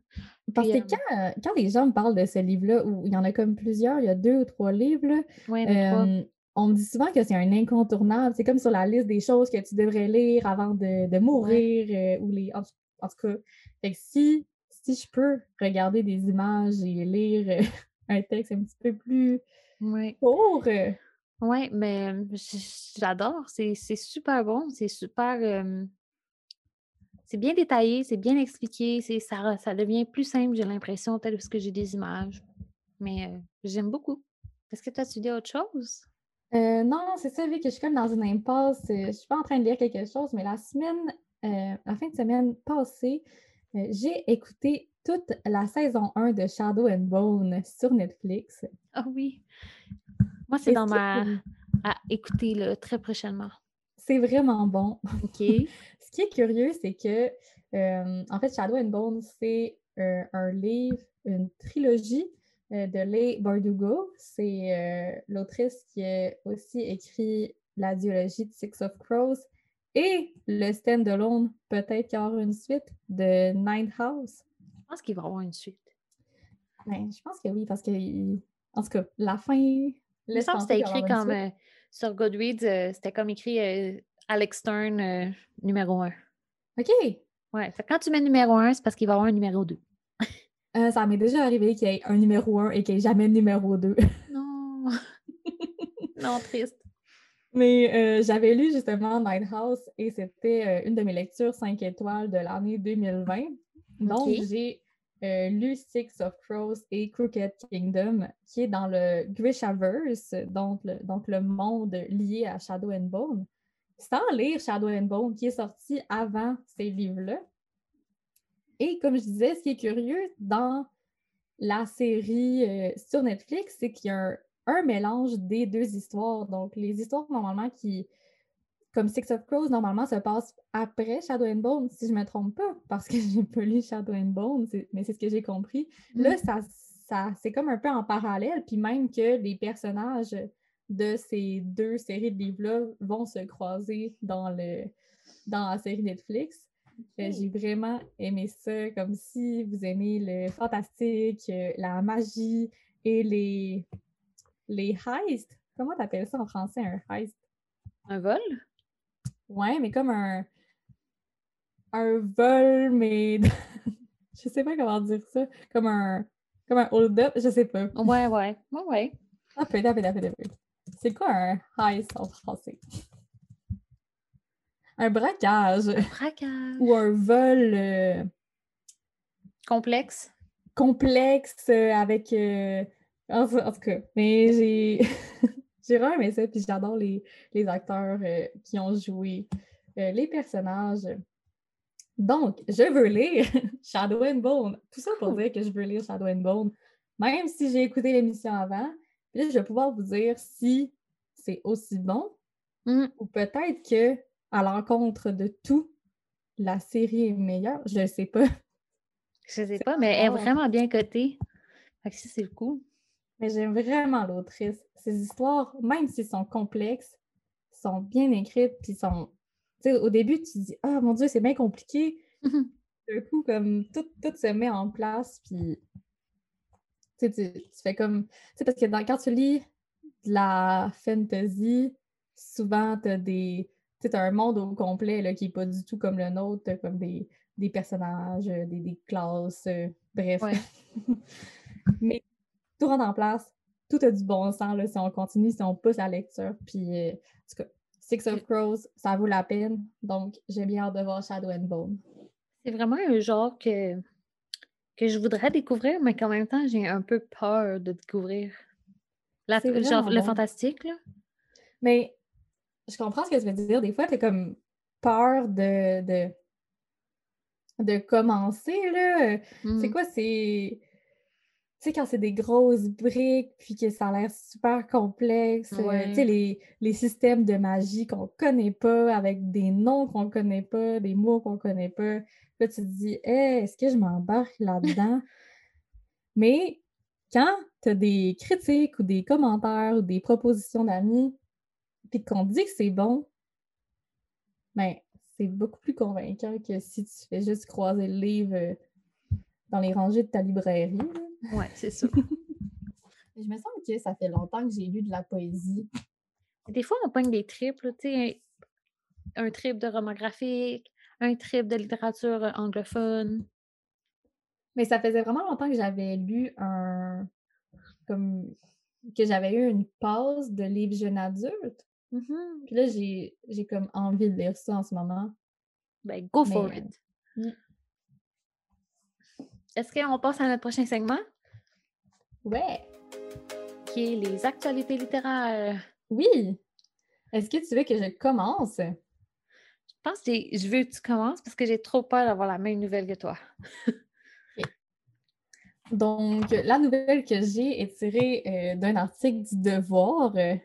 Parce 0.53 0.67
que 0.67 0.79
quand, 0.79 1.17
euh, 1.17 1.31
quand 1.43 1.51
les 1.55 1.69
gens 1.69 1.87
me 1.87 1.91
parlent 1.93 2.15
de 2.15 2.25
ce 2.25 2.39
livre-là, 2.39 2.85
où 2.85 3.05
il 3.05 3.13
y 3.13 3.17
en 3.17 3.23
a 3.23 3.31
comme 3.31 3.55
plusieurs, 3.55 3.99
il 3.99 4.05
y 4.05 4.09
a 4.09 4.15
deux 4.15 4.41
ou 4.41 4.45
trois 4.45 4.71
livres, 4.71 5.07
là, 5.07 5.21
Ouais, 5.47 5.65
euh, 5.67 6.23
on 6.55 6.67
me 6.67 6.73
dit 6.75 6.85
souvent 6.85 7.11
que 7.11 7.23
c'est 7.23 7.35
un 7.35 7.51
incontournable. 7.51 8.35
C'est 8.35 8.43
comme 8.43 8.59
sur 8.59 8.71
la 8.71 8.85
liste 8.85 9.07
des 9.07 9.19
choses 9.19 9.49
que 9.49 9.57
tu 9.61 9.75
devrais 9.75 10.07
lire 10.07 10.45
avant 10.45 10.73
de, 10.75 11.07
de 11.09 11.19
mourir. 11.19 11.87
euh, 11.89 12.23
ou 12.23 12.29
les... 12.31 12.51
en, 12.53 12.61
tout- 12.63 12.69
en 13.01 13.07
tout 13.07 13.15
cas, 13.27 13.35
fait 13.81 13.91
que 13.91 13.97
si, 13.99 14.45
si 14.69 14.95
je 14.95 15.09
peux 15.09 15.39
regarder 15.59 16.03
des 16.03 16.19
images 16.29 16.81
et 16.83 17.05
lire 17.05 17.47
euh, 17.49 17.63
un 18.09 18.21
texte 18.21 18.51
un 18.51 18.63
petit 18.63 18.77
peu 18.81 18.93
plus 18.93 19.39
Ouais. 19.81 20.15
court, 20.21 20.63
Ouais, 21.41 21.69
mais 21.73 22.13
j'adore. 22.97 23.49
C'est 23.49 23.75
c'est 23.75 23.97
super 23.97 24.45
bon. 24.45 24.69
C'est 24.69 24.87
super. 24.87 25.65
C'est 27.33 27.39
bien 27.39 27.55
détaillé, 27.55 28.03
c'est 28.03 28.17
bien 28.17 28.37
expliqué. 28.37 29.01
c'est 29.01 29.19
Ça, 29.19 29.57
ça 29.57 29.73
devient 29.73 30.05
plus 30.05 30.23
simple, 30.23 30.53
j'ai 30.53 30.65
l'impression, 30.65 31.17
tel 31.17 31.35
que 31.39 31.57
j'ai 31.57 31.71
des 31.71 31.95
images. 31.95 32.43
Mais 32.99 33.25
euh, 33.25 33.39
j'aime 33.63 33.89
beaucoup. 33.89 34.21
Est-ce 34.71 34.83
que 34.83 34.91
tu 34.91 34.99
as 34.99 35.03
étudié 35.03 35.31
autre 35.31 35.49
chose? 35.49 36.01
Euh, 36.53 36.83
non, 36.83 37.01
c'est 37.17 37.31
ça, 37.31 37.47
vu 37.47 37.55
que 37.55 37.63
je 37.63 37.69
suis 37.71 37.81
comme 37.81 37.95
dans 37.95 38.07
une 38.07 38.21
impasse. 38.21 38.87
euh, 38.91 39.07
je 39.07 39.11
suis 39.13 39.27
pas 39.27 39.39
en 39.39 39.41
train 39.41 39.57
de 39.57 39.63
lire 39.63 39.77
quelque 39.77 40.05
chose, 40.05 40.31
mais 40.33 40.43
la 40.43 40.57
semaine, 40.57 41.11
euh, 41.43 41.75
la 41.83 41.95
fin 41.95 42.07
de 42.07 42.15
semaine 42.15 42.55
passée, 42.65 43.23
j'ai 43.73 44.31
écouté 44.31 44.91
toute 45.03 45.31
la 45.43 45.65
saison 45.65 46.11
1 46.13 46.33
de 46.33 46.45
Shadow 46.45 46.87
and 46.87 47.07
Bone 47.07 47.63
sur 47.65 47.91
Netflix. 47.91 48.63
Ah 48.93 49.05
oui. 49.07 49.41
Moi, 50.47 50.59
c'est 50.59 50.73
dans 50.73 50.85
ma. 50.85 51.23
à 51.83 51.95
écouter 52.11 52.53
là, 52.53 52.75
très 52.75 52.99
prochainement. 52.99 53.49
C'est 54.05 54.19
vraiment 54.19 54.67
bon. 54.67 54.99
OK. 55.23 55.37
Ce 55.99 56.11
qui 56.11 56.21
est 56.21 56.29
curieux, 56.29 56.71
c'est 56.81 56.93
que, 56.93 57.31
euh, 57.73 58.23
en 58.29 58.39
fait, 58.39 58.53
Shadow 58.53 58.75
and 58.75 58.85
Bone, 58.85 59.21
c'est 59.39 59.77
euh, 59.99 60.23
un 60.33 60.51
livre, 60.51 60.97
une 61.25 61.49
trilogie 61.57 62.25
euh, 62.73 62.87
de 62.87 62.99
Leigh 62.99 63.41
Bardugo. 63.41 64.11
C'est 64.17 65.23
l'autrice 65.27 65.85
qui 65.89 66.03
a 66.03 66.33
aussi 66.45 66.81
écrit 66.81 67.55
la 67.77 67.95
duologie 67.95 68.45
de 68.45 68.53
Six 68.53 68.81
of 68.81 68.97
Crows 68.99 69.37
et 69.95 70.33
le 70.47 70.71
stand-alone, 70.73 71.51
peut-être 71.69 72.09
qu'il 72.09 72.19
y 72.19 72.21
aura 72.21 72.41
une 72.41 72.53
suite, 72.53 72.87
de 73.09 73.53
Nine 73.53 73.91
House. 73.97 74.43
Je 74.59 74.85
pense 74.89 75.01
qu'il 75.01 75.15
va 75.15 75.21
y 75.21 75.25
avoir 75.25 75.41
une 75.41 75.53
suite. 75.53 75.77
Ben, 76.85 77.09
je 77.11 77.21
pense 77.21 77.39
que 77.39 77.47
oui, 77.47 77.65
parce 77.65 77.81
que, 77.81 77.91
en 78.73 78.83
tout 78.83 78.89
cas, 78.89 79.05
la 79.17 79.37
fin. 79.37 79.55
Que 79.55 80.45
penser 80.45 80.59
c'était 80.61 80.79
écrit 80.79 81.03
comme 81.05 81.31
sur 81.93 82.15
Goodreads, 82.15 82.63
euh, 82.63 82.91
c'était 82.91 83.11
comme 83.11 83.29
écrit 83.29 83.59
euh, 83.59 83.93
Alex 84.27 84.57
Stern 84.57 84.99
euh, 84.99 85.29
numéro 85.61 86.01
1. 86.01 86.11
OK! 86.79 86.89
Ouais, 87.53 87.71
fait 87.71 87.83
que 87.83 87.87
quand 87.87 87.99
tu 87.99 88.09
mets 88.09 88.19
numéro 88.19 88.53
1, 88.53 88.73
c'est 88.73 88.83
parce 88.83 88.95
qu'il 88.95 89.07
va 89.07 89.13
y 89.13 89.15
avoir 89.15 89.27
un 89.27 89.31
numéro 89.31 89.63
2. 89.63 89.79
Euh, 90.75 90.89
ça 90.89 91.05
m'est 91.05 91.17
déjà 91.17 91.43
arrivé 91.43 91.75
qu'il 91.75 91.87
y 91.87 91.91
ait 91.91 92.01
un 92.05 92.17
numéro 92.17 92.59
1 92.59 92.71
et 92.71 92.81
qu'il 92.81 92.95
n'y 92.95 92.99
ait 92.99 93.03
jamais 93.03 93.27
de 93.27 93.33
numéro 93.33 93.77
2. 93.77 93.95
Non. 94.31 94.85
non, 96.21 96.39
triste. 96.39 96.75
Mais 97.53 98.23
j'avais 98.23 98.55
lu 98.55 98.71
justement 98.73 99.19
Night 99.19 99.47
House 99.53 99.79
et 99.99 100.09
c'était 100.09 100.83
une 100.87 100.95
de 100.95 101.03
mes 101.03 101.13
lectures 101.13 101.53
5 101.53 101.79
étoiles 101.83 102.31
de 102.31 102.37
l'année 102.37 102.79
2020. 102.79 103.43
Donc, 103.99 104.29
j'ai 104.49 104.82
euh, 105.23 105.49
lu 105.49 105.75
Six 105.75 106.19
of 106.21 106.33
Crows 106.41 106.83
et 106.91 107.09
Crooked 107.09 107.53
Kingdom, 107.71 108.27
qui 108.45 108.61
est 108.63 108.67
dans 108.67 108.87
le 108.87 109.23
Grishaverse, 109.31 110.35
donc 110.47 110.81
le, 110.83 110.99
le 111.27 111.41
monde 111.41 111.95
lié 112.09 112.45
à 112.45 112.59
Shadow 112.59 112.91
and 112.91 113.07
Bone. 113.07 113.45
Sans 113.97 114.29
lire 114.33 114.59
Shadow 114.59 114.89
and 114.89 115.03
Bone, 115.03 115.35
qui 115.35 115.47
est 115.47 115.51
sorti 115.51 116.01
avant 116.09 116.57
ces 116.77 116.89
livres-là. 116.89 117.39
Et 118.79 118.99
comme 118.99 119.15
je 119.15 119.21
disais, 119.21 119.55
ce 119.55 119.61
qui 119.61 119.69
est 119.69 119.77
curieux 119.77 120.33
dans 120.39 120.85
la 121.59 121.85
série 121.85 122.67
euh, 122.67 122.91
sur 122.97 123.23
Netflix, 123.23 123.77
c'est 123.79 123.91
qu'il 123.91 124.09
y 124.09 124.11
a 124.11 124.37
un 124.65 124.81
mélange 124.83 125.37
des 125.37 125.65
deux 125.65 125.95
histoires. 125.95 126.45
Donc, 126.47 126.75
les 126.75 126.99
histoires, 126.99 127.25
normalement, 127.29 127.69
qui, 127.69 128.07
comme 128.93 129.09
Six 129.09 129.31
of 129.31 129.45
Crows, 129.45 129.69
normalement, 129.69 130.05
se 130.05 130.15
passent 130.15 130.55
après 130.71 131.19
Shadow 131.21 131.45
and 131.45 131.55
Bone, 131.55 131.89
si 131.89 132.07
je 132.07 132.13
ne 132.13 132.19
me 132.19 132.25
trompe 132.25 132.55
pas, 132.55 132.75
parce 132.87 133.07
que 133.07 133.17
j'ai 133.33 133.43
pas 133.43 133.61
lu 133.61 133.81
Shadow 133.81 134.13
and 134.13 134.31
Bone, 134.31 134.67
mais 134.93 135.03
c'est 135.03 135.13
ce 135.13 135.19
que 135.19 135.29
j'ai 135.29 135.41
compris. 135.41 135.87
Là, 136.15 136.37
ça, 136.37 136.59
ça, 137.07 137.33
c'est 137.41 137.51
comme 137.51 137.69
un 137.69 137.77
peu 137.77 137.89
en 137.89 138.03
parallèle, 138.03 138.63
puis 138.65 138.77
même 138.77 139.09
que 139.09 139.37
les 139.37 139.55
personnages 139.55 140.35
de 140.89 141.15
ces 141.17 141.61
deux 141.61 141.97
séries 141.97 142.31
de 142.31 142.37
livres-là 142.37 142.81
vont 142.99 143.25
se 143.25 143.39
croiser 143.39 144.15
dans, 144.21 144.49
le, 144.49 144.83
dans 145.47 145.69
la 145.71 145.77
série 145.79 146.03
Netflix. 146.03 146.67
Euh, 147.19 147.31
J'ai 147.31 147.49
vraiment 147.49 147.99
aimé 148.19 148.47
ça, 148.47 148.91
comme 148.91 149.15
si 149.15 149.63
vous 149.63 149.83
aimez 149.83 150.19
le 150.19 150.51
fantastique, 150.51 151.41
euh, 151.49 151.71
la 151.77 152.01
magie 152.03 152.69
et 153.03 153.23
les, 153.23 153.85
les 154.67 154.95
heists. 155.07 155.57
Comment 155.75 155.95
t'appelles 155.95 156.27
ça 156.27 156.39
en 156.39 156.45
français, 156.45 156.81
un 156.81 157.15
heist? 157.15 157.35
Un 158.09 158.19
vol? 158.19 158.39
Ouais, 159.53 159.79
mais 159.79 159.91
comme 159.91 160.09
un, 160.09 160.45
un 161.91 162.19
vol, 162.19 162.89
mais 162.91 163.39
je 164.43 164.49
sais 164.49 164.63
pas 164.63 164.75
comment 164.75 165.01
dire 165.01 165.21
ça. 165.31 165.45
Comme 165.71 165.87
un, 165.87 166.25
comme 166.67 166.79
un 166.79 166.89
hold-up, 166.91 167.33
je 167.35 167.49
sais 167.49 167.65
pas. 167.65 167.85
Ouais, 167.95 168.27
ouais. 168.27 168.55
Ouais, 168.71 168.81
ouais. 168.87 169.11
Un 169.57 169.65
peu, 169.65 169.77
un 169.77 169.93
peu, 169.93 169.99
un 170.03 170.13
peu, 170.13 170.19
un 170.19 170.31
peu. 170.31 170.43
C'est 170.99 171.13
quoi 171.13 171.27
un 171.31 171.59
heist 171.89 172.11
en 172.15 172.25
français? 172.25 172.77
Un 174.97 175.09
braquage 175.09 175.85
Braquage. 176.11 176.75
ou 176.79 176.93
un 176.93 177.11
vol 177.11 177.73
euh, 177.73 178.23
Complexe. 179.67 180.31
complexe 180.75 181.55
euh, 181.69 181.93
avec. 181.93 182.31
euh, 182.33 182.83
En, 183.29 183.43
en 183.43 183.71
tout 183.71 183.79
cas, 183.79 183.99
mais 184.15 184.53
j'ai. 184.53 185.07
j'ai 185.87 185.97
vraiment 185.97 186.15
aimé 186.15 186.31
ça, 186.31 186.47
puis 186.47 186.63
j'adore 186.65 186.95
les, 186.97 187.23
les 187.53 187.67
acteurs 187.67 188.19
euh, 188.23 188.47
qui 188.63 188.79
ont 188.79 188.95
joué 188.95 189.47
euh, 189.97 190.11
les 190.11 190.27
personnages. 190.27 191.07
Donc, 192.17 192.59
je 192.67 192.91
veux 192.91 193.05
lire 193.07 193.45
Shadow 193.83 194.23
and 194.23 194.35
Bone. 194.35 194.79
Tout 194.91 195.01
ça 195.01 195.11
pour 195.19 195.29
Cool. 195.29 195.43
dire 195.43 195.51
que 195.51 195.61
je 195.61 195.71
veux 195.71 195.83
lire 195.83 196.03
Shadow 196.03 196.27
and 196.27 196.41
Bone, 196.41 196.71
même 197.19 197.47
si 197.47 197.71
j'ai 197.71 197.81
écouté 197.83 198.13
l'émission 198.13 198.53
avant. 198.53 198.89
Puis 199.31 199.41
là, 199.43 199.49
je 199.49 199.57
vais 199.59 199.63
pouvoir 199.65 199.91
vous 199.91 200.03
dire 200.03 200.37
si 200.37 200.91
c'est 201.33 201.61
aussi 201.63 201.97
bon 201.99 202.31
Mm. 202.85 203.05
ou 203.17 203.25
peut-être 203.25 203.81
que, 203.89 204.19
à 204.51 204.61
l'encontre 204.61 205.31
de 205.31 205.47
tout, 205.63 205.89
la 206.57 206.79
série 206.79 207.27
est 207.27 207.33
meilleure. 207.33 207.79
Je 207.85 207.97
ne 208.01 208.05
sais 208.07 208.25
pas. 208.25 208.43
Je 209.47 209.65
sais 209.65 209.79
pas, 209.79 209.97
mais 209.97 210.11
elle 210.17 210.25
est 210.25 210.29
vraiment 210.29 210.67
bien 210.67 210.89
cotée. 210.89 211.39
Fait 212.03 212.09
que 212.09 212.15
ça, 212.17 212.27
c'est 212.27 212.41
le 212.41 212.49
coup. 212.49 212.83
Mais 213.39 213.49
j'aime 213.49 213.73
vraiment 213.73 214.25
l'autrice. 214.25 214.79
Ces 214.95 215.21
histoires, 215.21 215.75
même 215.81 216.07
s'ils 216.07 216.25
sont 216.27 216.45
complexes, 216.45 217.17
sont 217.71 218.01
bien 218.01 218.31
écrites, 218.31 218.73
puis 218.81 218.93
sont. 218.95 219.29
Tu 219.83 219.89
sais, 219.91 219.97
au 219.97 220.09
début, 220.09 220.37
tu 220.41 220.53
te 220.53 220.57
dis 220.59 220.77
Ah 220.83 221.01
mon 221.01 221.13
Dieu, 221.13 221.27
c'est 221.27 221.41
bien 221.41 221.53
compliqué. 221.55 222.19
D'un 222.43 223.21
coup, 223.29 223.43
comme 223.43 223.85
tout, 223.93 224.05
tout 224.21 224.35
se 224.37 224.47
met 224.47 224.69
en 224.69 224.89
place, 224.89 225.41
puis. 225.45 225.79
Tu 227.19 227.31
tu, 227.31 227.43
fais 227.83 227.95
comme. 227.95 228.27
Tu 228.27 228.33
sais, 228.57 228.65
parce 228.65 228.79
que 228.79 228.85
dans- 228.85 229.05
quand 229.05 229.17
tu 229.17 229.31
lis 229.33 229.59
de 230.25 230.33
la 230.33 230.91
fantasy, 231.03 231.95
souvent, 232.35 232.97
tu 233.01 233.09
as 233.09 233.17
des, 233.17 233.69
c'est 234.01 234.15
un 234.15 234.31
monde 234.31 234.57
au 234.57 234.73
complet 234.75 235.21
là, 235.21 235.33
qui 235.33 235.45
n'est 235.45 235.51
pas 235.51 235.65
du 235.65 235.83
tout 235.85 235.97
comme 235.97 236.17
le 236.17 236.29
nôtre, 236.29 236.73
comme 236.81 236.97
des, 236.97 237.27
des 237.57 237.69
personnages, 237.69 238.45
des, 238.45 238.65
des 238.65 238.99
classes, 239.07 239.67
bref. 240.15 240.41
Mais 242.01 242.23
tout 242.83 242.89
rentre 242.89 243.05
en 243.05 243.13
place, 243.13 243.51
tout 243.89 243.99
a 244.01 244.11
du 244.11 244.23
bon 244.23 244.51
sens 244.51 244.75
là, 244.75 244.87
si 244.87 244.97
on 244.97 245.09
continue, 245.09 245.51
si 245.51 245.63
on 245.63 245.75
pousse 245.75 245.97
la 245.97 246.09
lecture. 246.09 246.53
Puis, 246.65 247.11
en 247.11 247.15
tout 247.49 247.63
cas, 247.63 247.69
Six 247.99 248.27
of 248.27 248.43
Crows, 248.43 248.87
ça 248.95 249.15
vaut 249.15 249.25
la 249.25 249.43
peine. 249.43 249.85
Donc, 250.01 250.35
j'ai 250.49 250.65
bien 250.65 250.83
hâte 250.83 250.95
de 250.95 251.01
voir 251.01 251.23
Shadow 251.23 251.49
and 251.49 251.59
Bone. 251.59 251.97
C'est 252.65 252.71
vraiment 252.71 252.97
un 253.07 253.19
genre 253.19 253.57
que, 253.57 253.95
que 254.97 255.07
je 255.07 255.17
voudrais 255.17 255.51
découvrir, 255.51 256.01
mais 256.01 256.15
qu'en 256.15 256.29
même 256.29 256.47
temps, 256.47 256.65
j'ai 256.67 256.87
un 256.87 257.01
peu 257.01 257.19
peur 257.39 257.79
de 257.79 257.93
découvrir. 257.93 258.51
La, 259.47 259.59
genre, 259.59 260.09
le 260.09 260.21
fantastique, 260.21 260.83
là. 260.83 260.95
Mais 261.81 262.15
je 262.89 262.97
comprends 262.97 263.25
ce 263.25 263.29
que 263.29 263.39
tu 263.39 263.45
veux 263.45 263.67
dire. 263.67 263.81
Des 263.81 263.93
fois, 263.93 264.07
tu 264.07 264.17
comme 264.17 264.55
peur 265.01 265.47
de, 265.47 266.01
de, 266.01 266.33
de 267.79 267.97
commencer, 267.99 268.79
là. 268.91 269.37
C'est 269.63 269.69
hmm. 269.69 269.91
quoi? 269.91 270.03
C'est 270.05 270.79
tu 271.83 271.89
sais, 271.89 271.93
quand 271.93 272.05
c'est 272.05 272.17
des 272.17 272.31
grosses 272.31 272.87
briques, 272.87 273.51
puis 273.57 273.75
que 273.75 273.89
ça 273.89 274.07
a 274.07 274.17
l'air 274.17 274.31
super 274.31 274.87
complexe, 274.87 275.73
euh, 275.73 276.03
tu 276.05 276.15
sais, 276.15 276.23
les, 276.23 276.61
les, 276.79 276.93
systèmes 276.93 277.43
de 277.43 277.57
magie 277.57 278.07
qu'on 278.07 278.29
connaît 278.37 278.71
pas, 278.71 279.13
avec 279.13 279.51
des 279.51 279.69
noms 279.69 280.07
qu'on 280.07 280.29
connaît 280.29 280.61
pas, 280.61 281.01
des 281.01 281.13
mots 281.13 281.41
qu'on 281.41 281.57
connaît 281.57 281.89
pas. 281.89 282.19
Là, 282.59 282.67
tu 282.69 282.75
te 282.75 282.81
dis, 282.81 283.19
hey, 283.25 283.63
est-ce 283.63 283.75
que 283.75 283.89
je 283.89 283.97
m'embarque 283.97 284.55
là-dedans? 284.59 285.21
Mais 286.37 286.79
quand 287.33 287.53
tu 287.81 287.89
as 287.89 287.95
des 287.95 288.37
critiques 288.39 288.97
ou 288.99 289.03
des 289.03 289.25
commentaires 289.25 289.97
ou 289.97 290.01
des 290.01 290.21
propositions 290.21 290.85
d'amis, 290.85 291.35
puis 292.09 292.23
qu'on 292.23 292.45
dit 292.45 292.63
que 292.63 292.71
c'est 292.77 292.91
bon, 292.91 293.27
ben, 294.73 294.95
c'est 295.35 295.47
beaucoup 295.47 295.81
plus 295.81 295.95
convaincant 295.95 296.57
que 296.59 296.79
si 296.79 297.03
tu 297.03 297.27
fais 297.29 297.41
juste 297.41 297.65
croiser 297.65 298.07
le 298.07 298.15
livre 298.21 298.55
euh, 298.55 298.73
dans 299.67 299.81
les 299.81 299.91
rangées 299.91 300.23
de 300.23 300.29
ta 300.29 300.41
librairie. 300.41 300.97
Oui, 301.51 301.65
c'est 301.75 301.91
ça. 301.91 302.07
je 303.37 303.47
me 303.47 303.57
sens 303.57 303.71
que 303.85 303.97
ça 303.99 304.15
fait 304.15 304.29
longtemps 304.29 304.63
que 304.63 304.73
j'ai 304.73 304.85
lu 304.85 305.01
de 305.01 305.09
la 305.09 305.23
poésie. 305.23 305.89
Des 306.69 306.83
fois, 306.83 306.97
on 307.05 307.09
pogne 307.09 307.29
des 307.29 307.45
triples, 307.45 307.93
tu 307.99 308.09
sais, 308.09 308.41
un 309.35 309.49
trip 309.51 309.77
de 309.77 309.87
roman 309.87 310.13
graphique, 310.13 310.91
un 311.19 311.35
trip 311.35 311.67
de 311.67 311.75
littérature 311.75 312.51
anglophone. 312.55 313.45
Mais 314.75 314.85
ça 314.85 314.99
faisait 314.99 315.21
vraiment 315.21 315.47
longtemps 315.49 315.69
que 315.69 315.75
j'avais 315.75 316.17
lu 316.17 316.53
un. 316.57 317.27
comme. 318.07 318.55
que 319.15 319.25
j'avais 319.25 319.53
eu 319.53 319.69
une 319.69 319.85
pause 319.99 320.51
de 320.51 320.63
livres 320.63 320.95
jeunes 320.95 321.17
adultes. 321.17 321.85
Mm-hmm. 322.13 322.65
Puis 322.65 322.75
là, 322.75 322.87
j'ai 322.87 323.65
comme 323.65 323.89
envie 323.93 324.29
de 324.29 324.37
lire 324.37 324.55
ça 324.55 324.77
en 324.77 324.83
ce 324.83 324.95
moment. 324.95 325.33
Ben, 326.03 326.27
go 326.31 326.45
for 326.45 326.73
it. 326.73 327.01
Mm. 327.35 327.49
Est-ce 329.75 329.91
qu'on 329.91 330.19
passe 330.19 330.39
à 330.39 330.47
notre 330.47 330.61
prochain 330.61 330.85
segment? 330.85 331.19
Ouais. 332.43 332.81
Qui 333.93 334.13
est 334.13 334.15
les 334.15 334.45
actualités 334.45 334.97
littéraires. 334.97 335.81
Oui. 336.09 336.59
Est-ce 337.31 337.49
que 337.49 337.57
tu 337.67 337.75
veux 337.75 337.83
que 337.83 337.97
je 337.97 338.09
commence? 338.17 338.77
Je 338.77 338.93
pense 340.03 340.19
que 340.19 340.31
je 340.31 340.67
veux 340.67 340.83
que 340.83 340.93
tu 340.93 341.01
commences 341.01 341.41
parce 341.41 341.55
que 341.55 341.65
j'ai 341.65 341.81
trop 341.81 342.03
peur 342.03 342.25
d'avoir 342.25 342.47
la 342.47 342.57
même 342.57 342.79
nouvelle 342.79 343.07
que 343.07 343.13
toi. 343.13 343.37
Donc, 345.91 346.49
la 346.49 346.79
nouvelle 346.79 347.23
que 347.23 347.41
j'ai 347.41 347.81
est 347.81 347.97
tirée 347.97 348.43
euh, 348.45 348.75
d'un 348.75 348.95
article 348.95 349.43
du 349.43 349.57
Devoir 349.57 350.35
euh, 350.35 350.55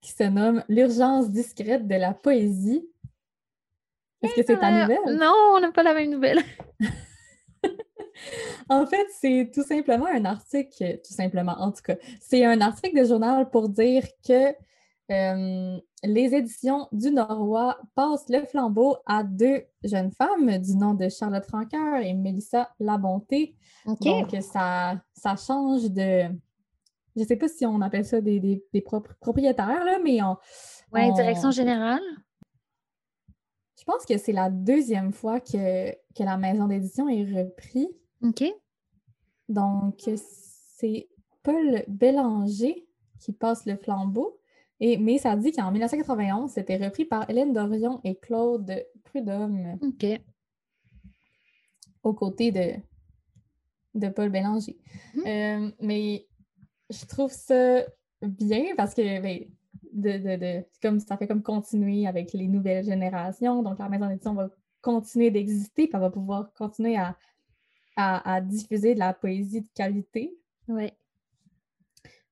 qui 0.00 0.10
se 0.12 0.24
nomme 0.24 0.64
L'urgence 0.68 1.30
discrète 1.30 1.86
de 1.86 1.94
la 1.94 2.12
poésie. 2.12 2.84
Est-ce 4.22 4.34
que 4.34 4.42
c'est 4.46 4.58
ta 4.58 4.82
nouvelle? 4.82 5.16
Non, 5.16 5.32
on 5.54 5.60
n'a 5.60 5.70
pas 5.70 5.82
la 5.82 5.94
même 5.94 6.10
nouvelle. 6.10 6.42
en 8.68 8.86
fait, 8.86 9.06
c'est 9.20 9.50
tout 9.52 9.62
simplement 9.62 10.06
un 10.06 10.24
article, 10.24 11.00
tout 11.06 11.14
simplement, 11.14 11.56
en 11.58 11.72
tout 11.72 11.82
cas, 11.82 11.96
c'est 12.20 12.44
un 12.44 12.60
article 12.60 13.00
de 13.00 13.04
journal 13.04 13.50
pour 13.50 13.68
dire 13.68 14.04
que 14.26 14.54
euh, 15.10 15.78
les 16.02 16.34
éditions 16.34 16.88
du 16.92 17.10
Norrois 17.10 17.78
passent 17.94 18.28
le 18.30 18.44
flambeau 18.46 18.96
à 19.04 19.22
deux 19.22 19.64
jeunes 19.82 20.10
femmes 20.10 20.58
du 20.58 20.76
nom 20.76 20.94
de 20.94 21.08
Charlotte 21.08 21.44
Franqueur 21.44 21.96
et 22.02 22.14
Mélissa 22.14 22.70
Labonté. 22.80 23.54
Donc, 23.86 24.34
ça, 24.40 25.00
ça 25.12 25.36
change 25.36 25.90
de. 25.90 26.28
Je 27.16 27.22
ne 27.22 27.26
sais 27.26 27.36
pas 27.36 27.48
si 27.48 27.64
on 27.66 27.80
appelle 27.80 28.04
ça 28.04 28.20
des, 28.20 28.64
propriétaires, 29.20 29.84
là, 29.84 29.98
mais 30.02 30.22
on. 30.22 30.36
Oui, 30.92 31.12
direction 31.12 31.50
générale. 31.50 32.02
Je 33.78 33.84
pense 33.84 34.06
que 34.06 34.16
c'est 34.16 34.32
la 34.32 34.48
deuxième 34.48 35.12
fois 35.12 35.40
que, 35.40 35.90
que 35.90 36.22
la 36.22 36.38
maison 36.38 36.66
d'édition 36.66 37.08
est 37.08 37.24
reprise. 37.24 37.88
OK. 38.22 38.44
Donc, 39.48 40.08
c'est 40.16 41.08
Paul 41.42 41.84
Bélanger 41.88 42.86
qui 43.20 43.32
passe 43.32 43.66
le 43.66 43.76
flambeau. 43.76 44.38
Et, 44.80 44.96
mais 44.96 45.18
ça 45.18 45.36
dit 45.36 45.52
qu'en 45.52 45.70
1991, 45.70 46.50
c'était 46.50 46.76
repris 46.76 47.04
par 47.04 47.28
Hélène 47.30 47.52
Dorion 47.52 48.00
et 48.04 48.16
Claude 48.16 48.84
Prudhomme. 49.04 49.78
OK. 49.82 50.06
Aux 52.02 52.14
côtés 52.14 52.52
de, 52.52 52.72
de 53.94 54.08
Paul 54.08 54.30
Bélanger. 54.30 54.76
Mhm. 55.14 55.22
Euh, 55.26 55.70
mais 55.80 56.26
je 56.90 57.06
trouve 57.06 57.32
ça 57.32 57.84
bien 58.20 58.74
parce 58.76 58.94
que 58.94 59.20
ben, 59.20 59.44
de, 59.92 60.64
comme 60.82 60.98
ça 61.00 61.16
fait 61.16 61.26
comme 61.26 61.42
continuer 61.42 62.06
avec 62.06 62.32
les 62.32 62.48
nouvelles 62.48 62.84
générations. 62.84 63.62
Donc, 63.62 63.78
la 63.78 63.88
maison 63.88 64.08
d'édition 64.08 64.34
va 64.34 64.50
continuer 64.80 65.30
d'exister, 65.30 65.86
puis 65.86 65.92
elle 65.94 66.00
va 66.00 66.10
pouvoir 66.10 66.52
continuer 66.52 66.96
à, 66.96 67.16
à, 67.96 68.40
diffuser 68.40 68.94
de 68.94 68.98
la 68.98 69.14
poésie 69.14 69.62
de 69.62 69.68
qualité. 69.74 70.36
Oui. 70.68 70.90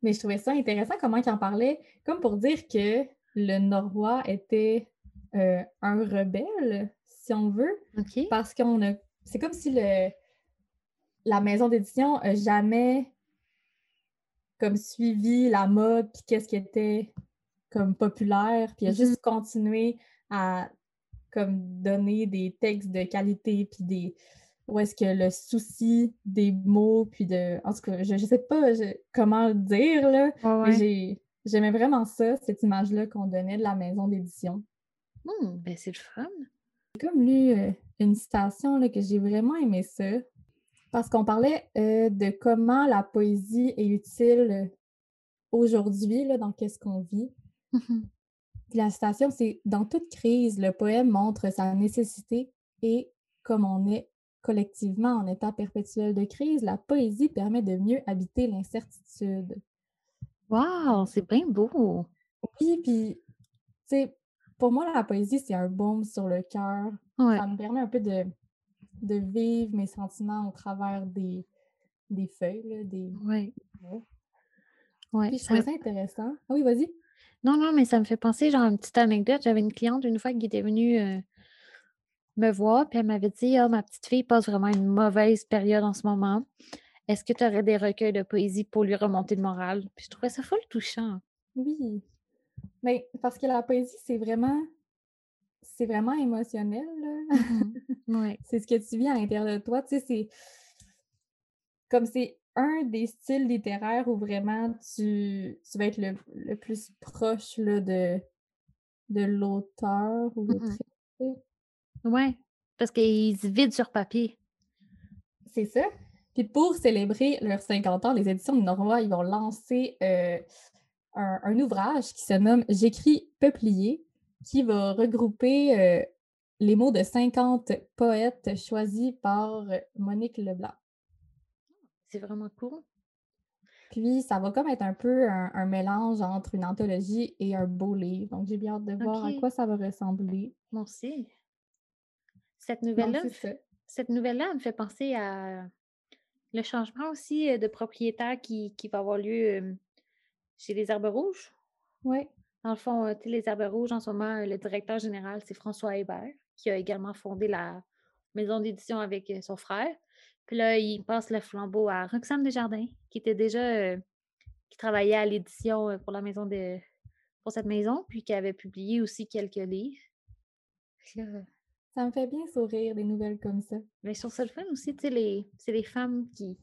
Mais 0.02 0.12
je 0.12 0.18
trouvais 0.18 0.38
ça 0.38 0.52
intéressant 0.52 0.94
comment 1.00 1.18
il 1.18 1.30
en 1.30 1.38
parlait, 1.38 1.80
comme 2.04 2.20
pour 2.20 2.36
dire 2.36 2.66
que 2.66 3.06
le 3.34 3.58
Norrois 3.58 4.22
était 4.26 4.88
euh, 5.34 5.62
un 5.80 5.98
rebelle, 6.04 6.92
si 7.08 7.32
on 7.32 7.50
veut. 7.50 7.78
Parce 8.28 8.52
qu'on 8.54 8.82
a. 8.82 8.94
C'est 9.24 9.38
comme 9.38 9.52
si 9.52 9.70
le, 9.70 10.10
la 11.24 11.40
maison 11.40 11.68
d'édition 11.68 12.18
n'a 12.18 12.34
jamais 12.34 13.12
comme 14.58 14.76
suivi 14.76 15.48
la 15.48 15.66
mode, 15.66 16.12
puis 16.12 16.22
qu'est-ce 16.26 16.48
qui 16.48 16.56
était 16.56 17.12
comme 17.70 17.94
populaire, 17.94 18.72
puis 18.76 18.86
a 18.86 18.92
juste 18.92 19.18
mm-hmm. 19.18 19.20
continué 19.20 19.98
à 20.30 20.70
comme 21.32 21.82
donner 21.82 22.26
des 22.26 22.56
textes 22.60 22.90
de 22.90 23.04
qualité, 23.04 23.64
puis 23.64 23.84
des, 23.84 24.14
ou 24.68 24.78
est-ce 24.78 24.94
que 24.94 25.04
le 25.04 25.30
souci 25.30 26.14
des 26.24 26.52
mots, 26.52 27.06
puis 27.06 27.26
de. 27.26 27.58
En 27.66 27.72
tout 27.72 27.80
cas, 27.82 28.02
je 28.02 28.14
ne 28.14 28.18
sais 28.18 28.38
pas 28.38 28.72
comment 29.12 29.48
le 29.48 29.54
dire, 29.54 30.08
là. 30.08 30.32
J'aimais 31.44 31.72
vraiment 31.72 32.04
ça, 32.04 32.36
cette 32.36 32.62
image-là 32.62 33.08
qu'on 33.08 33.26
donnait 33.26 33.58
de 33.58 33.64
la 33.64 33.74
maison 33.74 34.06
d'édition. 34.06 34.62
Hum, 35.26 35.58
ben 35.58 35.76
c'est 35.76 35.90
le 35.90 35.98
fun. 35.98 36.28
J'ai 36.94 37.08
comme 37.08 37.20
lu 37.20 37.50
euh, 37.50 37.72
une 37.98 38.14
citation 38.14 38.78
là, 38.78 38.88
que 38.88 39.00
j'ai 39.00 39.18
vraiment 39.18 39.56
aimé 39.56 39.82
ça. 39.82 40.04
Parce 40.92 41.08
qu'on 41.08 41.24
parlait 41.24 41.68
euh, 41.76 42.10
de 42.10 42.30
comment 42.30 42.86
la 42.86 43.02
poésie 43.02 43.74
est 43.76 43.86
utile 43.86 44.70
aujourd'hui, 45.50 46.26
dans 46.38 46.52
qu'est-ce 46.52 46.78
qu'on 46.78 47.00
vit. 47.00 47.30
Mmh 47.72 48.02
la 48.74 48.90
citation, 48.90 49.30
c'est 49.30 49.60
Dans 49.64 49.84
toute 49.84 50.08
crise, 50.10 50.58
le 50.58 50.72
poème 50.72 51.10
montre 51.10 51.52
sa 51.52 51.74
nécessité 51.74 52.50
et 52.82 53.10
comme 53.42 53.64
on 53.64 53.90
est 53.90 54.08
collectivement 54.42 55.16
en 55.16 55.26
état 55.26 55.52
perpétuel 55.52 56.14
de 56.14 56.24
crise, 56.24 56.62
la 56.62 56.76
poésie 56.76 57.28
permet 57.28 57.62
de 57.62 57.76
mieux 57.76 58.00
habiter 58.06 58.46
l'incertitude. 58.46 59.56
Wow, 60.50 61.06
c'est 61.06 61.26
bien 61.26 61.46
beau! 61.46 62.06
Oui, 62.60 62.80
puis, 62.82 63.18
tu 63.18 63.20
sais, 63.86 64.14
pour 64.58 64.72
moi, 64.72 64.92
la 64.92 65.04
poésie, 65.04 65.38
c'est 65.38 65.54
un 65.54 65.68
baume 65.68 66.04
sur 66.04 66.28
le 66.28 66.42
cœur. 66.42 66.92
Ça 67.18 67.46
me 67.46 67.56
permet 67.56 67.80
un 67.80 67.86
peu 67.86 68.00
de, 68.00 68.24
de 69.00 69.14
vivre 69.14 69.74
mes 69.74 69.86
sentiments 69.86 70.48
au 70.48 70.52
travers 70.52 71.06
des, 71.06 71.46
des 72.10 72.26
feuilles, 72.26 72.84
des 72.84 73.12
Oui. 73.24 73.54
Ouais. 75.12 75.28
Puis 75.28 75.38
je 75.38 75.44
trouvais 75.44 75.62
ça 75.62 75.70
intéressant. 75.70 76.34
Ah 76.48 76.54
oui, 76.54 76.62
vas-y. 76.62 76.90
Non, 77.44 77.56
non, 77.56 77.72
mais 77.72 77.84
ça 77.84 77.98
me 77.98 78.04
fait 78.04 78.16
penser, 78.16 78.50
genre, 78.50 78.62
une 78.62 78.78
petite 78.78 78.98
anecdote. 78.98 79.42
J'avais 79.42 79.60
une 79.60 79.72
cliente 79.72 80.04
une 80.04 80.18
fois 80.18 80.32
qui 80.32 80.46
était 80.46 80.62
venue 80.62 80.98
euh, 80.98 81.18
me 82.36 82.50
voir, 82.50 82.88
puis 82.88 82.98
elle 82.98 83.06
m'avait 83.06 83.30
dit 83.30 83.56
Ah, 83.56 83.68
ma 83.68 83.82
petite 83.82 84.06
fille 84.06 84.24
passe 84.24 84.48
vraiment 84.48 84.68
une 84.68 84.86
mauvaise 84.86 85.44
période 85.44 85.84
en 85.84 85.92
ce 85.92 86.06
moment. 86.06 86.44
Est-ce 87.08 87.24
que 87.24 87.32
tu 87.32 87.44
aurais 87.44 87.62
des 87.62 87.76
recueils 87.76 88.12
de 88.12 88.22
poésie 88.22 88.64
pour 88.64 88.84
lui 88.84 88.94
remonter 88.94 89.34
le 89.34 89.42
moral? 89.42 89.88
Puis 89.96 90.06
je 90.06 90.10
trouvais 90.10 90.28
ça 90.28 90.42
full 90.42 90.58
touchant. 90.70 91.20
Oui. 91.56 92.02
Mais 92.82 93.08
parce 93.20 93.38
que 93.38 93.46
la 93.46 93.62
poésie, 93.62 93.96
c'est 94.04 94.18
vraiment 94.18 94.62
c'est 95.62 95.86
vraiment 95.86 96.12
émotionnel. 96.12 96.86
Mmh 98.06 98.32
c'est 98.44 98.58
ce 98.60 98.66
que 98.66 98.74
tu 98.74 98.98
vis 98.98 99.08
à 99.08 99.14
l'intérieur 99.14 99.46
de 99.46 99.62
toi. 99.62 99.82
Tu 99.82 99.98
sais, 99.98 100.04
c'est 100.06 100.28
comme 101.88 102.06
c'est 102.06 102.38
un 102.56 102.82
des 102.84 103.06
styles 103.06 103.46
littéraires 103.46 104.08
où 104.08 104.16
vraiment 104.16 104.74
tu, 104.94 105.58
tu 105.70 105.78
vas 105.78 105.86
être 105.86 105.98
le, 105.98 106.16
le 106.34 106.54
plus 106.56 106.92
proche 107.00 107.56
là, 107.58 107.80
de, 107.80 108.20
de 109.08 109.24
l'auteur 109.24 110.30
ou 110.36 110.44
l'autrice. 110.44 110.78
Ouais, 112.04 112.36
parce 112.78 112.90
qu'ils 112.90 113.36
se 113.38 113.46
vident 113.46 113.72
sur 113.72 113.90
papier. 113.90 114.38
C'est 115.52 115.66
ça. 115.66 115.82
Puis 116.34 116.44
pour 116.44 116.74
célébrer 116.74 117.38
leurs 117.42 117.60
50 117.60 118.04
ans, 118.06 118.12
les 118.12 118.28
éditions 118.28 118.56
de 118.56 118.62
Norrois, 118.62 119.02
ils 119.02 119.10
vont 119.10 119.22
lancer 119.22 119.96
euh, 120.02 120.38
un, 121.14 121.40
un 121.42 121.60
ouvrage 121.60 122.14
qui 122.14 122.22
se 122.22 122.34
nomme 122.34 122.64
J'écris 122.68 123.28
peuplier, 123.38 124.04
qui 124.44 124.62
va 124.62 124.94
regrouper 124.94 125.78
euh, 125.78 126.02
les 126.58 126.74
mots 126.74 126.90
de 126.90 127.02
50 127.02 127.72
poètes 127.96 128.56
choisis 128.56 129.12
par 129.22 129.66
Monique 129.96 130.38
Leblanc. 130.38 130.72
C'est 132.08 132.18
vraiment 132.18 132.48
cool. 132.56 132.80
Puis 133.90 134.22
ça 134.22 134.38
va 134.38 134.52
comme 134.52 134.68
être 134.68 134.82
un 134.82 134.94
peu 134.94 135.28
un, 135.28 135.50
un 135.52 135.66
mélange 135.66 136.22
entre 136.22 136.54
une 136.54 136.64
anthologie 136.64 137.36
et 137.38 137.54
un 137.54 137.66
beau 137.66 137.94
livre. 137.94 138.30
Donc 138.30 138.46
j'ai 138.46 138.56
bien 138.56 138.76
hâte 138.76 138.86
de 138.86 138.94
voir 138.94 139.24
à 139.24 139.32
quoi 139.34 139.50
ça 139.50 139.66
va 139.66 139.76
ressembler. 139.76 140.54
Moi 140.70 140.82
aussi. 140.82 141.28
Cette 142.64 142.82
nouvelle-là, 142.82 143.24
me 143.24 143.28
fait- 143.28 143.48
ça. 143.48 143.58
cette 143.86 144.08
nouvelle-là 144.08 144.54
me 144.54 144.60
fait 144.60 144.72
penser 144.72 145.14
à 145.14 145.68
le 146.54 146.62
changement 146.62 147.08
aussi 147.10 147.58
de 147.58 147.66
propriétaire 147.66 148.40
qui, 148.40 148.72
qui 148.76 148.86
va 148.88 148.98
avoir 148.98 149.18
lieu 149.18 149.76
chez 150.58 150.72
les 150.74 150.90
Herbes 150.90 151.06
Rouges. 151.06 151.52
Ouais. 152.04 152.28
Dans 152.62 152.70
le 152.70 152.76
fond, 152.76 153.16
les 153.24 153.42
Herbes 153.48 153.68
Rouges, 153.68 153.90
en 153.90 153.98
ce 153.98 154.10
moment, 154.10 154.44
le 154.44 154.56
directeur 154.58 154.98
général, 155.00 155.40
c'est 155.44 155.54
François 155.54 155.96
Hébert, 155.96 156.32
qui 156.56 156.70
a 156.70 156.76
également 156.76 157.14
fondé 157.14 157.48
la 157.48 157.82
maison 158.34 158.60
d'édition 158.60 159.00
avec 159.00 159.32
son 159.42 159.56
frère. 159.56 159.94
Puis 160.46 160.56
là, 160.56 160.78
il 160.78 161.02
passe 161.02 161.30
le 161.30 161.40
flambeau 161.40 161.88
à 161.88 162.06
Roxane 162.06 162.42
Desjardins, 162.44 162.86
qui 163.10 163.18
était 163.18 163.34
déjà, 163.34 163.58
euh, 163.64 163.96
qui 164.70 164.78
travaillait 164.78 165.16
à 165.16 165.26
l'édition 165.26 165.98
pour 166.00 166.12
la 166.12 166.20
maison 166.22 166.46
de, 166.46 166.78
pour 167.42 167.52
cette 167.52 167.66
maison, 167.66 168.04
puis 168.08 168.22
qui 168.22 168.34
avait 168.34 168.52
publié 168.52 169.00
aussi 169.00 169.26
quelques 169.26 169.56
livres. 169.56 170.00
Puis 170.98 171.20
là, 171.20 171.26
Ça 171.94 172.06
me 172.06 172.10
fait 172.10 172.26
bien 172.26 172.46
sourire 172.52 172.94
des 172.94 173.04
nouvelles 173.04 173.38
comme 173.38 173.60
ça. 173.60 173.76
mais 174.02 174.14
sur 174.14 174.32
ce 174.32 174.42
le 174.42 174.48
fun 174.48 174.62
aussi, 174.70 174.94
tu 174.96 175.02
sais, 175.02 175.10
les, 175.10 175.46
c'est 175.58 175.72
les 175.72 175.82
femmes 175.82 176.26
qui, 176.34 176.58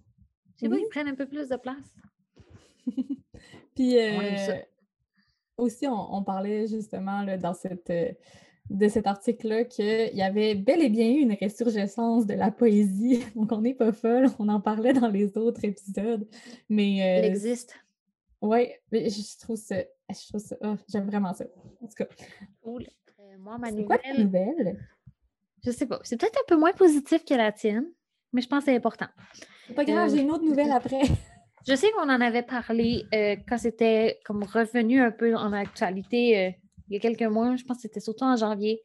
je 0.55 0.61
sais 0.61 0.69
pas, 0.69 0.77
ils 0.77 0.89
prennent 0.89 1.07
un 1.07 1.15
peu 1.15 1.27
plus 1.27 1.47
de 1.47 1.55
place. 1.55 1.93
Puis 3.75 3.95
On 3.95 4.21
aime 4.21 4.37
ça. 4.37 4.53
euh, 4.53 4.61
aussi, 5.57 5.87
on, 5.87 6.15
on 6.15 6.23
parlait 6.23 6.67
justement 6.67 7.21
là, 7.21 7.37
dans 7.37 7.53
cette, 7.53 7.89
euh, 7.91 8.11
de 8.69 8.87
cet 8.87 9.07
article-là 9.07 9.65
qu'il 9.65 10.15
y 10.15 10.21
avait 10.21 10.55
bel 10.55 10.81
et 10.81 10.89
bien 10.89 11.09
eu 11.09 11.19
une 11.19 11.33
résurgescence 11.33 12.25
de 12.25 12.33
la 12.33 12.51
poésie. 12.51 13.23
Donc, 13.35 13.51
on 13.51 13.61
n'est 13.61 13.73
pas 13.73 13.91
folle, 13.91 14.27
on 14.39 14.47
en 14.49 14.61
parlait 14.61 14.93
dans 14.93 15.09
les 15.09 15.37
autres 15.37 15.63
épisodes. 15.65 16.27
Mais 16.69 16.97
Elle 16.97 17.25
euh, 17.25 17.27
existe. 17.27 17.75
mais 18.41 19.09
je, 19.09 19.39
trouve 19.39 19.57
ça, 19.57 19.77
je 20.09 20.27
trouve 20.27 20.41
ça, 20.41 20.55
oh, 20.61 20.75
j'aime 20.87 21.07
vraiment 21.07 21.33
ça. 21.33 21.45
En 21.81 21.87
tout 21.87 21.95
cas, 21.95 22.07
Cool. 22.61 22.87
Euh, 23.19 23.37
moi, 23.39 23.57
ma 23.57 23.71
c'est 23.71 23.83
quoi 23.83 23.97
ta 23.97 24.13
nouvelle, 24.13 24.55
nouvelle? 24.57 24.79
Je 25.63 25.71
sais 25.71 25.85
pas, 25.85 25.99
c'est 26.03 26.19
peut-être 26.19 26.37
un 26.37 26.47
peu 26.47 26.55
moins 26.55 26.73
positif 26.73 27.25
que 27.25 27.33
la 27.33 27.51
tienne, 27.51 27.85
mais 28.33 28.41
je 28.41 28.47
pense 28.47 28.59
que 28.59 28.71
c'est 28.71 28.75
important. 28.75 29.07
C'est 29.67 29.73
pas 29.73 29.85
grave, 29.85 30.09
Euh, 30.09 30.15
j'ai 30.15 30.21
une 30.21 30.31
autre 30.31 30.43
nouvelle 30.43 30.71
après. 30.71 31.01
Je 31.67 31.75
sais 31.75 31.91
qu'on 31.91 32.09
en 32.09 32.21
avait 32.21 32.43
parlé 32.43 33.03
euh, 33.13 33.35
quand 33.47 33.57
c'était 33.57 34.19
comme 34.25 34.43
revenu 34.43 35.01
un 35.01 35.11
peu 35.11 35.35
en 35.35 35.53
actualité 35.53 36.47
euh, 36.47 36.51
il 36.89 36.93
y 36.93 36.97
a 36.97 36.99
quelques 36.99 37.21
mois, 37.31 37.55
je 37.55 37.63
pense 37.63 37.77
que 37.77 37.81
c'était 37.83 37.99
surtout 37.99 38.23
en 38.23 38.35
janvier, 38.35 38.81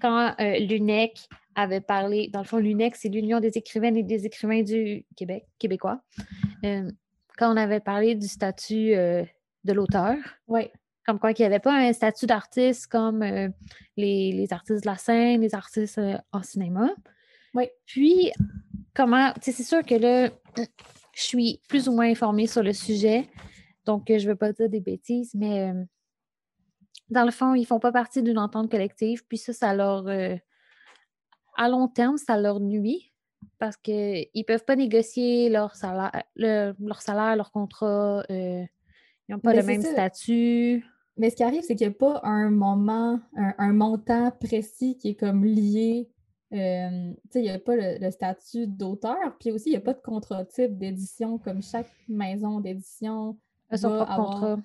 quand 0.00 0.36
l'UNEC 0.38 1.18
avait 1.56 1.80
parlé, 1.80 2.28
dans 2.32 2.38
le 2.38 2.44
fond, 2.44 2.58
l'UNEC, 2.58 2.94
c'est 2.94 3.08
l'Union 3.08 3.40
des 3.40 3.58
écrivaines 3.58 3.96
et 3.96 4.04
des 4.04 4.24
écrivains 4.24 4.62
du 4.62 5.04
Québec, 5.16 5.46
québécois, 5.58 6.00
quand 6.62 7.52
on 7.52 7.56
avait 7.56 7.80
parlé 7.80 8.14
du 8.14 8.28
statut 8.28 8.92
de 8.92 9.72
l'auteur, 9.72 10.14
Ouais, 10.46 10.70
comme 11.06 11.18
quoi 11.18 11.32
qu'il 11.32 11.44
n'y 11.44 11.48
avait 11.48 11.60
pas 11.60 11.74
un 11.74 11.92
statut 11.92 12.26
d'artiste 12.26 12.86
comme 12.86 13.22
euh, 13.22 13.48
les, 13.96 14.32
les 14.32 14.52
artistes 14.52 14.82
de 14.84 14.88
la 14.88 14.96
scène, 14.96 15.40
les 15.40 15.54
artistes 15.54 15.98
euh, 15.98 16.16
en 16.32 16.42
cinéma. 16.42 16.90
Oui. 17.54 17.68
Puis, 17.86 18.30
comment, 18.94 19.32
tu 19.34 19.40
sais, 19.42 19.52
c'est 19.52 19.62
sûr 19.64 19.82
que 19.84 19.94
là, 19.94 20.30
je 20.56 21.22
suis 21.22 21.60
plus 21.68 21.88
ou 21.88 21.92
moins 21.92 22.08
informée 22.10 22.46
sur 22.46 22.62
le 22.62 22.72
sujet, 22.72 23.28
donc 23.86 24.10
euh, 24.10 24.18
je 24.18 24.26
ne 24.26 24.32
veux 24.32 24.36
pas 24.36 24.52
dire 24.52 24.68
des 24.68 24.80
bêtises, 24.80 25.34
mais 25.34 25.70
euh, 25.70 25.84
dans 27.08 27.24
le 27.24 27.32
fond, 27.32 27.54
ils 27.54 27.62
ne 27.62 27.66
font 27.66 27.80
pas 27.80 27.92
partie 27.92 28.22
d'une 28.22 28.38
entente 28.38 28.70
collective, 28.70 29.24
puis 29.26 29.38
ça, 29.38 29.52
ça 29.52 29.74
leur, 29.74 30.06
à 31.56 31.68
long 31.68 31.88
terme, 31.88 32.18
ça 32.18 32.36
leur 32.38 32.60
nuit 32.60 33.12
parce 33.58 33.76
qu'ils 33.76 34.28
ne 34.34 34.42
peuvent 34.44 34.64
pas 34.64 34.76
négocier 34.76 35.48
leur 35.48 35.74
salaire, 35.74 36.12
le- 36.36 36.74
leur, 36.78 37.02
salaire, 37.02 37.34
leur 37.36 37.50
contrat, 37.50 38.22
ils 38.28 38.68
n'ont 39.28 39.40
pas 39.40 39.52
Ben, 39.52 39.60
le 39.60 39.66
même 39.66 39.82
ça. 39.82 39.90
statut. 39.92 40.84
Mais 41.16 41.30
ce 41.30 41.36
qui 41.36 41.42
arrive, 41.42 41.62
c'est 41.62 41.76
qu'il 41.76 41.88
n'y 41.88 41.94
a 41.94 41.98
pas 41.98 42.20
un 42.24 42.50
moment, 42.50 43.20
un, 43.36 43.54
un 43.58 43.72
montant 43.72 44.30
précis 44.30 44.96
qui 44.96 45.10
est 45.10 45.14
comme 45.16 45.44
lié. 45.44 46.08
euh, 46.52 47.12
il 47.34 47.42
n'y 47.42 47.50
a 47.50 47.58
pas 47.58 47.76
le, 47.76 47.98
le 48.00 48.10
statut 48.10 48.66
d'auteur, 48.66 49.36
puis 49.38 49.52
aussi, 49.52 49.68
il 49.68 49.72
n'y 49.72 49.76
a 49.76 49.80
pas 49.82 49.92
de 49.94 50.00
contrat 50.00 50.44
type 50.46 50.78
d'édition, 50.78 51.38
comme 51.38 51.62
chaque 51.62 51.90
maison 52.08 52.60
d'édition 52.60 53.36
a 53.70 53.76
son 53.76 53.88
propre 53.96 54.16
contrat. 54.16 54.56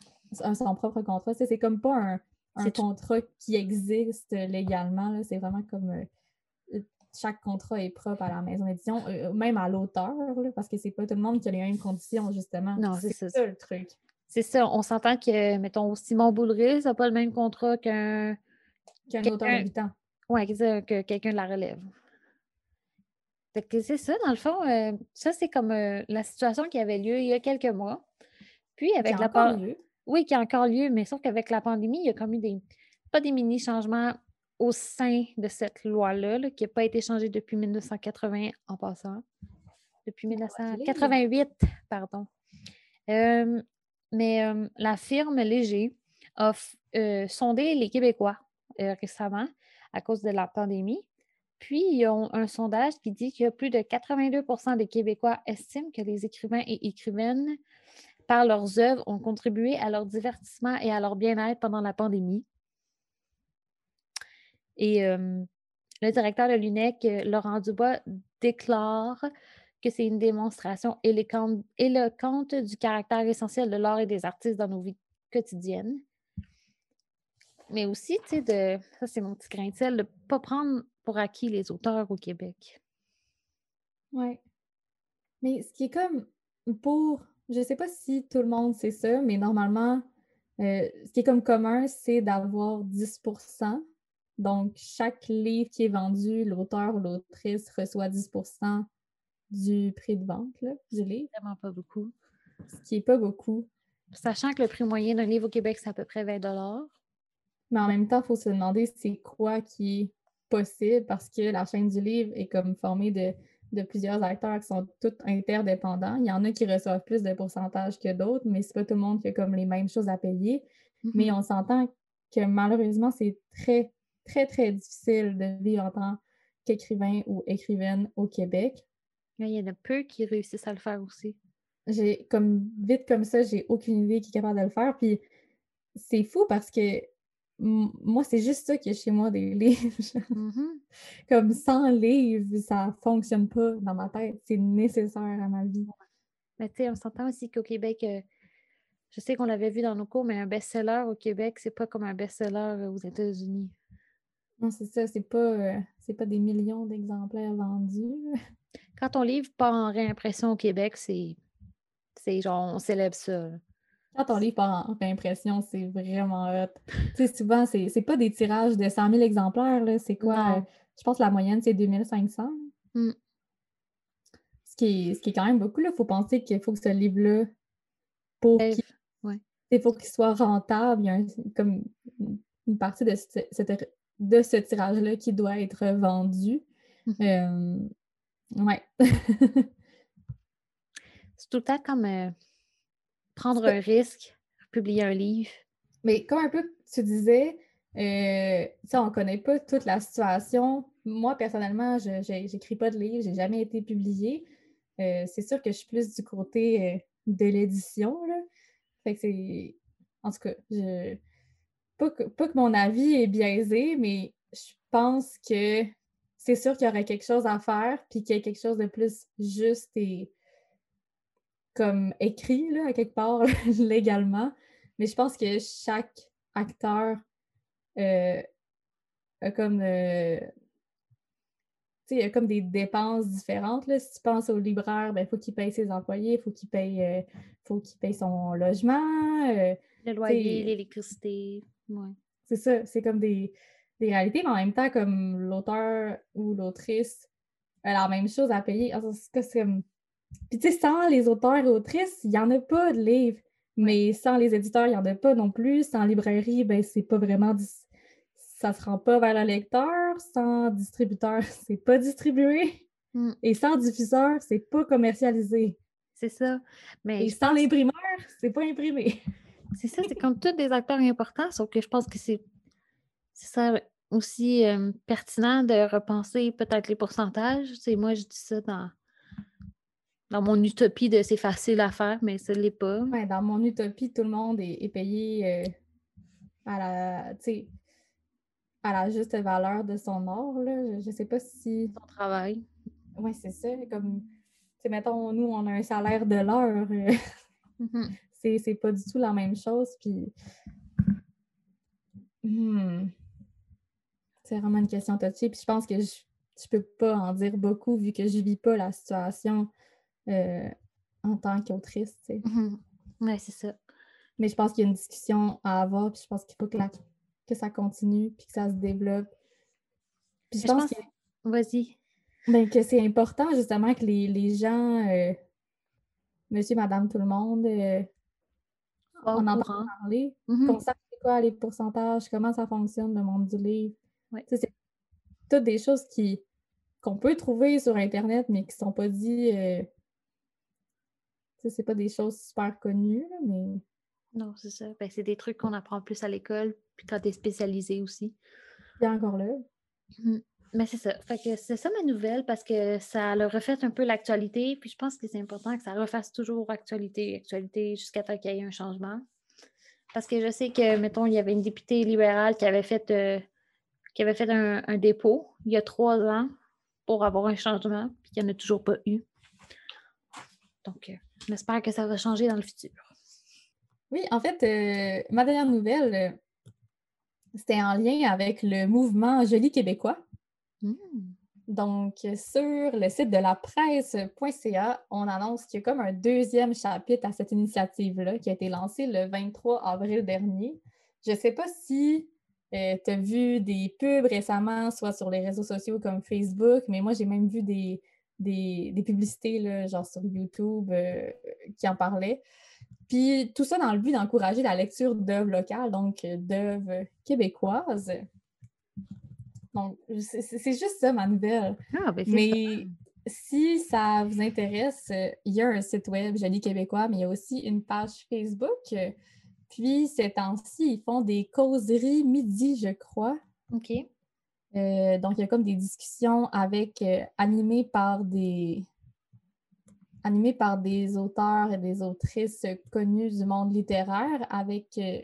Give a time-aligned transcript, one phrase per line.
[0.41, 1.33] a son propre contrat.
[1.33, 2.19] C'est comme pas un,
[2.55, 5.21] un tout- contrat qui existe légalement.
[5.23, 6.79] C'est vraiment comme euh,
[7.13, 10.13] chaque contrat est propre à la maison d'édition, euh, même à l'auteur,
[10.55, 12.75] parce que c'est pas tout le monde qui a les mêmes conditions, justement.
[12.77, 13.41] Non, c'est c'est ça.
[13.41, 13.89] ça le truc.
[14.35, 18.35] C'est ça, on s'entend que, mettons, Simon Boulris n'a pas le même contrat qu'un
[19.09, 19.89] Qu'un auteur débutant.
[20.27, 21.79] ouais, que, quelqu'un de la relève.
[23.53, 26.77] Fait que c'est ça, dans le fond, euh, ça c'est comme euh, la situation qui
[26.79, 28.05] avait lieu il y a quelques mois.
[28.75, 29.77] Puis Qui avec a la encore pan- lieu.
[30.05, 32.39] Oui, qui a encore lieu, mais sauf qu'avec la pandémie, il y a comme eu
[32.39, 32.61] des.
[33.11, 34.13] pas des mini-changements
[34.59, 39.23] au sein de cette loi-là, là, qui n'a pas été changée depuis 1980 en passant.
[40.05, 41.49] Depuis Ah, 1988,
[41.89, 42.27] pardon.
[43.09, 43.61] Euh,
[44.11, 44.43] mais
[44.77, 45.95] la firme Léger
[46.35, 46.53] a
[47.27, 48.37] sondé les Québécois
[48.77, 49.47] récemment
[49.93, 51.01] à cause de la pandémie.
[51.59, 56.01] Puis, ils ont un sondage qui dit que plus de 82% des Québécois estiment que
[56.01, 57.55] les écrivains et écrivaines,
[58.27, 62.43] par leurs œuvres, ont contribué à leur divertissement et à leur bien-être pendant la pandémie.
[64.77, 67.99] Et le directeur de l'UNEC, Laurent Dubois,
[68.41, 69.23] déclare
[69.85, 74.81] que c'est une démonstration éloquente, du caractère essentiel de l'art et des artistes dans nos
[74.81, 74.97] vies
[75.31, 75.99] quotidiennes.
[77.69, 80.39] Mais aussi, tu sais, de, ça c'est mon petit grain de sel, de ne pas
[80.39, 82.81] prendre pour acquis les auteurs au Québec.
[84.11, 84.41] Ouais.
[85.43, 86.25] Mais ce qui est comme
[86.81, 90.01] pour, je sais pas si tout le monde sait ça, mais normalement,
[90.61, 93.21] euh, ce qui est comme commun, c'est d'avoir 10
[94.39, 98.31] Donc, chaque livre qui est vendu, l'auteur ou l'autrice reçoit 10
[99.51, 102.11] du prix de vente là, du livre, Vraiment pas beaucoup.
[102.67, 103.67] ce qui est pas beaucoup.
[104.13, 106.87] Sachant que le prix moyen d'un livre au Québec, c'est à peu près 20
[107.71, 110.11] Mais en même temps, il faut se demander c'est quoi qui est
[110.49, 111.05] possible?
[111.05, 113.33] Parce que la chaîne du livre est comme formée de,
[113.71, 116.15] de plusieurs acteurs qui sont tous interdépendants.
[116.17, 118.93] Il y en a qui reçoivent plus de pourcentage que d'autres, mais c'est pas tout
[118.93, 120.63] le monde qui a comme les mêmes choses à payer.
[121.13, 121.87] Mais on s'entend
[122.33, 123.91] que malheureusement, c'est très,
[124.25, 126.17] très, très difficile de vivre en tant
[126.65, 128.83] qu'écrivain ou écrivaine au Québec.
[129.39, 131.35] Il y en a peu qui réussissent à le faire aussi.
[131.87, 134.97] J'ai comme vite comme ça, j'ai aucune idée qui est capable de le faire.
[134.97, 135.19] Puis
[135.95, 137.01] c'est fou parce que
[137.57, 139.89] moi, c'est juste ça qui est chez moi des livres.
[140.29, 140.79] Mhm.
[141.29, 144.41] Comme sans livres, ça fonctionne pas dans ma tête.
[144.45, 145.87] C'est nécessaire à ma vie.
[146.59, 148.21] Mais tu sais, on s'entend aussi qu'au Québec, euh,
[149.11, 151.87] je sais qu'on l'avait vu dans nos cours, mais un best-seller au Québec, c'est pas
[151.87, 153.69] comme un best-seller euh, aux États-Unis.
[154.59, 158.15] Non, c'est ça, c'est pas, euh, c'est pas des millions d'exemplaires vendus.
[158.99, 161.35] Quand ton livre part en réimpression au Québec, c'est,
[162.41, 163.49] genre, on célèbre ça.
[164.15, 166.67] Quand ton livre part en réimpression, c'est vraiment hot.
[166.87, 169.99] Tu sais, souvent, c'est, pas des tirages de 100 000 exemplaires, là.
[169.99, 170.57] C'est quoi?
[170.57, 170.61] Euh,
[170.97, 172.49] je pense que la moyenne, c'est 2500.
[172.93, 173.11] Mm.
[174.63, 175.89] Ce qui, est, ce qui est quand même beaucoup, là.
[175.91, 177.45] Il faut penser qu'il faut que ce livre-là,
[178.39, 178.83] pour Euh, qu'il
[179.23, 179.39] ouais.
[179.71, 181.83] il faut qu'il soit rentable, il y a un- comme
[182.67, 183.39] une partie de ce,
[184.19, 186.61] de ce tirage-là qui doit être vendu.
[187.05, 187.15] Mhm.
[187.21, 187.77] Euh,
[188.51, 188.83] ouais.
[191.37, 192.29] C'est tout le temps comme euh,
[193.35, 194.35] prendre un risque,
[194.71, 195.51] publier un livre.
[196.03, 197.57] Mais comme un peu tu disais,
[197.97, 200.85] euh, on ne connaît pas toute la situation.
[201.05, 204.45] Moi, personnellement, je n'écris pas de livre, j'ai jamais été publiée.
[204.99, 208.17] Euh, c'est sûr que je suis plus du côté euh, de l'édition.
[209.03, 209.75] Fait que c'est...
[210.23, 211.15] En tout cas, je...
[211.97, 215.83] Pas que, pas que mon avis est biaisé, mais je pense que
[216.45, 218.77] c'est sûr qu'il y aurait quelque chose à faire, puis qu'il y a quelque chose
[218.77, 220.31] de plus juste et
[221.73, 223.41] comme écrit, là, à quelque part,
[223.79, 224.53] légalement.
[224.99, 227.17] Mais je pense que chaque acteur
[227.97, 228.43] euh,
[229.41, 230.39] a comme euh,
[232.11, 233.87] il a comme des dépenses différentes.
[233.87, 233.97] Là.
[233.97, 237.01] Si tu penses au libraire, il faut qu'il paye ses employés, il faut qu'il paye,
[237.03, 237.21] euh,
[237.63, 239.01] faut qu'il paye son logement.
[240.05, 241.63] Le loyer, l'électricité.
[241.89, 242.13] Ouais.
[242.45, 243.51] c'est ça, c'est comme des,
[243.99, 247.27] des réalités, mais en même temps, comme l'auteur ou l'autrice
[247.83, 248.93] a la même chose à payer.
[248.93, 249.63] Ah, c'est que
[250.49, 253.39] Puis tu sais, sans les auteurs et autrices, il n'y en a pas de livres.
[253.77, 255.83] Mais sans les éditeurs, il n'y en a pas non plus.
[255.89, 257.53] Sans librairie, ben c'est pas vraiment...
[257.53, 257.69] dis-
[258.37, 260.19] Ça se rend pas vers le lecteur.
[260.33, 262.87] Sans distributeur, c'est pas distribué.
[263.13, 263.31] Mm.
[263.43, 265.77] Et sans diffuseur, c'est pas commercialisé.
[266.15, 266.59] C'est ça.
[267.03, 267.93] Mais Et sans pense- l'imprimeur,
[268.39, 269.21] c'est pas imprimé.
[269.75, 272.41] c'est ça, c'est comme tous des acteurs importants, sauf que je pense que c'est
[273.35, 273.79] c'est ça
[274.09, 277.69] aussi euh, pertinent de repenser peut-être les pourcentages.
[277.97, 278.89] Moi, je dis ça dans,
[280.31, 283.01] dans mon utopie de c'est facile à faire, mais ça ne l'est pas.
[283.01, 285.69] Ouais, dans mon utopie, tout le monde est, est payé euh,
[286.65, 287.33] à la,
[288.83, 290.59] à la juste valeur de son or.
[290.59, 290.99] Là.
[291.01, 291.91] Je ne sais pas si.
[291.93, 292.63] Ton travail.
[293.17, 293.67] Oui, c'est ça.
[293.91, 294.23] Comme,
[294.89, 296.87] mettons, nous, on a un salaire de l'heure.
[297.77, 298.09] Mhm.
[298.31, 299.89] c'est c'est pas du tout la même chose.
[299.99, 300.31] Puis.
[302.41, 303.07] Hmm.
[304.45, 305.49] C'est vraiment une question touchée.
[305.49, 306.11] Puis je pense que je,
[306.61, 309.67] je peux pas en dire beaucoup vu que je vis pas la situation
[310.29, 310.69] euh,
[311.23, 312.15] en tant qu'autrice.
[312.23, 312.41] sais.
[312.45, 312.79] Mhm.
[313.21, 313.75] Ouais, c'est ça.
[314.37, 316.67] Mais je pense qu'il y a une discussion à avoir, puis je pense qu'il faut
[316.67, 316.91] que, la-
[317.47, 319.27] que ça continue, puis que ça se développe.
[320.51, 321.03] Puis je Je pense, pense-
[321.45, 321.97] Vas-y.
[322.45, 325.33] que, ben, que c'est important justement que les, les gens, euh,
[326.51, 328.03] monsieur, madame, tout le monde, euh,
[329.25, 329.85] on entend courant.
[330.01, 330.67] parler, Mhm.
[330.67, 333.95] qu'on sache c'est quoi les pourcentages, comment ça fonctionne le monde du livre.
[334.35, 334.45] Ouais.
[334.47, 334.73] C'est
[335.49, 336.41] toutes des choses qui
[337.01, 339.51] qu'on peut trouver sur Internet, mais qui sont pas dit.
[339.55, 339.83] euh,
[341.69, 343.79] c'est pas des choses super connues, mais
[344.33, 344.85] Non, c'est ça.
[344.99, 348.33] Ben, c'est des trucs qu'on apprend plus à l'école, puis quand tu es spécialisé aussi.
[349.01, 349.47] a encore là.
[350.73, 351.17] Mais c'est ça.
[351.21, 354.75] Fait que c'est ça ma nouvelle parce que ça le refait un peu l'actualité.
[354.75, 358.53] Puis je pense que c'est important que ça refasse toujours actualité, actualité jusqu'à temps qu'il
[358.53, 359.21] y ait un changement.
[360.13, 363.09] Parce que je sais que, mettons, il y avait une députée libérale qui avait fait,
[363.11, 363.39] euh,
[364.15, 366.49] qui avait fait un, un dépôt il y a trois ans
[367.05, 369.19] pour avoir un changement, puis qu'il n'y en a toujours pas eu.
[370.85, 371.15] Donc, euh,
[371.49, 372.91] on espère que ça va changer dans le futur.
[374.11, 376.71] Oui, en fait, euh, ma dernière nouvelle, euh,
[377.55, 380.17] c'était en lien avec le mouvement Joli québécois.
[380.81, 380.93] Hmm.
[381.67, 386.75] Donc, sur le site de la presse.ca, on annonce qu'il y a comme un deuxième
[386.75, 390.79] chapitre à cette initiative-là qui a été lancée le 23 avril dernier.
[391.25, 392.29] Je ne sais pas si
[393.03, 397.13] tu as vu des pubs récemment, soit sur les réseaux sociaux comme Facebook, mais moi,
[397.13, 398.01] j'ai même vu des,
[398.39, 401.29] des, des publicités, là, genre sur YouTube, euh,
[401.77, 402.41] qui en parlaient.
[403.07, 408.11] Puis tout ça dans le but d'encourager la lecture d'œuvres locales, donc euh, d'œuvres québécoises.
[409.73, 411.75] Donc, c'est juste ça ma nouvelle.
[411.93, 412.87] Ah, ben Mais
[413.27, 417.21] si ça vous intéresse, euh, il y a un site web Joli Québécois, mais il
[417.21, 418.93] y a aussi une page Facebook.
[419.75, 423.37] Puis ces temps-ci, ils font des causeries midi, je crois.
[423.73, 423.91] OK.
[423.91, 428.85] Euh, donc, il y a comme des discussions avec euh, animées par des
[430.23, 435.19] animées par des auteurs et des autrices connus du monde littéraire avec euh,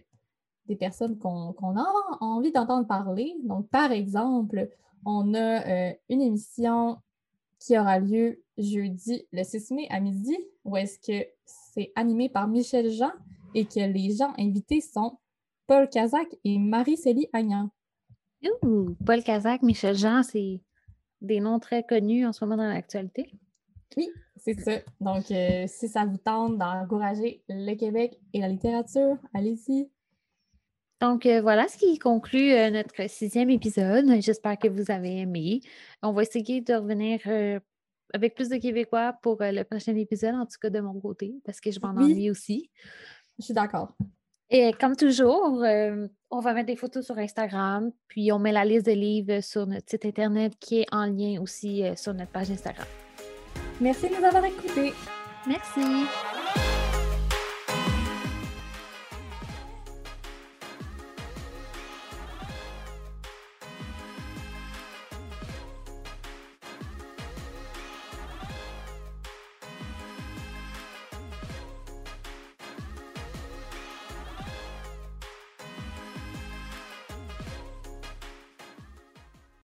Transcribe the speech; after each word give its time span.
des 0.65 0.75
personnes 0.75 1.17
qu'on 1.17 1.77
a 1.77 1.93
envie 2.19 2.51
d'entendre 2.51 2.87
parler. 2.87 3.33
Donc, 3.45 3.69
par 3.69 3.93
exemple, 3.93 4.69
on 5.05 5.33
a 5.33 5.93
une 6.09 6.21
émission 6.21 6.97
qui 7.57 7.79
aura 7.79 7.99
lieu 7.99 8.43
jeudi 8.57 9.25
le 9.31 9.43
6 9.43 9.71
mai 9.71 9.87
à 9.89 10.01
midi, 10.01 10.37
où 10.65 10.75
est-ce 10.75 10.99
que 10.99 11.25
c'est 11.45 11.93
animé 11.95 12.27
par 12.27 12.49
Michel 12.49 12.91
Jean 12.91 13.11
et 13.53 13.65
que 13.65 13.79
les 13.79 14.15
gens 14.15 14.33
invités 14.37 14.81
sont 14.81 15.17
Paul 15.67 15.89
Kazak 15.89 16.27
et 16.43 16.57
Marie-Célie 16.59 17.29
Agnan. 17.33 17.69
Paul 19.05 19.23
Kazak, 19.23 19.61
Michel 19.61 19.95
Jean, 19.95 20.23
c'est 20.23 20.61
des 21.21 21.39
noms 21.39 21.59
très 21.59 21.83
connus 21.83 22.25
en 22.25 22.33
ce 22.33 22.43
moment 22.43 22.57
dans 22.57 22.67
l'actualité. 22.67 23.31
Oui, 23.97 24.09
c'est 24.37 24.59
ça. 24.59 24.79
Donc, 24.99 25.29
euh, 25.31 25.65
si 25.67 25.87
ça 25.87 26.05
vous 26.05 26.17
tente 26.17 26.57
d'encourager 26.57 27.43
le 27.49 27.75
Québec 27.75 28.19
et 28.33 28.39
la 28.39 28.47
littérature, 28.47 29.17
allez-y. 29.33 29.89
Donc, 31.01 31.25
euh, 31.25 31.41
voilà 31.41 31.67
ce 31.67 31.77
qui 31.77 31.97
conclut 31.99 32.51
euh, 32.53 32.69
notre 32.69 33.09
sixième 33.09 33.49
épisode. 33.49 34.05
J'espère 34.21 34.57
que 34.57 34.67
vous 34.67 34.91
avez 34.91 35.19
aimé. 35.19 35.61
On 36.01 36.13
va 36.13 36.23
essayer 36.23 36.61
de 36.61 36.73
revenir 36.73 37.19
avec 38.13 38.35
plus 38.35 38.49
de 38.49 38.57
Québécois 38.57 39.13
pour 39.21 39.37
le 39.39 39.63
prochain 39.63 39.95
épisode, 39.95 40.35
en 40.35 40.45
tout 40.45 40.57
cas 40.61 40.69
de 40.69 40.79
mon 40.79 40.99
côté, 40.99 41.35
parce 41.45 41.59
que 41.59 41.71
je 41.71 41.79
m'en 41.79 41.89
ennuie 41.89 42.29
aussi. 42.29 42.69
Je 43.41 43.45
suis 43.45 43.53
d'accord. 43.53 43.89
Et 44.49 44.71
comme 44.79 44.95
toujours, 44.95 45.63
on 46.29 46.39
va 46.39 46.53
mettre 46.53 46.67
des 46.67 46.75
photos 46.75 47.05
sur 47.05 47.17
Instagram, 47.17 47.91
puis 48.07 48.31
on 48.31 48.39
met 48.39 48.51
la 48.51 48.65
liste 48.65 48.85
de 48.85 48.91
livres 48.91 49.41
sur 49.41 49.65
notre 49.65 49.89
site 49.89 50.05
Internet 50.05 50.53
qui 50.59 50.81
est 50.81 50.87
en 50.93 51.05
lien 51.05 51.41
aussi 51.41 51.83
sur 51.95 52.13
notre 52.13 52.31
page 52.31 52.51
Instagram. 52.51 52.87
Merci 53.79 54.09
de 54.09 54.15
nous 54.15 54.25
avoir 54.25 54.45
écoutés. 54.45 54.93
Merci. 55.47 56.40